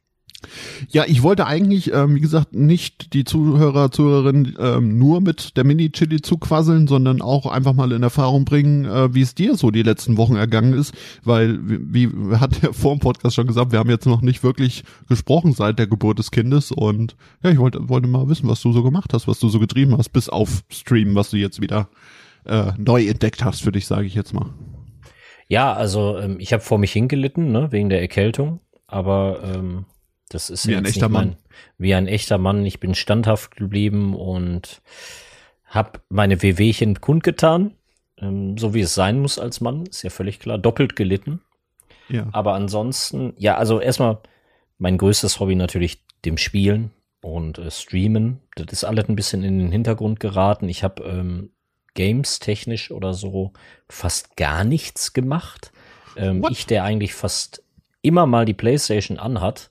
Ja, 0.89 1.05
ich 1.07 1.23
wollte 1.23 1.47
eigentlich, 1.47 1.93
ähm, 1.93 2.15
wie 2.15 2.21
gesagt, 2.21 2.55
nicht 2.55 3.13
die 3.13 3.25
Zuhörer, 3.25 3.91
Zuhörerinnen 3.91 4.57
ähm, 4.59 4.99
nur 4.99 5.21
mit 5.21 5.57
der 5.57 5.65
Mini-Chili 5.65 6.23
zuquasseln, 6.23 6.87
sondern 6.87 7.21
auch 7.21 7.47
einfach 7.47 7.75
mal 7.75 7.93
in 7.93 8.03
Erfahrung 8.03 8.45
bringen, 8.45 8.85
äh, 8.85 9.15
wie 9.15 9.21
es 9.21 9.35
dir 9.35 9.57
so 9.57 9.71
die 9.71 9.83
letzten 9.83 10.17
Wochen 10.17 10.37
ergangen 10.37 10.73
ist, 10.73 10.95
weil, 11.23 11.59
wie, 11.63 12.11
wie 12.11 12.37
hat 12.37 12.63
der 12.63 12.73
vor 12.73 12.95
dem 12.95 13.01
Podcast 13.01 13.37
schon 13.37 13.47
gesagt, 13.47 13.73
wir 13.73 13.79
haben 13.79 13.91
jetzt 13.91 14.07
noch 14.07 14.23
nicht 14.23 14.43
wirklich 14.43 14.85
gesprochen 15.09 15.53
seit 15.53 15.79
der 15.79 15.87
Geburt 15.87 16.19
des 16.19 16.31
Kindes. 16.31 16.73
Und 16.73 17.17
ja, 17.43 17.51
ich 17.51 17.59
wollte, 17.59 17.89
wollte 17.89 18.09
mal 18.09 18.29
wissen, 18.29 18.49
was 18.49 18.63
du 18.63 18.73
so 18.73 18.83
gemacht 18.83 19.13
hast, 19.13 19.29
was 19.29 19.39
du 19.39 19.49
so 19.49 19.59
getrieben 19.59 19.97
hast, 19.97 20.11
bis 20.11 20.29
auf 20.29 20.63
Stream, 20.71 21.15
was 21.15 21.31
du 21.31 21.37
jetzt 21.37 21.61
wieder 21.61 21.89
äh, 22.47 22.73
neu 22.79 23.07
entdeckt 23.07 23.45
hast 23.45 23.63
für 23.63 23.73
dich, 23.73 23.87
sage 23.87 24.07
ich 24.07 24.15
jetzt 24.15 24.33
mal. 24.33 24.47
Ja, 25.49 25.73
also 25.73 26.17
ähm, 26.17 26.37
ich 26.39 26.53
habe 26.53 26.63
vor 26.63 26.79
mich 26.79 26.93
hingelitten, 26.93 27.51
ne, 27.51 27.73
wegen 27.73 27.89
der 27.89 28.01
Erkältung, 28.01 28.61
aber 28.87 29.41
ähm, 29.43 29.85
das 30.31 30.49
ist 30.49 30.67
Wie 30.67 30.77
ein 30.77 30.85
echter 30.85 31.09
nicht 31.09 31.13
mein, 31.13 31.29
Mann. 31.29 31.37
Wie 31.77 31.95
ein 31.95 32.07
echter 32.07 32.39
Mann. 32.39 32.65
Ich 32.65 32.81
bin 32.81 32.95
standhaft 32.95 33.57
geblieben 33.57 34.15
und 34.15 34.81
habe 35.67 36.01
meine 36.09 36.41
Wehwehchen 36.43 37.01
kundgetan, 37.01 37.75
ähm, 38.19 38.57
so 38.57 38.73
wie 38.73 38.81
es 38.81 38.95
sein 38.95 39.21
muss 39.21 39.39
als 39.39 39.61
Mann, 39.61 39.87
ist 39.87 40.03
ja 40.03 40.11
völlig 40.11 40.39
klar. 40.39 40.57
Doppelt 40.57 40.97
gelitten. 40.97 41.43
Ja. 42.09 42.29
Aber 42.33 42.55
ansonsten, 42.55 43.35
ja, 43.37 43.57
also 43.57 43.81
erstmal 43.81 44.19
mein 44.79 44.99
größtes 44.99 45.41
Hobby 45.41 45.57
natürlich 45.57 46.03
dem 46.25 46.39
Spielen 46.39 46.91
und 47.23 47.59
äh, 47.59 47.71
Streamen. 47.71 48.41
Das 48.55 48.73
ist 48.73 48.85
alles 48.85 49.09
ein 49.09 49.17
bisschen 49.17 49.43
in 49.43 49.59
den 49.59 49.73
Hintergrund 49.73 50.21
geraten. 50.21 50.69
Ich 50.69 50.85
habe 50.85 51.03
ähm, 51.05 51.51
Games 51.95 52.39
technisch 52.39 52.91
oder 52.93 53.15
so 53.15 53.53
fast 53.89 54.37
gar 54.37 54.65
nichts 54.65 55.13
gemacht. 55.13 55.73
Ähm, 56.17 56.45
ich, 56.51 56.67
der 56.67 56.85
eigentlich 56.85 57.15
fast 57.15 57.63
immer 58.03 58.27
mal 58.27 58.45
die 58.45 58.55
Playstation 58.55 59.19
anhat, 59.19 59.70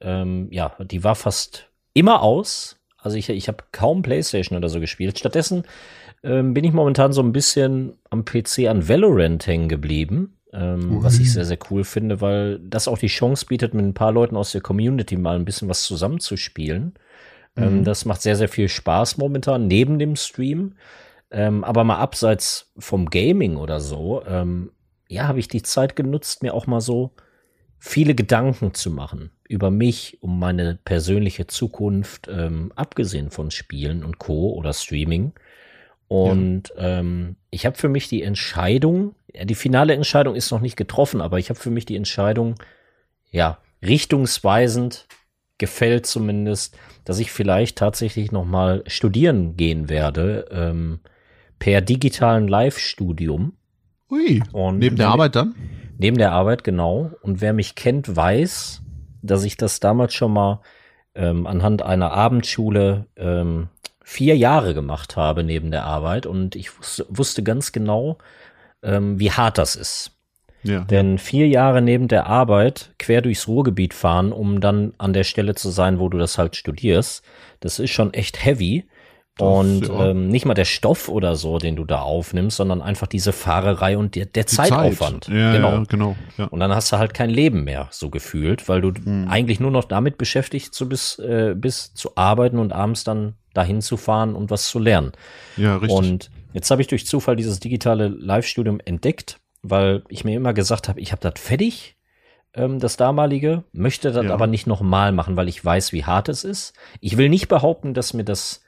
ähm, 0.00 0.48
ja, 0.50 0.76
die 0.80 1.04
war 1.04 1.14
fast 1.14 1.70
immer 1.94 2.22
aus. 2.22 2.76
Also 2.98 3.16
ich, 3.16 3.28
ich 3.28 3.48
habe 3.48 3.64
kaum 3.72 4.02
Playstation 4.02 4.56
oder 4.58 4.68
so 4.68 4.80
gespielt. 4.80 5.18
Stattdessen 5.18 5.64
ähm, 6.22 6.54
bin 6.54 6.64
ich 6.64 6.72
momentan 6.72 7.12
so 7.12 7.22
ein 7.22 7.32
bisschen 7.32 7.98
am 8.10 8.24
PC 8.24 8.66
an 8.68 8.88
Valorant 8.88 9.46
hängen 9.46 9.68
geblieben. 9.68 10.34
Ähm, 10.52 11.02
was 11.02 11.18
ich 11.18 11.30
sehr, 11.32 11.44
sehr 11.44 11.58
cool 11.70 11.84
finde, 11.84 12.22
weil 12.22 12.58
das 12.60 12.88
auch 12.88 12.96
die 12.96 13.08
Chance 13.08 13.44
bietet, 13.46 13.74
mit 13.74 13.84
ein 13.84 13.92
paar 13.92 14.12
Leuten 14.12 14.34
aus 14.34 14.52
der 14.52 14.62
Community 14.62 15.16
mal 15.16 15.36
ein 15.36 15.44
bisschen 15.44 15.68
was 15.68 15.82
zusammenzuspielen. 15.82 16.94
Ähm, 17.54 17.84
das 17.84 18.06
macht 18.06 18.22
sehr, 18.22 18.36
sehr 18.36 18.48
viel 18.48 18.68
Spaß 18.68 19.18
momentan 19.18 19.66
neben 19.66 19.98
dem 19.98 20.16
Stream. 20.16 20.76
Ähm, 21.30 21.64
aber 21.64 21.84
mal 21.84 21.98
abseits 21.98 22.72
vom 22.78 23.10
Gaming 23.10 23.56
oder 23.56 23.80
so, 23.80 24.22
ähm, 24.26 24.72
ja, 25.08 25.28
habe 25.28 25.38
ich 25.38 25.48
die 25.48 25.62
Zeit 25.62 25.96
genutzt, 25.96 26.42
mir 26.42 26.54
auch 26.54 26.66
mal 26.66 26.80
so 26.80 27.12
viele 27.78 28.14
Gedanken 28.14 28.72
zu 28.72 28.90
machen 28.90 29.30
über 29.48 29.70
mich, 29.70 30.18
um 30.20 30.38
meine 30.38 30.78
persönliche 30.84 31.46
Zukunft, 31.46 32.28
ähm, 32.28 32.72
abgesehen 32.76 33.30
von 33.30 33.50
Spielen 33.50 34.04
und 34.04 34.18
Co. 34.18 34.52
oder 34.52 34.72
Streaming. 34.72 35.32
Und 36.06 36.72
ähm, 36.76 37.36
ich 37.50 37.66
habe 37.66 37.76
für 37.76 37.88
mich 37.88 38.08
die 38.08 38.22
Entscheidung, 38.22 39.14
ja, 39.34 39.44
die 39.44 39.54
finale 39.54 39.94
Entscheidung 39.94 40.34
ist 40.34 40.50
noch 40.50 40.60
nicht 40.60 40.76
getroffen, 40.76 41.20
aber 41.20 41.38
ich 41.38 41.50
habe 41.50 41.58
für 41.58 41.70
mich 41.70 41.84
die 41.84 41.96
Entscheidung, 41.96 42.54
ja, 43.30 43.58
richtungsweisend 43.82 45.06
gefällt 45.58 46.06
zumindest, 46.06 46.76
dass 47.04 47.18
ich 47.18 47.30
vielleicht 47.30 47.76
tatsächlich 47.76 48.32
noch 48.32 48.44
mal 48.44 48.84
studieren 48.86 49.56
gehen 49.56 49.88
werde 49.88 50.46
ähm, 50.50 51.00
per 51.58 51.80
digitalen 51.80 52.48
Live-Studium. 52.48 53.54
Ui. 54.10 54.42
Und 54.52 54.78
Neben 54.78 54.96
der 54.96 55.08
Arbeit 55.08 55.36
dann? 55.36 55.54
Neben 55.98 56.16
der 56.16 56.32
Arbeit, 56.32 56.64
genau. 56.64 57.10
Und 57.22 57.40
wer 57.40 57.52
mich 57.52 57.74
kennt, 57.74 58.14
weiß, 58.14 58.82
dass 59.22 59.44
ich 59.44 59.56
das 59.56 59.80
damals 59.80 60.14
schon 60.14 60.32
mal 60.32 60.60
ähm, 61.14 61.46
anhand 61.46 61.82
einer 61.82 62.12
Abendschule 62.12 63.06
ähm, 63.16 63.68
vier 64.02 64.36
Jahre 64.36 64.72
gemacht 64.72 65.16
habe 65.16 65.44
neben 65.44 65.70
der 65.70 65.84
Arbeit. 65.84 66.26
Und 66.26 66.56
ich 66.56 66.78
wusste, 66.78 67.06
wusste 67.08 67.42
ganz 67.42 67.72
genau, 67.72 68.18
ähm, 68.82 69.18
wie 69.18 69.32
hart 69.32 69.58
das 69.58 69.76
ist. 69.76 70.12
Ja. 70.62 70.80
Denn 70.80 71.18
vier 71.18 71.46
Jahre 71.46 71.82
neben 71.82 72.08
der 72.08 72.26
Arbeit 72.26 72.90
quer 72.98 73.22
durchs 73.22 73.46
Ruhrgebiet 73.46 73.94
fahren, 73.94 74.32
um 74.32 74.60
dann 74.60 74.92
an 74.98 75.12
der 75.12 75.24
Stelle 75.24 75.54
zu 75.54 75.70
sein, 75.70 75.98
wo 75.98 76.08
du 76.08 76.18
das 76.18 76.38
halt 76.38 76.56
studierst, 76.56 77.22
das 77.60 77.78
ist 77.78 77.90
schon 77.90 78.12
echt 78.14 78.44
heavy. 78.44 78.88
Und 79.46 79.86
ja. 79.88 80.10
ähm, 80.10 80.28
nicht 80.28 80.46
mal 80.46 80.54
der 80.54 80.64
Stoff 80.64 81.08
oder 81.08 81.36
so, 81.36 81.58
den 81.58 81.76
du 81.76 81.84
da 81.84 82.00
aufnimmst, 82.00 82.56
sondern 82.56 82.82
einfach 82.82 83.06
diese 83.06 83.32
Fahrerei 83.32 83.96
und 83.96 84.14
der, 84.16 84.26
der 84.26 84.46
Zeitaufwand. 84.46 85.24
Zeit. 85.24 85.34
Ja, 85.34 85.52
genau. 85.52 85.70
ja, 85.72 85.84
genau. 85.88 86.16
Ja. 86.36 86.46
Und 86.46 86.60
dann 86.60 86.74
hast 86.74 86.92
du 86.92 86.98
halt 86.98 87.14
kein 87.14 87.30
Leben 87.30 87.64
mehr, 87.64 87.88
so 87.90 88.10
gefühlt, 88.10 88.68
weil 88.68 88.80
du 88.80 88.92
eigentlich 89.28 89.60
nur 89.60 89.70
noch 89.70 89.84
damit 89.84 90.18
beschäftigt 90.18 90.74
so 90.74 90.86
bist, 90.86 91.20
äh, 91.20 91.54
bist 91.56 91.96
zu 91.96 92.16
arbeiten 92.16 92.58
und 92.58 92.72
abends 92.72 93.04
dann 93.04 93.34
dahin 93.54 93.80
zu 93.80 93.96
fahren 93.96 94.34
und 94.34 94.50
was 94.50 94.68
zu 94.68 94.78
lernen. 94.78 95.12
ja, 95.56 95.76
richtig. 95.76 95.98
Und 95.98 96.30
jetzt 96.52 96.70
habe 96.70 96.80
ich 96.82 96.88
durch 96.88 97.06
Zufall 97.06 97.36
dieses 97.36 97.60
digitale 97.60 98.08
Live-Studium 98.08 98.80
entdeckt, 98.84 99.38
weil 99.62 100.02
ich 100.08 100.24
mir 100.24 100.36
immer 100.36 100.52
gesagt 100.52 100.88
habe, 100.88 101.00
ich 101.00 101.12
habe 101.12 101.22
das 101.22 101.40
fertig, 101.40 101.96
ähm, 102.54 102.78
das 102.78 102.96
damalige, 102.96 103.64
möchte 103.72 104.12
das 104.12 104.24
Ja. 104.24 104.32
aber 104.32 104.46
nicht 104.46 104.66
nochmal 104.66 105.12
machen, 105.12 105.36
weil 105.36 105.48
ich 105.48 105.64
weiß, 105.64 105.92
wie 105.92 106.04
hart 106.04 106.28
es 106.28 106.44
ist. 106.44 106.74
Ich 107.00 107.16
will 107.16 107.28
nicht 107.28 107.48
behaupten, 107.48 107.94
dass 107.94 108.14
mir 108.14 108.24
das, 108.24 108.62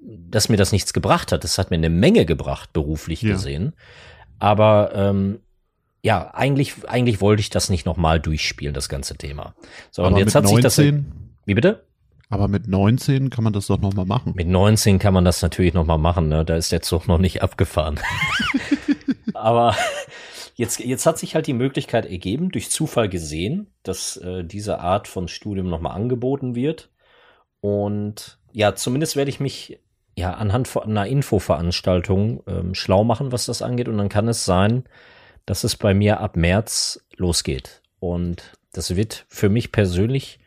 dass 0.00 0.48
mir 0.48 0.56
das 0.56 0.72
nichts 0.72 0.92
gebracht 0.92 1.32
hat. 1.32 1.44
Es 1.44 1.58
hat 1.58 1.70
mir 1.70 1.76
eine 1.76 1.90
Menge 1.90 2.24
gebracht, 2.26 2.72
beruflich 2.72 3.22
Ja. 3.22 3.32
gesehen. 3.34 3.74
Aber 4.38 4.92
ähm, 4.94 5.40
ja, 6.02 6.32
eigentlich, 6.34 6.74
eigentlich 6.88 7.20
wollte 7.20 7.40
ich 7.40 7.50
das 7.50 7.70
nicht 7.70 7.86
nochmal 7.86 8.20
durchspielen, 8.20 8.74
das 8.74 8.88
ganze 8.88 9.16
Thema. 9.16 9.54
So, 9.90 10.02
aber 10.02 10.12
und 10.14 10.18
jetzt 10.18 10.34
mit 10.34 10.34
hat 10.34 10.48
sich 10.48 10.60
das. 10.60 10.78
19, 10.78 11.06
Wie 11.46 11.54
bitte? 11.54 11.84
aber 12.28 12.48
mit 12.48 12.66
19 12.66 13.30
kann 13.30 13.44
man 13.44 13.52
das 13.52 13.68
doch 13.68 13.80
noch 13.80 13.94
mal 13.94 14.04
machen. 14.04 14.32
Mit 14.34 14.48
19 14.48 14.98
kann 14.98 15.14
man 15.14 15.24
das 15.24 15.42
natürlich 15.42 15.74
noch 15.74 15.86
mal 15.86 15.96
machen, 15.98 16.28
ne? 16.28 16.44
Da 16.44 16.56
ist 16.56 16.72
der 16.72 16.82
Zug 16.82 17.06
noch 17.06 17.18
nicht 17.18 17.40
abgefahren. 17.42 18.00
Aber 19.34 19.76
jetzt, 20.56 20.80
jetzt 20.80 21.06
hat 21.06 21.18
sich 21.18 21.34
halt 21.34 21.46
die 21.46 21.52
Möglichkeit 21.52 22.06
ergeben, 22.06 22.50
durch 22.50 22.70
Zufall 22.70 23.08
gesehen, 23.08 23.68
dass 23.84 24.16
äh, 24.16 24.42
diese 24.44 24.80
Art 24.80 25.06
von 25.08 25.28
Studium 25.28 25.68
noch 25.68 25.80
mal 25.80 25.90
angeboten 25.92 26.54
wird. 26.56 26.90
Und 27.60 28.38
ja, 28.56 28.74
zumindest 28.74 29.16
werde 29.16 29.28
ich 29.28 29.38
mich 29.38 29.78
ja 30.16 30.32
anhand 30.32 30.66
von 30.66 30.84
einer 30.84 31.06
Infoveranstaltung 31.06 32.42
ähm, 32.46 32.74
schlau 32.74 33.04
machen, 33.04 33.30
was 33.30 33.44
das 33.44 33.60
angeht. 33.60 33.86
Und 33.86 33.98
dann 33.98 34.08
kann 34.08 34.28
es 34.28 34.46
sein, 34.46 34.84
dass 35.44 35.62
es 35.62 35.76
bei 35.76 35.92
mir 35.92 36.20
ab 36.20 36.36
März 36.36 37.04
losgeht. 37.18 37.82
Und 38.00 38.54
das 38.72 38.96
wird 38.96 39.26
für 39.28 39.50
mich 39.50 39.72
persönlich 39.72 40.38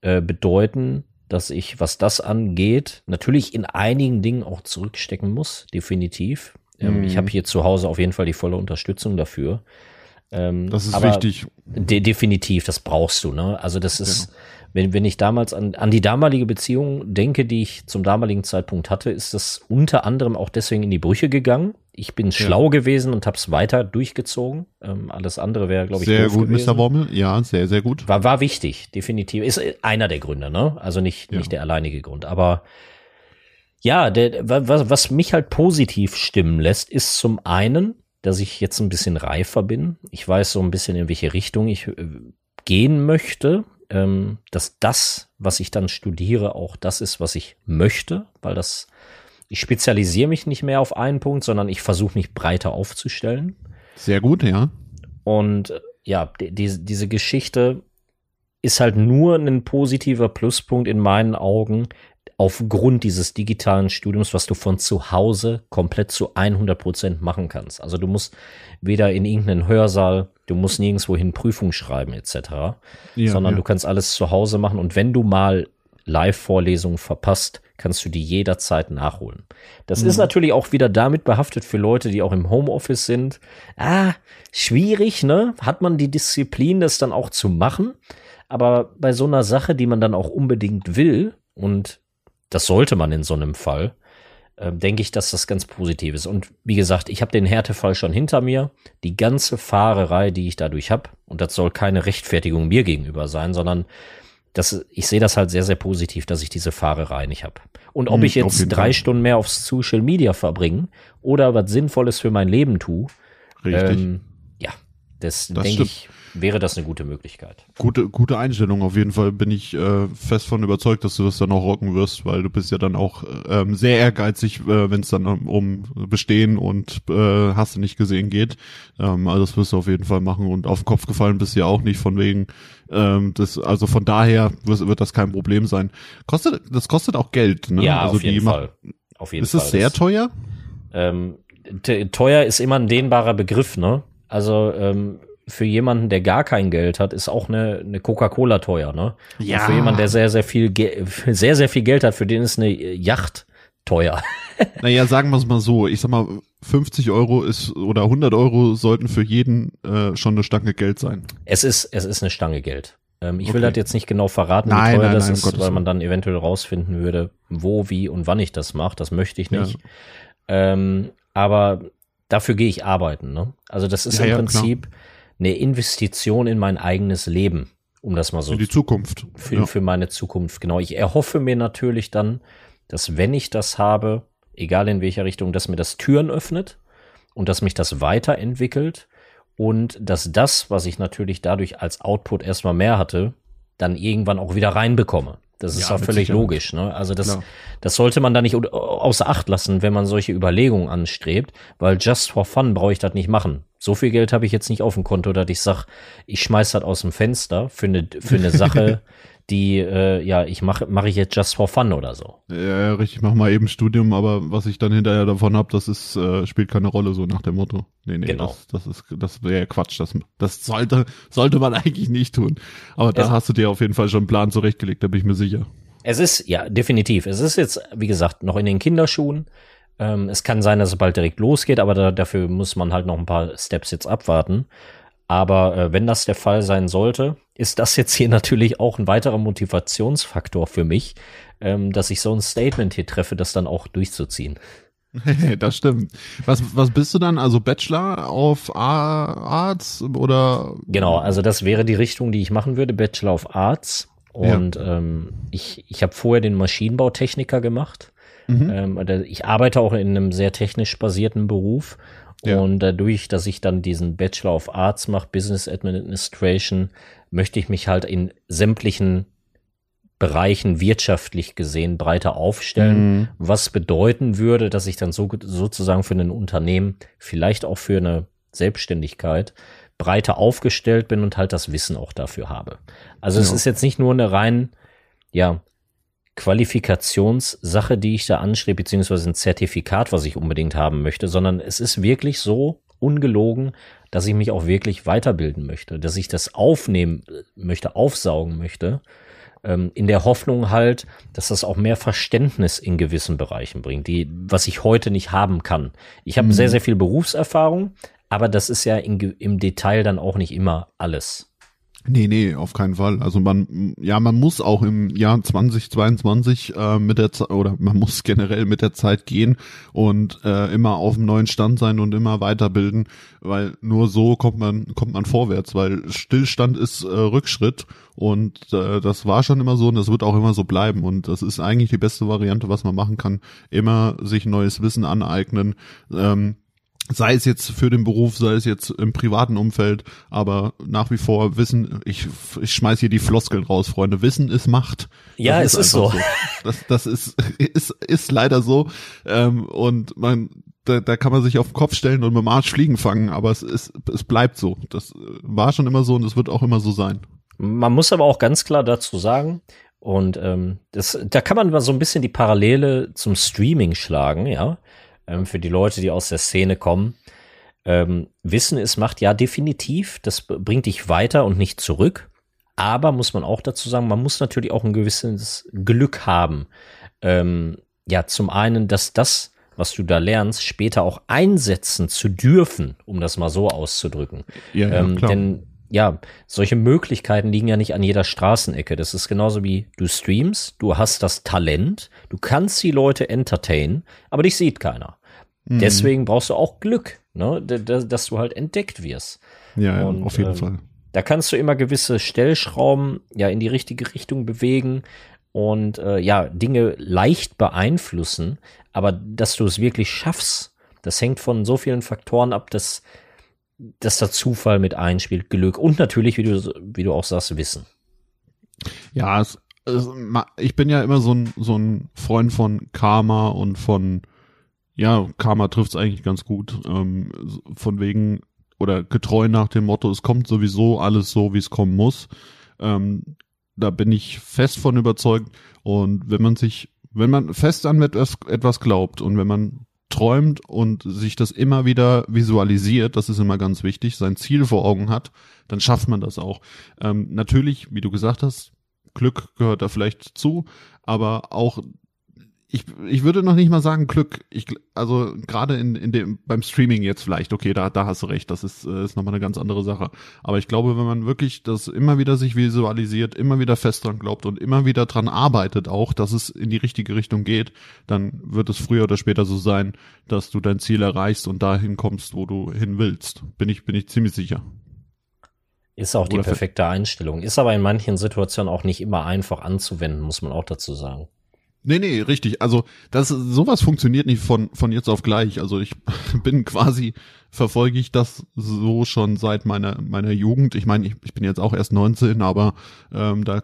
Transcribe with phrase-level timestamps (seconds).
[0.00, 6.58] äh, bedeuten, dass ich, was das angeht, natürlich in einigen Dingen auch zurückstecken muss, definitiv.
[6.80, 7.04] Ähm, Mhm.
[7.04, 9.62] Ich habe hier zu Hause auf jeden Fall die volle Unterstützung dafür.
[10.32, 11.46] Ähm, Das ist wichtig.
[11.66, 13.62] De definitiv, das brauchst du, ne?
[13.62, 14.32] Also das ist,
[14.72, 18.90] wenn, wenn ich damals an, an die damalige Beziehung denke, die ich zum damaligen Zeitpunkt
[18.90, 21.74] hatte, ist das unter anderem auch deswegen in die Brüche gegangen.
[21.92, 24.66] Ich bin schlau gewesen und habe es weiter durchgezogen.
[24.80, 26.70] Ähm, alles andere wäre, glaube ich, Sehr gut, gewesen.
[26.70, 26.76] Mr.
[26.76, 27.08] Wormel.
[27.12, 28.06] Ja, sehr, sehr gut.
[28.06, 29.42] War, war wichtig, definitiv.
[29.42, 30.76] Ist äh, einer der Gründe, ne?
[30.80, 31.38] Also nicht, Ja.
[31.38, 32.24] nicht der alleinige Grund.
[32.24, 32.62] Aber
[33.80, 38.60] ja, der, wa- was, was mich halt positiv stimmen lässt, ist zum einen, dass ich
[38.60, 39.96] jetzt ein bisschen reifer bin.
[40.10, 41.94] Ich weiß so ein bisschen, in welche Richtung ich äh,
[42.64, 43.64] gehen möchte.
[43.90, 48.86] Ähm, dass das, was ich dann studiere, auch das ist, was ich möchte, weil das,
[49.48, 53.56] ich spezialisiere mich nicht mehr auf einen Punkt, sondern ich versuche mich breiter aufzustellen.
[53.94, 54.70] Sehr gut, ja.
[55.24, 57.82] Und äh, ja, die, diese, diese Geschichte
[58.60, 61.88] ist halt nur ein positiver Pluspunkt in meinen Augen
[62.38, 67.82] aufgrund dieses digitalen Studiums, was du von zu Hause komplett zu 100 Prozent machen kannst.
[67.82, 68.36] Also du musst
[68.80, 72.34] weder in irgendeinen Hörsaal, du musst nirgendwo hin Prüfung schreiben etc.,
[73.14, 73.56] ja sondern ja.
[73.56, 75.68] du kannst alles zu Hause machen und wenn du mal
[76.04, 79.44] Live-Vorlesungen verpasst, kannst du die jederzeit nachholen.
[79.86, 80.08] Das Mhm.
[80.08, 83.40] ist natürlich auch wieder damit behaftet für Leute, die auch im Homeoffice sind.
[83.76, 84.14] Ah,
[84.50, 85.54] schwierig, ne?
[85.60, 87.94] Hat man die Disziplin, das dann auch zu machen?
[88.48, 92.00] Aber bei so einer Sache, die man dann auch unbedingt will, und
[92.50, 93.94] das sollte man in so einem Fall,
[94.58, 96.26] äh, denke ich, dass das ganz positiv ist.
[96.26, 98.70] Und wie gesagt, ich habe den Härtefall schon hinter mir.
[99.04, 103.54] Die ganze Fahrerei, die ich dadurch habe, und das soll keine Rechtfertigung mir gegenüber sein,
[103.54, 103.84] sondern
[104.54, 107.60] das, ich sehe das halt sehr, sehr positiv, dass ich diese Fahrerei nicht habe.
[107.92, 108.92] Und ob Hm, ich auf jetzt drei Fall.
[108.92, 110.88] Stunden mehr aufs Social Media verbringe
[111.22, 113.06] oder was Sinnvolles für mein Leben tue,
[113.64, 114.08] Richtig.
[114.08, 114.20] ähm,
[115.20, 117.64] das, Das denke ich, wäre das eine gute Möglichkeit.
[117.78, 118.82] Gute, gute Einstellung.
[118.82, 121.94] Auf jeden Fall bin ich äh, fest von überzeugt, dass du das dann auch rocken
[121.94, 125.46] wirst, weil du bist ja dann auch ähm, sehr ehrgeizig, äh, wenn es dann um,
[125.48, 128.56] um Bestehen und äh, hast du nicht gesehen geht.
[129.00, 131.56] Ähm, also das wirst du auf jeden Fall machen und auf den Kopf gefallen bist
[131.56, 132.46] du ja auch nicht von wegen.
[132.90, 135.90] Ähm, das, also von daher wird, wird das kein Problem sein.
[136.26, 137.82] Kostet, das kostet auch Geld, ne?
[137.84, 138.70] Ja, also auf jeden Fall.
[139.18, 139.60] Auf jeden Ist Fall.
[139.62, 140.30] es sehr Das- teuer?
[140.94, 141.34] Ähm,
[141.82, 144.02] te- teuer ist immer ein dehnbarer Begriff, ne?
[144.28, 148.92] Also ähm, für jemanden, der gar kein Geld hat, ist auch eine, eine Coca-Cola teuer,
[148.92, 149.14] ne?
[149.38, 149.60] Ja.
[149.60, 152.42] Und für jemanden, der sehr, sehr viel, Ge sehr, sehr viel Geld hat, für den
[152.42, 153.46] ist eine Yacht
[153.84, 154.22] teuer.
[154.82, 155.86] Naja, sagen wir es mal so.
[155.86, 156.26] Ich sag mal,
[156.62, 161.22] 50 Euro ist oder 100 Euro sollten für jeden äh, schon eine Stange Geld sein.
[161.44, 162.98] Es ist, es ist eine Stange Geld.
[163.20, 163.70] Ähm, ich will Okay.
[163.70, 165.84] das jetzt nicht genau verraten, Nein, wie teuer nein, das nein, ist, Gottes weil man
[165.84, 168.96] dann eventuell rausfinden würde, wo, wie und wann ich das mache.
[168.96, 169.60] Das möchte ich Ja.
[169.60, 169.78] nicht.
[170.48, 171.82] Ähm, aber
[172.28, 173.32] dafür gehe ich arbeiten.
[173.32, 173.52] Ne?
[173.68, 174.88] Also das ist Ja, im ja, Prinzip
[175.38, 177.70] eine Investition in mein eigenes Leben,
[178.00, 179.26] um das mal so Für die Zukunft.
[179.36, 179.66] für, ja.
[179.66, 180.60] für meine Zukunft.
[180.60, 180.80] Genau.
[180.80, 182.40] Ich erhoffe mir natürlich dann,
[182.88, 184.22] dass wenn ich das habe,
[184.54, 186.78] egal in welcher Richtung, dass mir das Türen öffnet
[187.34, 189.08] und dass mich das weiterentwickelt
[189.56, 193.34] und dass das, was ich natürlich dadurch als Output erstmal mehr hatte,
[193.76, 195.38] dann irgendwann auch wieder reinbekomme.
[195.58, 196.72] Das ist Ja, auch völlig logisch.
[196.72, 196.94] Ne?
[196.94, 197.42] Also das, Klar.
[197.80, 201.96] das sollte man da nicht au- außer Acht lassen, wenn man solche Überlegungen anstrebt, weil
[202.00, 203.64] just for fun brauche ich das nicht machen.
[203.80, 205.86] So viel Geld habe ich jetzt nicht auf dem Konto, dass ich sag,
[206.26, 209.02] ich schmeiß das aus dem Fenster für eine, für eine Sache,
[209.50, 212.36] die, äh, ja, ich mache mache ich jetzt just for fun oder so.
[212.50, 215.88] Ja, ja, richtig, mach mal eben Studium, aber was ich dann hinterher davon hab, das
[215.88, 217.86] ist, äh, spielt keine Rolle, so nach dem Motto.
[218.04, 218.54] Nee, nee, Genau.
[218.70, 219.98] das, das ist, das wäre ja Quatsch.
[220.00, 222.56] Das, das sollte, sollte man eigentlich nicht tun.
[222.96, 225.18] Aber da Es- hast du dir auf jeden Fall schon einen Plan zurechtgelegt, da bin
[225.18, 225.66] ich mir sicher.
[226.04, 227.26] Es ist, ja, definitiv.
[227.26, 229.46] Es ist jetzt, wie gesagt, noch in den Kinderschuhen.
[229.98, 233.04] Ähm, es kann sein, dass es bald direkt losgeht, aber da, dafür muss man halt
[233.06, 234.66] noch ein paar Steps jetzt abwarten.
[235.28, 239.06] Aber äh, wenn das der Fall sein sollte, ist das jetzt hier natürlich auch ein
[239.06, 241.14] weiterer Motivationsfaktor für mich,
[241.60, 244.58] ähm, dass ich so ein Statement hier treffe, das dann auch durchzuziehen.
[245.58, 246.12] das stimmt.
[246.44, 247.38] Was, was bist du dann?
[247.38, 250.74] Also Bachelor auf A Arts oder?
[250.86, 254.08] Genau, also das wäre die Richtung, die ich machen würde, Bachelor of Arts.
[254.32, 258.12] Und ähm, ich, ich habe vorher den Maschinenbautechniker gemacht.
[258.46, 258.70] Mhm.
[258.70, 261.98] Ähm, ich arbeite auch in einem sehr technisch basierten Beruf.
[262.44, 262.60] Ja.
[262.60, 266.90] Und dadurch, dass ich dann diesen Bachelor of Arts mache, Business Administration,
[267.30, 269.26] möchte ich mich halt in sämtlichen
[270.18, 273.28] Bereichen wirtschaftlich gesehen breiter aufstellen, Mhm.
[273.38, 278.26] was bedeuten würde, dass ich dann so, sozusagen für ein Unternehmen, vielleicht auch für eine
[278.52, 279.54] Selbstständigkeit,
[279.96, 282.78] breiter aufgestellt bin und halt das Wissen auch dafür habe.
[283.20, 283.54] Also es Ja.
[283.56, 284.70] ist jetzt nicht nur eine rein,
[285.32, 285.60] ja,
[286.38, 291.80] Qualifikationssache, die ich da anstrebe, beziehungsweise ein Zertifikat, was ich unbedingt haben möchte, sondern es
[291.80, 293.72] ist wirklich so ungelogen,
[294.10, 299.00] dass ich mich auch wirklich weiterbilden möchte, dass ich das aufnehmen äh, möchte, aufsaugen möchte,
[299.64, 304.30] ähm, in der Hoffnung halt, dass das auch mehr Verständnis in gewissen Bereichen bringt, die,
[304.30, 305.92] was ich heute nicht haben kann.
[306.24, 306.52] Ich habe Mhm.
[306.52, 307.92] sehr, sehr viel Berufserfahrung,
[308.28, 311.47] aber das ist ja in, im Detail dann auch nicht immer alles.
[312.10, 313.22] Nee, nee, auf keinen Fall.
[313.22, 317.98] Also man, ja, man muss auch im Jahr 2022 äh, mit der Zeit, oder man
[317.98, 319.56] muss generell mit der Zeit gehen
[319.92, 323.08] und äh, immer auf dem neuen Stand sein und immer weiterbilden,
[323.40, 329.00] weil nur so kommt man, kommt man vorwärts, weil Stillstand ist äh, Rückschritt und äh,
[329.00, 331.60] das war schon immer so und das wird auch immer so bleiben und das ist
[331.60, 333.40] eigentlich die beste Variante, was man machen kann.
[333.70, 335.74] Immer sich neues Wissen aneignen,
[336.12, 336.56] ähm,
[337.10, 341.16] sei es jetzt für den Beruf, sei es jetzt im privaten Umfeld, aber nach wie
[341.16, 342.28] vor Wissen, ich,
[342.60, 345.08] ich schmeiß hier die Floskeln raus, Freunde, Wissen ist Macht.
[345.36, 346.20] Ja, Das es ist einfach so.
[346.64, 348.88] Das, das ist, ist, ist leider so
[349.26, 350.50] ähm, und man,
[350.84, 353.28] da, da kann man sich auf den Kopf stellen und mit dem Arsch Fliegen fangen,
[353.28, 354.78] aber es ist, es bleibt so.
[354.90, 357.20] Das war schon immer so und es wird auch immer so sein.
[357.58, 359.62] Man muss aber auch ganz klar dazu sagen,
[360.00, 364.46] und ähm, das, da kann man mal so ein bisschen die Parallele zum Streaming schlagen,
[364.46, 364.78] ja,
[365.28, 367.14] ähm, für die Leute, die aus der Szene kommen.
[367.84, 370.18] Ähm, Wissen ist Macht, ja, definitiv.
[370.22, 372.30] Das bringt dich weiter und nicht zurück.
[372.76, 376.66] Aber muss man auch dazu sagen, man muss natürlich auch ein gewisses Glück haben.
[377.22, 382.96] Ähm, ja, zum einen, dass das, was du da lernst, später auch einsetzen zu dürfen,
[383.04, 384.44] um das mal so auszudrücken.
[384.72, 385.30] Ja, ja, ähm, klar.
[385.30, 388.96] denn ja, solche Möglichkeiten liegen ja nicht an jeder Straßenecke.
[388.96, 394.04] Das ist genauso wie du streamst, du hast das Talent, du kannst die Leute entertainen,
[394.30, 395.18] aber dich sieht keiner.
[395.64, 395.78] Mhm.
[395.78, 399.40] Deswegen brauchst du auch Glück, ne, dass du halt entdeckt wirst.
[399.76, 400.78] ja, ja, und, auf jeden ähm, Fall.
[401.12, 405.02] Da kannst du immer gewisse Stellschrauben ja in die richtige Richtung bewegen
[405.52, 408.58] und äh, ja Dinge leicht beeinflussen,
[408.92, 413.02] aber dass du es wirklich schaffst, das hängt von so vielen Faktoren ab, dass
[413.78, 417.86] dass der Zufall mit einspielt, Glück und natürlich, wie du, wie du auch sagst, Wissen.
[419.12, 420.08] Ja, es, es,
[420.58, 424.22] ich bin ja immer so ein, so ein Freund von Karma und von,
[424.96, 427.30] ja, Karma trifft's eigentlich ganz gut, ähm,
[427.76, 428.40] von wegen,
[428.78, 432.28] oder getreu nach dem Motto, es kommt sowieso alles so, wie es kommen muss.
[432.78, 433.36] Ähm,
[433.78, 435.50] da bin ich fest von überzeugt.
[435.82, 441.02] Und wenn man sich, wenn man fest an etwas glaubt und wenn man träumt und
[441.04, 445.30] sich das immer wieder visualisiert, das ist immer ganz wichtig, sein Ziel vor Augen hat,
[445.68, 446.60] dann schafft man das auch.
[447.00, 448.72] Ähm, natürlich, wie du gesagt hast,
[449.14, 450.64] Glück gehört da vielleicht zu,
[451.02, 451.82] aber auch
[452.70, 454.44] ich, ich würde noch nicht mal sagen Glück.
[454.50, 458.26] Ich, also gerade in, in dem beim Streaming jetzt vielleicht, okay, da, da hast du
[458.26, 460.10] recht, das ist, äh, ist nochmal eine ganz andere Sache.
[460.42, 464.18] Aber ich glaube, wenn man wirklich das immer wieder sich visualisiert, immer wieder fest dran
[464.18, 467.72] glaubt und immer wieder dran arbeitet auch, dass es in die richtige Richtung geht,
[468.06, 469.94] dann wird es früher oder später so sein,
[470.26, 473.44] dass du dein Ziel erreichst und dahin kommst, wo du hin willst.
[473.56, 474.62] Bin ich, bin ich ziemlich sicher.
[475.96, 477.42] Ist auch die perfekte Einstellung.
[477.42, 481.28] Ist aber in manchen Situationen auch nicht immer einfach anzuwenden, muss man auch dazu sagen.
[481.84, 482.60] Nee, nee, richtig.
[482.60, 485.60] Also das sowas funktioniert nicht von von jetzt auf gleich.
[485.60, 485.92] Also ich
[486.42, 487.14] bin quasi
[487.50, 490.74] verfolge ich das so schon seit meiner meiner Jugend.
[490.74, 492.74] Ich meine, ich, ich bin jetzt auch erst 19, aber
[493.12, 493.62] ähm, da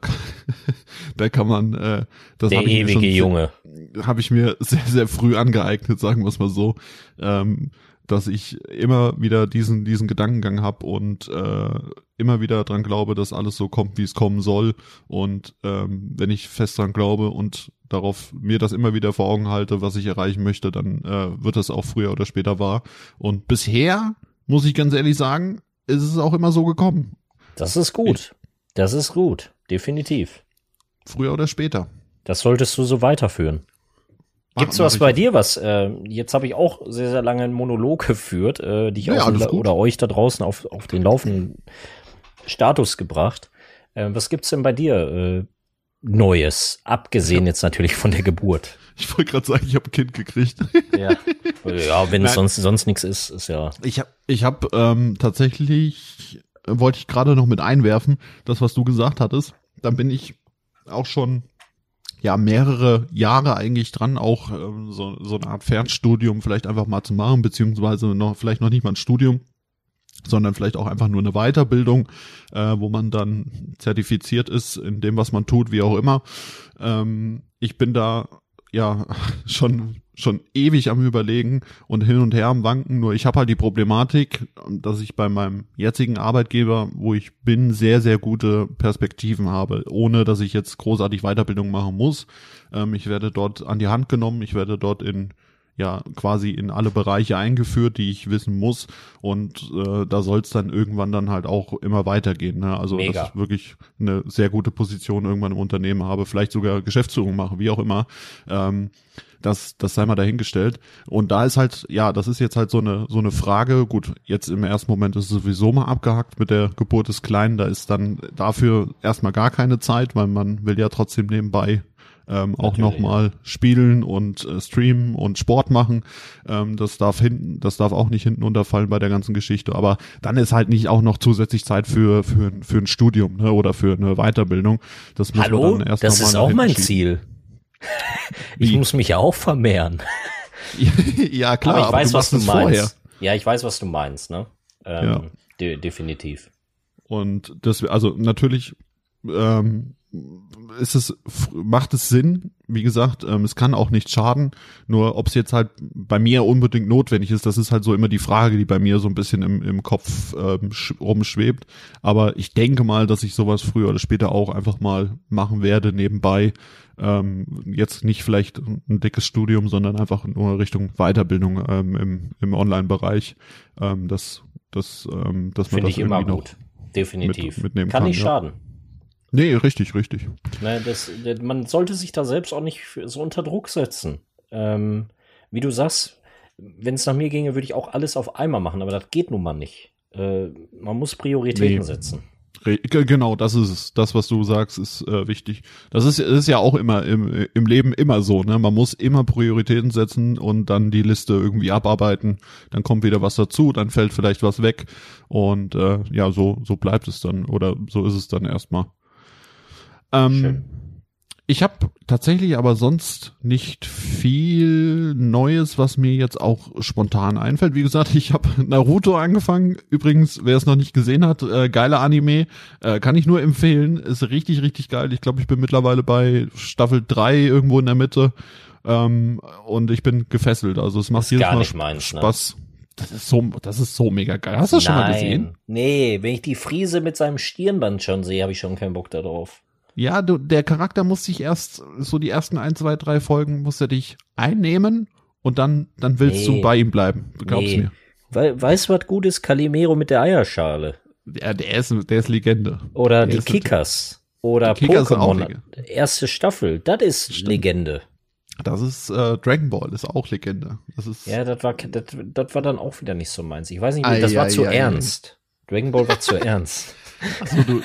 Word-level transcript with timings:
da 1.16 1.28
kann 1.28 1.48
man 1.48 1.74
äh, 1.74 2.06
das 2.38 2.50
der 2.50 2.62
ewige 2.62 2.92
schon, 2.92 3.02
Junge 3.02 3.50
habe 4.02 4.20
ich 4.20 4.30
mir 4.30 4.56
sehr 4.60 4.84
sehr 4.86 5.08
früh 5.08 5.36
angeeignet, 5.36 6.00
sagen 6.00 6.22
wir 6.22 6.28
es 6.28 6.38
mal 6.38 6.48
so. 6.48 6.74
Ähm, 7.18 7.70
dass 8.06 8.26
ich 8.26 8.60
immer 8.68 9.20
wieder 9.20 9.46
diesen 9.46 9.84
diesen 9.84 10.06
Gedankengang 10.08 10.60
habe 10.60 10.86
und 10.86 11.28
äh, 11.28 11.78
immer 12.16 12.40
wieder 12.40 12.64
dran 12.64 12.82
glaube, 12.82 13.14
dass 13.14 13.32
alles 13.32 13.56
so 13.56 13.68
kommt, 13.68 13.98
wie 13.98 14.02
es 14.02 14.14
kommen 14.14 14.40
soll. 14.40 14.74
Und 15.06 15.54
ähm, 15.62 16.12
wenn 16.16 16.30
ich 16.30 16.48
fest 16.48 16.78
dran 16.78 16.92
glaube 16.92 17.30
und 17.30 17.72
darauf 17.88 18.32
mir 18.32 18.58
das 18.58 18.72
immer 18.72 18.94
wieder 18.94 19.12
vor 19.12 19.26
Augen 19.26 19.48
halte, 19.48 19.80
was 19.80 19.96
ich 19.96 20.06
erreichen 20.06 20.42
möchte, 20.42 20.70
dann 20.70 21.02
äh, 21.04 21.42
wird 21.42 21.56
das 21.56 21.70
auch 21.70 21.84
früher 21.84 22.12
oder 22.12 22.26
später 22.26 22.58
wahr. 22.58 22.82
Und 23.18 23.48
bisher, 23.48 24.14
muss 24.46 24.64
ich 24.64 24.74
ganz 24.74 24.94
ehrlich 24.94 25.16
sagen, 25.16 25.60
ist 25.86 26.02
es 26.02 26.18
auch 26.18 26.34
immer 26.34 26.52
so 26.52 26.64
gekommen. 26.64 27.16
Das 27.56 27.76
ist 27.76 27.92
gut. 27.92 28.34
Das 28.74 28.92
ist 28.92 29.12
gut. 29.12 29.52
Definitiv. 29.70 30.42
Früher 31.06 31.32
oder 31.32 31.46
später. 31.46 31.88
Das 32.24 32.40
solltest 32.40 32.76
du 32.78 32.84
so 32.84 33.02
weiterführen. 33.02 33.66
Gibt's 34.56 34.78
was 34.78 34.98
bei 34.98 35.12
dir, 35.12 35.34
was 35.34 35.56
äh, 35.56 35.90
jetzt 36.08 36.32
habe 36.32 36.46
ich 36.46 36.54
auch 36.54 36.82
sehr 36.86 37.10
sehr 37.10 37.22
lange 37.22 37.42
einen 37.42 37.52
Monolog 37.52 38.06
geführt, 38.06 38.60
äh, 38.60 38.92
die 38.92 39.00
ich 39.00 39.06
ja, 39.06 39.24
auch 39.24 39.52
oder 39.52 39.74
euch 39.74 39.96
da 39.96 40.06
draußen 40.06 40.44
auf 40.44 40.66
auf 40.66 40.86
den 40.86 41.02
laufenden 41.02 41.56
Status 42.46 42.96
gebracht. 42.96 43.50
Äh, 43.94 44.10
was 44.12 44.28
gibt's 44.28 44.50
denn 44.50 44.62
bei 44.62 44.72
dir 44.72 44.96
äh, 44.96 45.44
Neues, 46.02 46.80
abgesehen 46.84 47.46
jetzt 47.46 47.62
natürlich 47.62 47.96
von 47.96 48.10
der 48.10 48.22
Geburt? 48.22 48.78
Ich 48.96 49.10
wollte 49.16 49.32
gerade 49.32 49.46
sagen, 49.46 49.64
ich 49.66 49.74
habe 49.74 49.88
ein 49.88 49.90
Kind 49.90 50.12
gekriegt. 50.12 50.58
Ja, 50.96 51.16
ja 51.64 52.12
wenn 52.12 52.24
es 52.24 52.34
sonst 52.34 52.56
sonst 52.56 52.86
nichts 52.86 53.02
ist, 53.02 53.30
ist 53.30 53.48
ja. 53.48 53.70
Ich 53.82 53.98
habe 53.98 54.10
ich 54.26 54.44
hab, 54.44 54.72
ähm, 54.72 55.16
tatsächlich 55.18 56.44
wollte 56.66 56.98
ich 56.98 57.06
gerade 57.06 57.34
noch 57.34 57.46
mit 57.46 57.60
einwerfen, 57.60 58.18
das 58.44 58.60
was 58.60 58.74
du 58.74 58.84
gesagt 58.84 59.20
hattest. 59.20 59.54
Dann 59.82 59.96
bin 59.96 60.10
ich 60.10 60.34
auch 60.86 61.06
schon 61.06 61.42
ja 62.24 62.38
mehrere 62.38 63.06
Jahre 63.12 63.56
eigentlich 63.58 63.92
dran, 63.92 64.16
auch 64.16 64.50
ähm, 64.50 64.90
so, 64.90 65.16
so 65.22 65.36
eine 65.36 65.46
Art 65.46 65.62
Fernstudium 65.62 66.40
vielleicht 66.40 66.66
einfach 66.66 66.86
mal 66.86 67.02
zu 67.02 67.12
machen, 67.12 67.42
beziehungsweise 67.42 68.14
noch 68.14 68.34
vielleicht 68.34 68.62
noch 68.62 68.70
nicht 68.70 68.82
mal 68.82 68.92
ein 68.92 68.96
Studium, 68.96 69.40
sondern 70.26 70.54
vielleicht 70.54 70.78
auch 70.78 70.86
einfach 70.86 71.08
nur 71.08 71.20
eine 71.20 71.32
Weiterbildung, 71.32 72.08
äh, 72.52 72.76
wo 72.78 72.88
man 72.88 73.10
dann 73.10 73.74
zertifiziert 73.78 74.48
ist 74.48 74.78
in 74.78 75.02
dem, 75.02 75.18
was 75.18 75.32
man 75.32 75.44
tut, 75.44 75.70
wie 75.70 75.82
auch 75.82 75.98
immer. 75.98 76.22
Ähm, 76.80 77.42
ich 77.60 77.76
bin 77.76 77.92
da 77.92 78.26
ja 78.72 79.06
schon 79.46 79.96
schon 80.14 80.40
ewig 80.54 80.90
am 80.90 81.04
überlegen 81.04 81.60
und 81.86 82.02
hin 82.02 82.18
und 82.18 82.34
her 82.34 82.46
am 82.46 82.62
wanken. 82.62 83.00
Nur 83.00 83.14
ich 83.14 83.26
habe 83.26 83.40
halt 83.40 83.48
die 83.48 83.56
Problematik, 83.56 84.46
dass 84.68 85.00
ich 85.00 85.16
bei 85.16 85.28
meinem 85.28 85.64
jetzigen 85.76 86.18
Arbeitgeber, 86.18 86.88
wo 86.94 87.14
ich 87.14 87.36
bin, 87.38 87.72
sehr 87.72 88.00
sehr 88.00 88.18
gute 88.18 88.66
Perspektiven 88.66 89.48
habe, 89.48 89.84
ohne 89.88 90.24
dass 90.24 90.40
ich 90.40 90.52
jetzt 90.52 90.78
großartig 90.78 91.22
Weiterbildung 91.22 91.70
machen 91.70 91.96
muss. 91.96 92.26
Ähm, 92.72 92.94
ich 92.94 93.08
werde 93.08 93.30
dort 93.30 93.66
an 93.66 93.78
die 93.78 93.88
Hand 93.88 94.08
genommen, 94.08 94.42
ich 94.42 94.54
werde 94.54 94.78
dort 94.78 95.02
in 95.02 95.30
ja 95.76 96.02
quasi 96.14 96.50
in 96.50 96.70
alle 96.70 96.90
Bereiche 96.90 97.36
eingeführt, 97.36 97.98
die 97.98 98.10
ich 98.10 98.30
wissen 98.30 98.58
muss. 98.58 98.86
Und 99.20 99.70
äh, 99.74 100.06
da 100.06 100.22
soll 100.22 100.40
es 100.40 100.50
dann 100.50 100.70
irgendwann 100.70 101.12
dann 101.12 101.30
halt 101.30 101.46
auch 101.46 101.72
immer 101.74 102.06
weitergehen. 102.06 102.60
Ne? 102.60 102.78
Also 102.78 102.96
Mega. 102.96 103.12
dass 103.12 103.28
ich 103.30 103.36
wirklich 103.36 103.76
eine 103.98 104.22
sehr 104.26 104.50
gute 104.50 104.70
Position 104.70 105.24
irgendwann 105.24 105.52
im 105.52 105.58
Unternehmen 105.58 106.04
habe, 106.04 106.26
vielleicht 106.26 106.52
sogar 106.52 106.82
Geschäftsführung 106.82 107.34
mache, 107.34 107.58
wie 107.58 107.70
auch 107.70 107.78
immer. 107.78 108.06
Ähm, 108.48 108.90
das, 109.44 109.76
das 109.76 109.94
sei 109.94 110.06
mal 110.06 110.14
dahingestellt. 110.14 110.80
Und 111.06 111.30
da 111.30 111.44
ist 111.44 111.56
halt, 111.56 111.86
ja, 111.88 112.12
das 112.12 112.28
ist 112.28 112.38
jetzt 112.38 112.56
halt 112.56 112.70
so 112.70 112.78
eine, 112.78 113.06
so 113.08 113.18
eine 113.18 113.30
Frage. 113.30 113.86
Gut, 113.86 114.12
jetzt 114.24 114.48
im 114.48 114.64
ersten 114.64 114.90
Moment 114.90 115.16
ist 115.16 115.24
es 115.24 115.30
sowieso 115.30 115.72
mal 115.72 115.84
abgehackt 115.84 116.38
mit 116.38 116.50
der 116.50 116.70
Geburt 116.74 117.08
des 117.08 117.22
Kleinen. 117.22 117.58
Da 117.58 117.66
ist 117.66 117.90
dann 117.90 118.18
dafür 118.34 118.94
erstmal 119.02 119.32
gar 119.32 119.50
keine 119.50 119.78
Zeit, 119.78 120.14
weil 120.14 120.28
man 120.28 120.64
will 120.64 120.78
ja 120.78 120.88
trotzdem 120.88 121.26
nebenbei 121.26 121.82
ähm, 122.28 122.54
auch 122.58 122.78
nochmal 122.78 123.32
spielen 123.42 124.02
und 124.02 124.44
äh, 124.44 124.60
streamen 124.60 125.14
und 125.14 125.38
Sport 125.38 125.70
machen. 125.70 126.04
Ähm, 126.48 126.76
das 126.76 126.98
darf 126.98 127.20
hinten, 127.20 127.60
das 127.60 127.76
darf 127.76 127.92
auch 127.92 128.08
nicht 128.08 128.22
hinten 128.22 128.42
unterfallen 128.42 128.88
bei 128.88 128.98
der 128.98 129.08
ganzen 129.08 129.34
Geschichte. 129.34 129.74
Aber 129.74 129.98
dann 130.22 130.36
ist 130.36 130.52
halt 130.52 130.68
nicht 130.68 130.88
auch 130.88 131.02
noch 131.02 131.18
zusätzlich 131.18 131.64
Zeit 131.64 131.86
für 131.86 132.22
für, 132.22 132.52
für 132.62 132.78
ein 132.78 132.86
Studium 132.86 133.36
ne, 133.36 133.52
oder 133.52 133.74
für 133.74 133.96
eine 133.96 134.16
Weiterbildung. 134.16 134.80
Das 135.14 135.34
muss 135.34 135.44
Hallo, 135.44 135.78
dann 135.78 135.86
erst 135.86 136.02
das 136.02 136.20
ist 136.20 136.34
auch 136.34 136.52
mein 136.52 136.74
Ziel. 136.74 137.20
ich 138.58 138.72
muss 138.72 138.92
mich 138.92 139.08
ja 139.08 139.18
auch 139.18 139.34
vermehren. 139.34 140.02
ja 141.30 141.56
klar, 141.56 141.76
aber 141.76 141.86
ich 141.86 141.92
weiß, 141.92 142.12
du 142.12 142.18
was 142.18 142.30
du 142.30 142.36
meinst. 142.36 142.50
Vorher. 142.50 142.90
Ja, 143.20 143.34
ich 143.34 143.44
weiß, 143.44 143.64
was 143.64 143.78
du 143.78 143.86
meinst. 143.86 144.30
Ne? 144.30 144.46
Ähm, 144.84 145.04
ja. 145.04 145.22
De 145.60 145.76
definitiv. 145.76 146.50
Und 147.04 147.54
das, 147.62 147.84
also 147.84 148.14
natürlich 148.16 148.74
ähm, 149.28 149.94
ist 150.80 150.94
es, 150.94 151.16
macht 151.52 151.94
es 151.94 152.08
Sinn. 152.08 152.52
Wie 152.66 152.82
gesagt, 152.82 153.24
ähm, 153.24 153.44
es 153.44 153.54
kann 153.54 153.74
auch 153.74 153.90
nicht 153.90 154.10
schaden. 154.10 154.52
Nur 154.86 155.16
ob 155.16 155.28
es 155.28 155.34
jetzt 155.34 155.52
halt 155.52 155.70
bei 155.80 156.18
mir 156.18 156.44
unbedingt 156.44 156.88
notwendig 156.88 157.30
ist, 157.30 157.46
das 157.46 157.58
ist 157.58 157.72
halt 157.72 157.84
so 157.84 157.94
immer 157.94 158.08
die 158.08 158.18
Frage, 158.18 158.56
die 158.56 158.64
bei 158.64 158.78
mir 158.78 158.98
so 158.98 159.08
ein 159.08 159.14
bisschen 159.14 159.42
im, 159.42 159.62
im 159.62 159.82
Kopf 159.82 160.34
ähm, 160.38 160.70
rumschwebt. 161.00 161.66
Aber 162.02 162.36
ich 162.36 162.54
denke 162.54 162.84
mal, 162.84 163.06
dass 163.06 163.22
ich 163.22 163.34
sowas 163.34 163.62
früher 163.62 163.88
oder 163.88 163.98
später 163.98 164.32
auch 164.32 164.48
einfach 164.48 164.80
mal 164.80 165.18
machen 165.28 165.62
werde 165.62 165.92
nebenbei. 165.92 166.52
Ähm, 166.98 167.62
jetzt 167.66 168.04
nicht 168.04 168.22
vielleicht 168.22 168.58
ein 168.58 169.00
dickes 169.00 169.26
Studium, 169.26 169.68
sondern 169.68 169.96
einfach 169.96 170.26
nur 170.26 170.58
Richtung 170.58 170.90
Weiterbildung 170.96 171.64
ähm, 171.68 171.96
im, 171.96 172.30
im 172.40 172.54
Online-Bereich. 172.54 173.36
Ähm, 173.80 174.08
das, 174.08 174.42
das, 174.70 175.08
ähm, 175.12 175.52
dass 175.54 175.72
man 175.72 175.82
Finde 175.82 175.90
das 175.90 175.98
ich 175.98 175.98
immer 175.98 176.24
gut. 176.24 176.56
Definitiv. 176.94 177.56
Mit, 177.56 177.64
mitnehmen 177.64 177.90
kann. 177.90 178.02
Kann 178.02 178.08
nicht 178.08 178.22
ja. 178.22 178.52
Nee, 179.34 179.54
richtig, 179.54 179.96
richtig. 179.96 180.28
Ne, 180.60 180.80
das, 180.84 181.10
man 181.42 181.66
sollte 181.66 181.94
sich 181.94 182.12
da 182.12 182.24
selbst 182.24 182.52
auch 182.52 182.60
nicht 182.60 182.82
so 183.04 183.20
unter 183.20 183.42
Druck 183.42 183.68
setzen. 183.68 184.20
Ähm, 184.52 185.06
wie 185.50 185.58
du 185.58 185.70
sagst, 185.70 186.20
wenn 186.56 186.94
es 186.94 187.04
nach 187.06 187.14
mir 187.14 187.28
ginge, 187.30 187.54
würde 187.54 187.64
ich 187.64 187.74
auch 187.74 187.88
alles 187.88 188.16
auf 188.16 188.36
einmal 188.36 188.60
machen, 188.60 188.80
aber 188.80 188.92
das 188.92 189.10
geht 189.10 189.32
nun 189.32 189.42
mal 189.42 189.52
nicht. 189.52 189.92
Äh, 190.12 190.50
man 190.80 190.96
muss 190.96 191.16
Prioritäten 191.16 191.78
nee. 191.78 191.82
setzen. 191.82 192.22
Genau, 192.62 193.34
das 193.34 193.56
ist 193.56 193.70
es. 193.70 193.92
Das, 193.92 194.14
was 194.14 194.28
du 194.28 194.44
sagst, 194.44 194.78
ist 194.78 195.02
äh, 195.08 195.26
wichtig. 195.26 195.62
Das 195.90 196.04
ist, 196.04 196.20
ist 196.20 196.46
ja 196.46 196.58
auch 196.58 196.76
immer 196.76 197.04
im, 197.04 197.48
im 197.52 197.66
Leben 197.66 197.92
immer 197.92 198.22
so. 198.22 198.44
Ne? 198.44 198.58
Man 198.60 198.72
muss 198.72 198.94
immer 198.94 199.24
Prioritäten 199.24 199.90
setzen 199.90 200.38
und 200.38 200.70
dann 200.70 200.92
die 200.92 201.02
Liste 201.02 201.34
irgendwie 201.34 201.72
abarbeiten. 201.72 202.38
Dann 202.70 202.84
kommt 202.84 203.02
wieder 203.02 203.20
was 203.20 203.34
dazu, 203.34 203.72
dann 203.72 203.90
fällt 203.90 204.14
vielleicht 204.14 204.44
was 204.44 204.62
weg 204.62 204.86
und 205.28 205.74
äh, 205.74 205.98
ja, 206.10 206.30
so 206.30 206.62
so 206.64 206.76
bleibt 206.76 207.08
es 207.08 207.20
dann 207.20 207.44
oder 207.44 207.74
so 207.90 208.06
ist 208.06 208.14
es 208.14 208.28
dann 208.28 208.44
erstmal. 208.44 208.86
Ähm, 210.14 210.64
Ich 211.46 211.62
habe 211.62 211.90
tatsächlich 212.06 212.56
aber 212.56 212.74
sonst 212.74 213.34
nicht 213.42 213.84
viel 213.84 215.12
Neues, 215.14 215.76
was 215.76 215.98
mir 215.98 216.14
jetzt 216.14 216.40
auch 216.40 216.70
spontan 216.80 217.36
einfällt. 217.36 217.74
Wie 217.74 217.82
gesagt, 217.82 218.14
ich 218.14 218.32
habe 218.32 218.48
Naruto 218.66 219.18
angefangen. 219.18 219.76
Übrigens, 219.90 220.40
wer 220.42 220.56
es 220.56 220.64
noch 220.64 220.76
nicht 220.76 220.94
gesehen 220.94 221.26
hat, 221.26 221.42
äh, 221.42 221.68
geiler 221.68 222.00
Anime, 222.00 222.46
äh, 222.80 222.98
kann 222.98 223.14
ich 223.14 223.26
nur 223.26 223.42
empfehlen. 223.42 223.98
Ist 223.98 224.22
richtig, 224.30 224.62
richtig 224.62 224.88
geil. 224.88 225.12
Ich 225.12 225.20
glaube, 225.20 225.42
ich 225.42 225.46
bin 225.46 225.60
mittlerweile 225.60 226.02
bei 226.02 226.46
Staffel 226.54 227.04
3 227.06 227.36
irgendwo 227.36 227.78
in 227.78 227.86
der 227.86 227.94
Mitte. 227.94 228.32
Ähm, 228.86 229.40
und 229.66 229.90
ich 229.90 230.02
bin 230.02 230.26
gefesselt. 230.30 230.78
Also 230.78 231.00
es 231.00 231.10
macht 231.10 231.30
jedes 231.30 231.46
Mal 231.46 231.66
meins, 231.74 232.12
ne? 232.14 232.20
Spaß. 232.20 232.56
Das 232.96 233.10
ist 233.10 233.28
so, 233.28 233.42
das 233.60 233.80
ist 233.80 233.96
so 233.96 234.10
mega 234.10 234.36
geil. 234.36 234.56
Hast 234.56 234.72
du 234.72 234.76
das 234.76 234.84
schon 234.84 234.94
mal 234.94 235.12
gesehen? 235.12 235.58
Nee, 235.66 236.20
wenn 236.22 236.34
ich 236.34 236.42
die 236.42 236.54
Friese 236.54 237.00
mit 237.00 237.16
seinem 237.16 237.38
Stirnband 237.38 238.02
schon 238.02 238.22
sehe, 238.22 238.42
habe 238.42 238.52
ich 238.52 238.60
schon 238.60 238.76
keinen 238.76 238.92
Bock 238.92 239.10
darauf. 239.10 239.63
Ja, 239.94 240.22
du, 240.22 240.38
der 240.38 240.62
Charakter 240.62 241.04
muss 241.04 241.24
sich 241.24 241.40
erst, 241.40 241.82
so 241.98 242.18
die 242.18 242.30
ersten 242.30 242.58
ein, 242.58 242.74
zwei, 242.74 242.96
drei 242.96 243.20
Folgen, 243.20 243.62
muss 243.62 243.80
er 243.80 243.88
dich 243.88 244.16
einnehmen 244.36 245.08
und 245.42 245.58
dann, 245.58 245.88
dann 245.98 246.18
willst 246.18 246.48
Nee. 246.48 246.56
du 246.56 246.60
bei 246.62 246.76
ihm 246.76 246.90
bleiben. 246.90 247.32
Glaub's 247.46 247.66
Nee. 247.66 247.76
mir. 247.78 247.92
We 248.30 248.60
weißt 248.60 248.88
du, 248.88 248.94
was 248.94 249.06
gut 249.06 249.26
ist? 249.26 249.42
Calimero 249.42 249.94
mit 249.94 250.10
der 250.10 250.22
Eierschale. 250.22 250.96
Der, 251.24 251.54
der 251.54 251.74
ist, 251.74 251.94
der 252.10 252.18
ist 252.18 252.28
Legende. 252.28 252.80
Oder 252.94 253.26
Der 253.26 253.38
die 253.38 253.44
Kickers. 253.44 254.20
Oder 254.42 254.74
Die 254.74 254.86
Kickers 254.86 255.08
Pokémon. 255.10 255.60
Erste 255.86 256.26
Staffel. 256.28 256.80
Das 256.80 257.00
ist 257.00 257.42
Legende. 257.42 258.02
Das 258.62 258.80
ist 258.82 259.10
äh, 259.10 259.38
Dragon 259.38 259.70
Ball, 259.70 259.92
ist 259.92 260.04
auch 260.04 260.28
Legende. 260.30 260.78
Das 260.96 261.06
ist 261.06 261.26
Ja, 261.26 261.44
das 261.44 261.62
war, 261.62 261.74
das, 261.74 262.04
das 262.14 262.54
war 262.54 262.62
dann 262.62 262.78
auch 262.78 263.00
wieder 263.00 263.14
nicht 263.14 263.30
so 263.30 263.42
meins. 263.42 263.70
Ich 263.70 263.80
weiß 263.80 263.94
nicht, 263.94 264.06
das 264.06 264.34
war 264.34 264.44
ei, 264.44 264.48
zu 264.48 264.64
ei. 264.66 264.74
ernst. 264.76 265.38
Dragon 265.68 265.92
Ball 265.92 266.06
war 266.08 266.20
zu 266.20 266.34
ernst. 266.44 266.94
Achso, 267.40 267.62
du. 267.62 267.82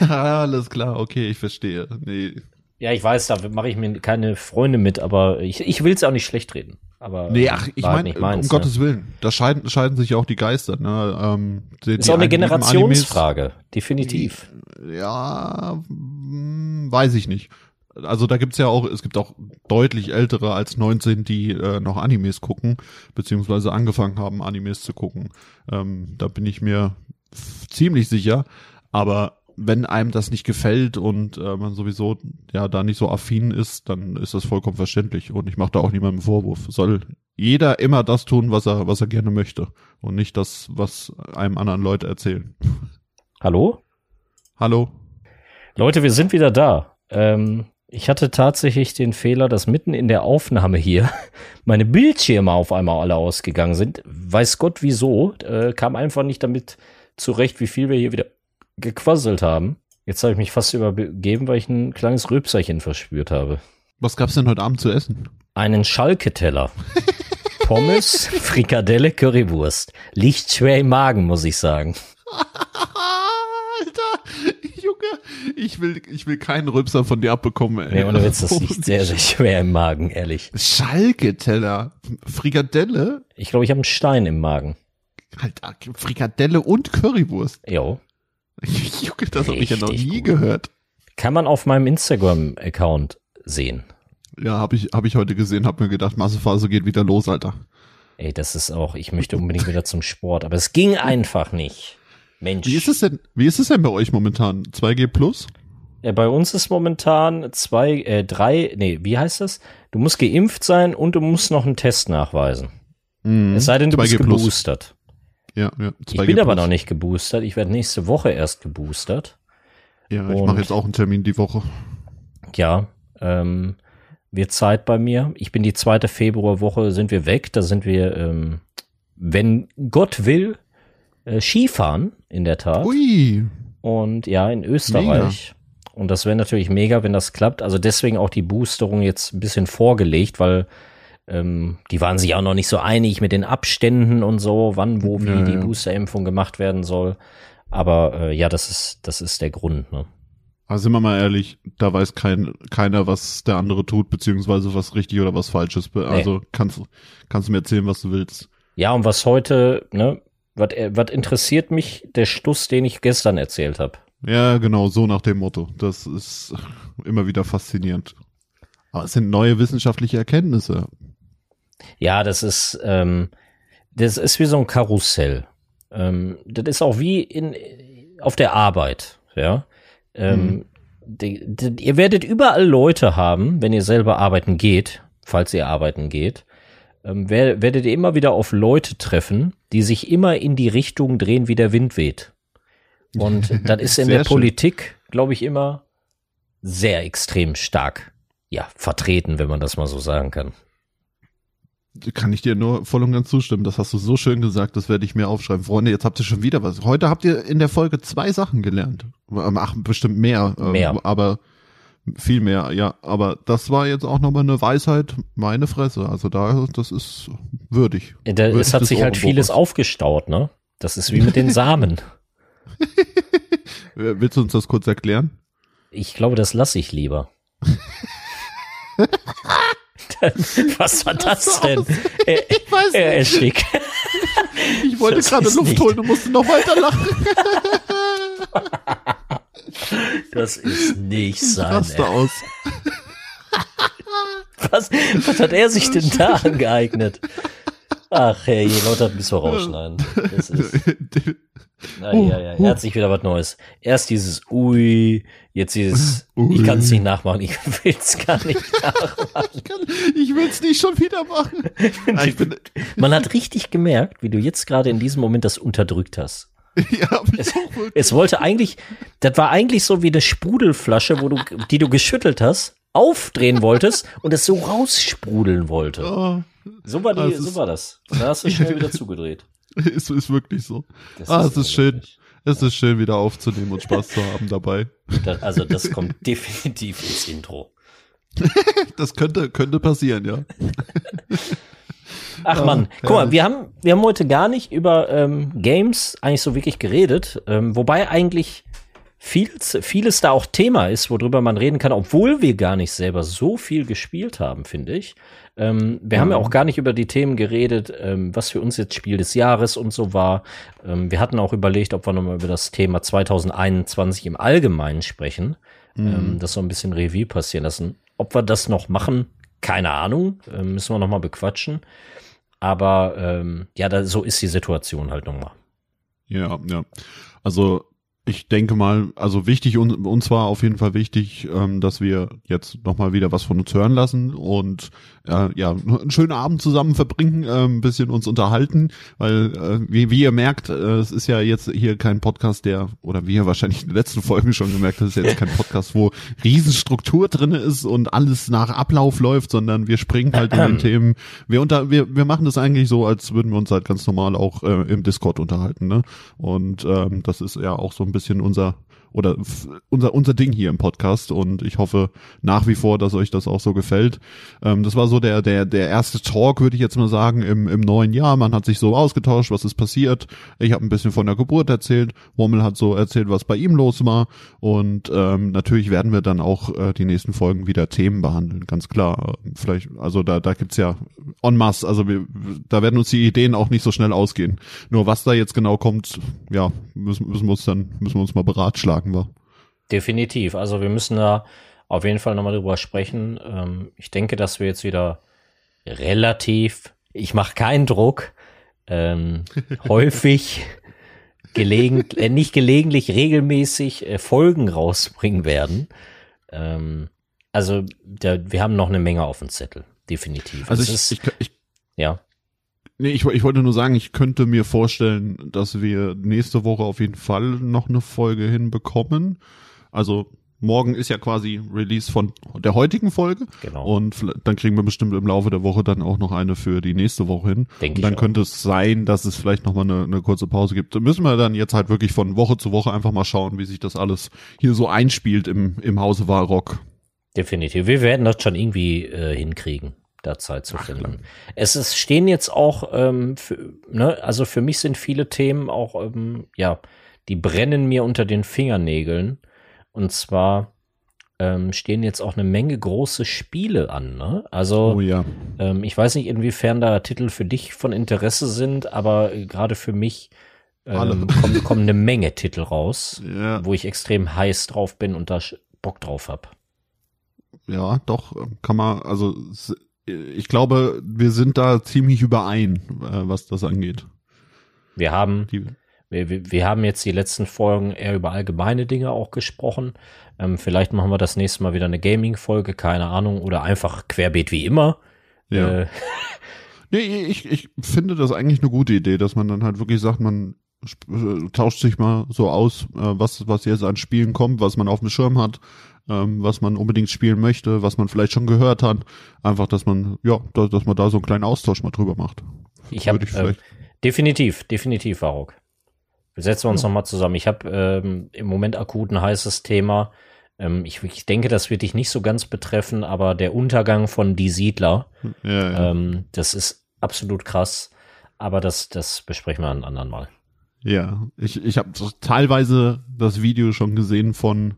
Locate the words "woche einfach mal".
432.72-433.24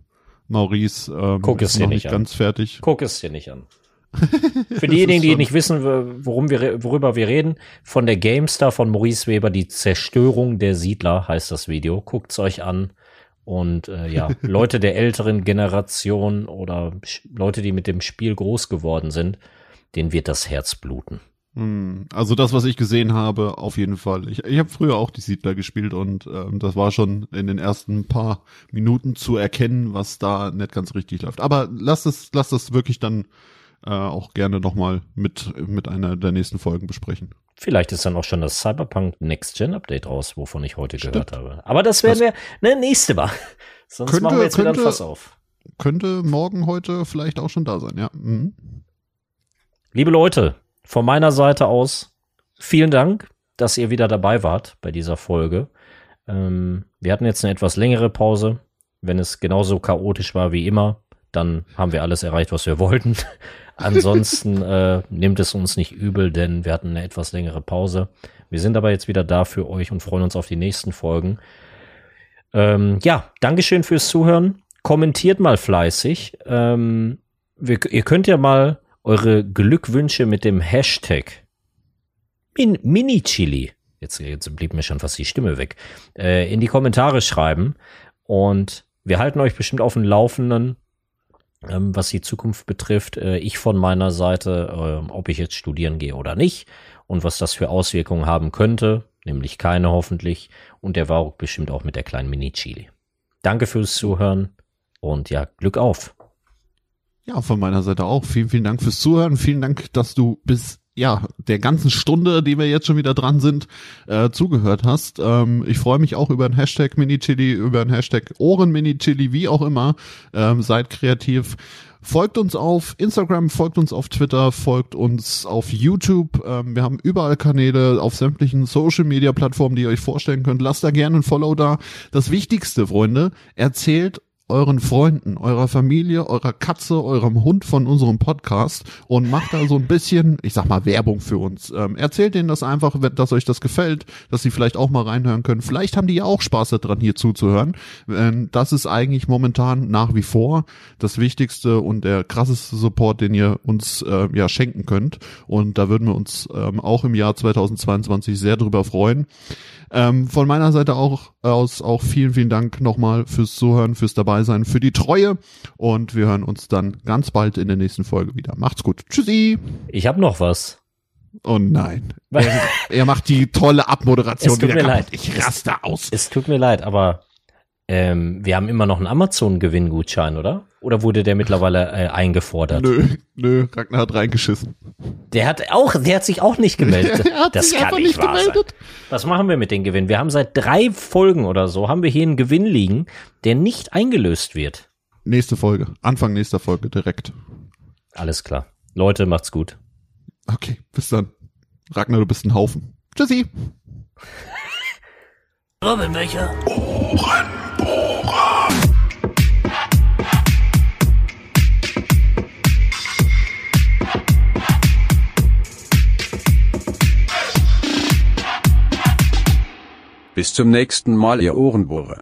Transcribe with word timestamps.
Maurice. 0.48 1.12
Ähm, 1.12 1.42
Guck 1.42 1.62
es 1.62 1.70
ist 1.70 1.78
dir 1.78 1.82
noch 1.82 1.88
nicht 1.90 2.04
nicht 2.04 2.06
an. 2.06 2.12
ganz 2.12 2.34
fertig. 2.34 2.78
Guck 2.80 3.02
es 3.02 3.20
dir 3.20 3.30
nicht 3.30 3.50
an. 3.50 3.66
Für 4.70 4.88
diejenigen, 4.88 5.20
die 5.20 5.36
nicht 5.36 5.52
wissen, 5.52 5.84
worum 6.24 6.48
wir, 6.48 6.82
worüber 6.82 7.14
wir 7.14 7.28
reden, 7.28 7.56
von 7.84 8.06
der 8.06 8.16
GameStar 8.16 8.72
von 8.72 8.88
Maurice 8.88 9.26
Weber, 9.26 9.50
die 9.50 9.68
Zerstörung 9.68 10.58
der 10.58 10.74
Siedler 10.74 11.28
heißt 11.28 11.50
das 11.50 11.68
Video. 11.68 12.00
Guckt's 12.00 12.38
euch 12.38 12.62
an. 12.62 12.92
Und 13.44 13.88
äh, 13.88 14.08
ja, 14.08 14.28
Leute 14.42 14.80
der 14.80 14.96
älteren 14.96 15.44
Generation 15.44 16.46
oder 16.46 16.92
Leute, 17.34 17.62
die 17.62 17.72
mit 17.72 17.86
dem 17.86 18.00
Spiel 18.00 18.34
groß 18.34 18.68
geworden 18.68 19.10
sind, 19.10 19.38
den 19.94 20.12
wird 20.12 20.28
das 20.28 20.48
Herz 20.48 20.74
bluten. 20.74 21.20
Hm, 21.54 22.06
Also 22.12 22.34
das, 22.34 22.52
was 22.52 22.64
ich 22.64 22.76
gesehen 22.76 23.12
habe, 23.14 23.58
auf 23.58 23.76
jeden 23.78 23.96
Fall. 23.96 24.28
Ich, 24.28 24.44
ich 24.44 24.58
habe 24.58 24.68
früher 24.68 24.96
auch 24.96 25.10
die 25.10 25.20
Siedler 25.20 25.54
gespielt 25.54 25.94
und 25.94 26.26
ähm, 26.26 26.58
das 26.58 26.76
war 26.76 26.90
schon 26.92 27.26
in 27.32 27.46
den 27.46 27.58
ersten 27.58 28.06
paar 28.06 28.42
Minuten 28.70 29.16
zu 29.16 29.36
erkennen, 29.36 29.94
was 29.94 30.18
da 30.18 30.50
nicht 30.50 30.72
ganz 30.72 30.94
richtig 30.94 31.22
läuft. 31.22 31.40
Aber 31.40 31.68
lass 31.72 32.06
es, 32.06 32.30
lass 32.32 32.50
das 32.50 32.72
wirklich 32.72 32.98
dann 33.00 33.26
äh, 33.86 33.90
auch 33.90 34.34
gerne 34.34 34.60
nochmal 34.60 35.02
mit, 35.14 35.52
mit 35.68 35.88
einer 35.88 36.16
der 36.16 36.32
nächsten 36.32 36.58
Folgen 36.58 36.86
besprechen. 36.86 37.30
Vielleicht 37.54 37.90
ist 37.92 38.04
dann 38.06 38.14
auch 38.16 38.24
schon 38.24 38.40
das 38.40 38.60
Cyberpunk 38.60 39.20
Next 39.20 39.56
Gen 39.56 39.74
Update 39.74 40.06
raus, 40.06 40.36
wovon 40.36 40.62
ich 40.64 40.76
heute 40.76 40.98
Stimmt. 40.98 41.14
gehört 41.14 41.32
habe. 41.32 41.66
Aber 41.66 41.82
das 41.82 42.02
werden 42.04 42.20
wir 42.20 42.32
ne, 42.60 42.78
nächste 42.78 43.14
Mal. 43.14 43.30
Sonst 43.88 44.10
Könnte- 44.10 44.24
machen 44.24 44.36
wir 44.36 44.44
jetzt 44.44 44.58
wieder 44.58 44.68
ein 44.68 44.74
könnte- 44.74 44.88
Fass 44.88 45.00
auf. 45.00 45.36
Könnte 45.76 46.22
morgen, 46.22 46.66
heute 46.66 47.04
vielleicht 47.04 47.38
auch 47.40 47.50
schon 47.50 47.64
da 47.64 47.78
sein, 47.80 47.96
ja. 47.98 48.10
Mhm. 48.14 48.54
Liebe 49.92 50.10
Leute, 50.10 50.54
von 50.88 51.04
meiner 51.04 51.32
Seite 51.32 51.66
aus 51.66 52.16
vielen 52.58 52.90
Dank, 52.90 53.28
dass 53.58 53.76
ihr 53.76 53.90
wieder 53.90 54.08
dabei 54.08 54.42
wart 54.42 54.78
bei 54.80 54.90
dieser 54.90 55.18
Folge. 55.18 55.68
Ähm, 56.26 56.86
wir 56.98 57.12
hatten 57.12 57.26
jetzt 57.26 57.44
eine 57.44 57.52
etwas 57.52 57.76
längere 57.76 58.08
Pause. 58.08 58.60
Wenn 59.02 59.18
es 59.18 59.38
genauso 59.38 59.80
chaotisch 59.80 60.34
war 60.34 60.50
wie 60.50 60.66
immer, 60.66 61.02
dann 61.30 61.66
haben 61.76 61.92
wir 61.92 62.00
alles 62.00 62.22
erreicht, 62.22 62.52
was 62.52 62.64
wir 62.64 62.78
wollten. 62.78 63.16
Ansonsten 63.76 64.62
äh, 64.62 65.02
nimmt 65.10 65.38
es 65.40 65.54
uns 65.54 65.76
nicht 65.76 65.92
übel, 65.92 66.32
denn 66.32 66.64
wir 66.64 66.72
hatten 66.72 66.88
eine 66.88 67.04
etwas 67.04 67.32
längere 67.32 67.60
Pause. 67.60 68.08
Wir 68.48 68.58
sind 68.58 68.74
aber 68.74 68.90
jetzt 68.90 69.08
wieder 69.08 69.24
da 69.24 69.44
für 69.44 69.68
euch 69.68 69.92
und 69.92 70.02
freuen 70.02 70.22
uns 70.22 70.36
auf 70.36 70.46
die 70.46 70.56
nächsten 70.56 70.92
Folgen. 70.92 71.38
Ähm, 72.54 72.98
ja, 73.02 73.30
Dankeschön 73.42 73.82
fürs 73.82 74.08
Zuhören. 74.08 74.62
Kommentiert 74.82 75.38
mal 75.38 75.58
fleißig. 75.58 76.38
Ähm, 76.46 77.18
wir, 77.56 77.78
ihr 77.90 78.02
könnt 78.04 78.26
ja 78.26 78.38
mal 78.38 78.80
eure 79.04 79.44
Glückwünsche 79.44 80.26
mit 80.26 80.44
dem 80.44 80.60
Hashtag 80.60 81.44
Min 82.56 82.76
Mini-Chili, 82.82 83.72
jetzt, 84.00 84.18
jetzt 84.18 84.56
blieb 84.56 84.74
mir 84.74 84.82
schon 84.82 84.98
fast 84.98 85.16
die 85.16 85.24
Stimme 85.24 85.58
weg, 85.58 85.76
äh, 86.18 86.52
in 86.52 86.60
die 86.60 86.66
Kommentare 86.66 87.20
schreiben. 87.20 87.76
Und 88.24 88.84
wir 89.04 89.18
halten 89.18 89.40
euch 89.40 89.54
bestimmt 89.54 89.80
auf 89.80 89.94
dem 89.94 90.02
Laufenden, 90.02 90.76
ähm, 91.68 91.94
was 91.94 92.10
die 92.10 92.20
Zukunft 92.20 92.66
betrifft. 92.66 93.16
Äh, 93.16 93.38
ich 93.38 93.58
von 93.58 93.76
meiner 93.76 94.10
Seite, 94.10 95.04
äh, 95.08 95.12
ob 95.12 95.28
ich 95.28 95.38
jetzt 95.38 95.54
studieren 95.54 95.98
gehe 95.98 96.16
oder 96.16 96.34
nicht 96.34 96.68
und 97.06 97.22
was 97.22 97.38
das 97.38 97.54
für 97.54 97.68
Auswirkungen 97.68 98.26
haben 98.26 98.50
könnte, 98.50 99.04
nämlich 99.24 99.56
keine 99.56 99.90
hoffentlich. 99.90 100.50
Und 100.80 100.96
der 100.96 101.08
war 101.08 101.30
bestimmt 101.30 101.70
auch 101.70 101.84
mit 101.84 101.94
der 101.94 102.02
kleinen 102.02 102.28
Mini-Chili. 102.28 102.88
Danke 103.42 103.66
fürs 103.66 103.94
Zuhören 103.94 104.50
und 105.00 105.30
ja, 105.30 105.46
Glück 105.58 105.78
auf. 105.78 106.14
Ja, 107.28 107.42
von 107.42 107.60
meiner 107.60 107.82
Seite 107.82 108.04
auch. 108.04 108.24
Vielen, 108.24 108.48
vielen 108.48 108.64
Dank 108.64 108.82
fürs 108.82 109.00
Zuhören. 109.00 109.36
Vielen 109.36 109.60
Dank, 109.60 109.92
dass 109.92 110.14
du 110.14 110.40
bis 110.44 110.78
ja 110.94 111.24
der 111.36 111.58
ganzen 111.58 111.90
Stunde, 111.90 112.42
die 112.42 112.56
wir 112.56 112.66
jetzt 112.66 112.86
schon 112.86 112.96
wieder 112.96 113.12
dran 113.12 113.38
sind, 113.38 113.68
äh, 114.06 114.30
zugehört 114.30 114.84
hast. 114.84 115.18
Ähm, 115.22 115.62
ich 115.68 115.78
freue 115.78 115.98
mich 115.98 116.16
auch 116.16 116.30
über 116.30 116.46
einen 116.46 116.54
Hashtag 116.54 116.96
Mini-Chili, 116.96 117.52
über 117.52 117.82
einen 117.82 117.92
Hashtag 117.92 118.32
Ohren-Mini-Chili, 118.38 119.30
wie 119.30 119.46
auch 119.46 119.60
immer. 119.60 119.94
Ähm, 120.32 120.62
seid 120.62 120.88
kreativ. 120.88 121.58
Folgt 122.00 122.38
uns 122.38 122.56
auf 122.56 122.94
Instagram, 122.96 123.50
folgt 123.50 123.76
uns 123.76 123.92
auf 123.92 124.08
Twitter, 124.08 124.50
folgt 124.50 124.94
uns 124.94 125.44
auf 125.44 125.70
YouTube. 125.70 126.42
Ähm, 126.46 126.74
wir 126.76 126.82
haben 126.82 126.98
überall 127.02 127.36
Kanäle 127.36 128.00
auf 128.00 128.14
sämtlichen 128.14 128.64
Social-Media-Plattformen, 128.64 129.76
die 129.76 129.82
ihr 129.82 129.90
euch 129.90 130.00
vorstellen 130.00 130.44
könnt. 130.44 130.62
Lasst 130.62 130.82
da 130.82 130.90
gerne 130.90 131.18
ein 131.18 131.22
Follow 131.22 131.54
da. 131.54 131.76
Das 132.10 132.30
Wichtigste, 132.30 132.86
Freunde, 132.86 133.32
erzählt 133.54 134.22
euren 134.48 134.80
Freunden, 134.80 135.36
eurer 135.36 135.68
Familie, 135.68 136.26
eurer 136.26 136.52
Katze, 136.52 137.02
eurem 137.02 137.44
Hund 137.44 137.64
von 137.64 137.86
unserem 137.86 138.18
Podcast 138.18 138.84
und 139.06 139.30
macht 139.30 139.52
da 139.52 139.66
so 139.66 139.76
ein 139.76 139.86
bisschen, 139.86 140.38
ich 140.42 140.54
sag 140.54 140.68
mal, 140.68 140.84
Werbung 140.86 141.20
für 141.20 141.38
uns. 141.38 141.70
Ähm, 141.76 141.96
erzählt 141.96 142.34
denen 142.34 142.48
das 142.48 142.62
einfach, 142.62 142.94
wenn- 143.00 143.14
dass 143.14 143.32
euch 143.32 143.44
das 143.44 143.60
gefällt, 143.60 144.06
dass 144.30 144.42
sie 144.42 144.50
vielleicht 144.50 144.76
auch 144.76 144.90
mal 144.90 145.02
reinhören 145.02 145.42
können. 145.42 145.60
Vielleicht 145.60 145.96
haben 145.96 146.06
die 146.06 146.14
ja 146.14 146.24
auch 146.24 146.40
Spaß 146.40 146.70
daran, 146.70 147.00
hier 147.00 147.14
zuzuhören. 147.14 147.74
Ähm, 148.08 148.48
das 148.52 148.72
ist 148.72 148.86
eigentlich 148.86 149.28
momentan 149.28 149.88
nach 149.90 150.14
wie 150.14 150.22
vor 150.22 150.64
das 150.98 151.18
Wichtigste 151.18 151.80
und 151.80 152.04
der 152.04 152.24
krasseste 152.24 152.76
Support, 152.76 153.20
den 153.20 153.34
ihr 153.34 153.60
uns 153.64 154.02
äh, 154.02 154.28
ja 154.34 154.48
schenken 154.48 154.86
könnt. 154.86 155.18
Und 155.46 155.78
da 155.78 155.88
würden 155.88 156.06
wir 156.08 156.14
uns 156.14 156.48
ähm, 156.54 156.80
auch 156.80 157.04
im 157.04 157.14
Jahr 157.14 157.34
2022 157.36 158.38
sehr 158.38 158.56
drüber 158.56 158.84
freuen. 158.84 159.26
Ähm, 159.90 160.28
von 160.28 160.46
meiner 160.46 160.70
Seite 160.70 160.94
auch 160.96 161.32
aus 161.40 161.80
auch 161.80 162.02
vielen, 162.02 162.34
vielen 162.34 162.50
Dank 162.50 162.80
nochmal 162.82 163.24
fürs 163.26 163.54
Zuhören, 163.54 163.94
fürs 163.94 164.12
Dabeisein, 164.38 164.64
für 164.64 164.78
die 164.80 164.92
Treue 164.92 165.38
und 165.76 166.14
wir 166.14 166.26
hören 166.26 166.44
uns 166.44 166.68
dann 166.68 166.98
ganz 167.04 167.30
bald 167.30 167.58
in 167.58 167.66
der 167.68 167.76
nächsten 167.76 168.04
Folge 168.04 168.34
wieder. 168.36 168.54
Macht's 168.56 168.82
gut. 168.84 169.02
Tschüssi. 169.10 169.58
Ich 169.88 170.06
habe 170.06 170.20
noch 170.20 170.38
was. 170.40 170.78
Oh 171.44 171.58
nein. 171.58 172.14
Er, 172.30 172.60
er 172.90 173.04
macht 173.06 173.28
die 173.30 173.46
tolle 173.50 173.88
Abmoderation 173.88 174.52
Es 174.52 174.58
tut 174.58 174.68
wieder 174.68 174.74
mir 174.74 174.82
kaputt. 174.82 174.96
leid. 174.96 175.08
Ich 175.12 175.38
raste 175.44 175.82
aus. 175.82 176.08
Es 176.10 176.28
tut 176.28 176.46
mir 176.46 176.58
leid, 176.58 176.82
aber 176.82 177.22
ähm, 177.88 178.44
wir 178.44 178.54
haben 178.56 178.68
immer 178.68 178.84
noch 178.86 178.98
einen 178.98 179.06
Amazon-Gewinngutschein, 179.06 180.36
oder? 180.36 180.66
Oder 180.80 181.02
wurde 181.02 181.22
der 181.22 181.34
mittlerweile 181.34 181.90
äh, 181.90 182.08
eingefordert? 182.08 182.82
Nö, 182.82 183.08
nö, 183.34 183.66
Ragnar 183.74 184.02
hat 184.02 184.14
reingeschissen. 184.14 184.74
Der 185.32 185.46
hat 185.46 185.72
auch, 185.72 185.94
der 186.00 186.16
hat 186.16 186.24
sich 186.24 186.42
auch 186.42 186.58
nicht 186.58 186.76
gemeldet. 186.78 187.26
Er 187.30 187.46
hat 187.46 187.56
das 187.56 187.70
sich 187.70 187.78
kann 187.78 187.86
einfach 187.88 187.98
nicht 187.98 188.18
wahr 188.18 188.36
gemeldet. 188.36 188.74
sein. 188.78 189.06
Was 189.10 189.26
machen 189.26 189.48
wir 189.48 189.56
mit 189.56 189.70
den 189.70 189.84
Gewinnen? 189.84 190.08
Wir 190.08 190.18
haben 190.18 190.30
seit 190.30 190.56
drei 190.56 190.90
Folgen 190.90 191.46
oder 191.46 191.66
so, 191.68 191.88
haben 191.88 192.02
wir 192.02 192.10
hier 192.10 192.22
einen 192.22 192.36
Gewinn 192.36 192.66
liegen, 192.66 193.06
der 193.44 193.54
nicht 193.54 193.92
eingelöst 193.94 194.54
wird. 194.54 194.90
Nächste 195.24 195.56
Folge. 195.56 195.86
Anfang 196.02 196.32
nächster 196.32 196.58
Folge 196.60 196.90
direkt. 196.90 197.32
Alles 198.12 198.44
klar. 198.44 198.66
Leute, 198.94 199.26
macht's 199.26 199.50
gut. 199.50 199.78
Okay, 200.46 200.78
bis 200.92 201.08
dann. 201.08 201.30
Ragnar, 201.92 202.20
du 202.20 202.26
bist 202.26 202.44
ein 202.44 202.54
Haufen. 202.54 202.94
Tschüssi. 203.16 203.46
Robbenbecher. 205.84 206.54
Bis 220.38 220.54
zum 220.54 220.70
nächsten 220.70 221.16
Mal, 221.16 221.42
ihr 221.42 221.56
Ohrenbohrer. 221.56 222.20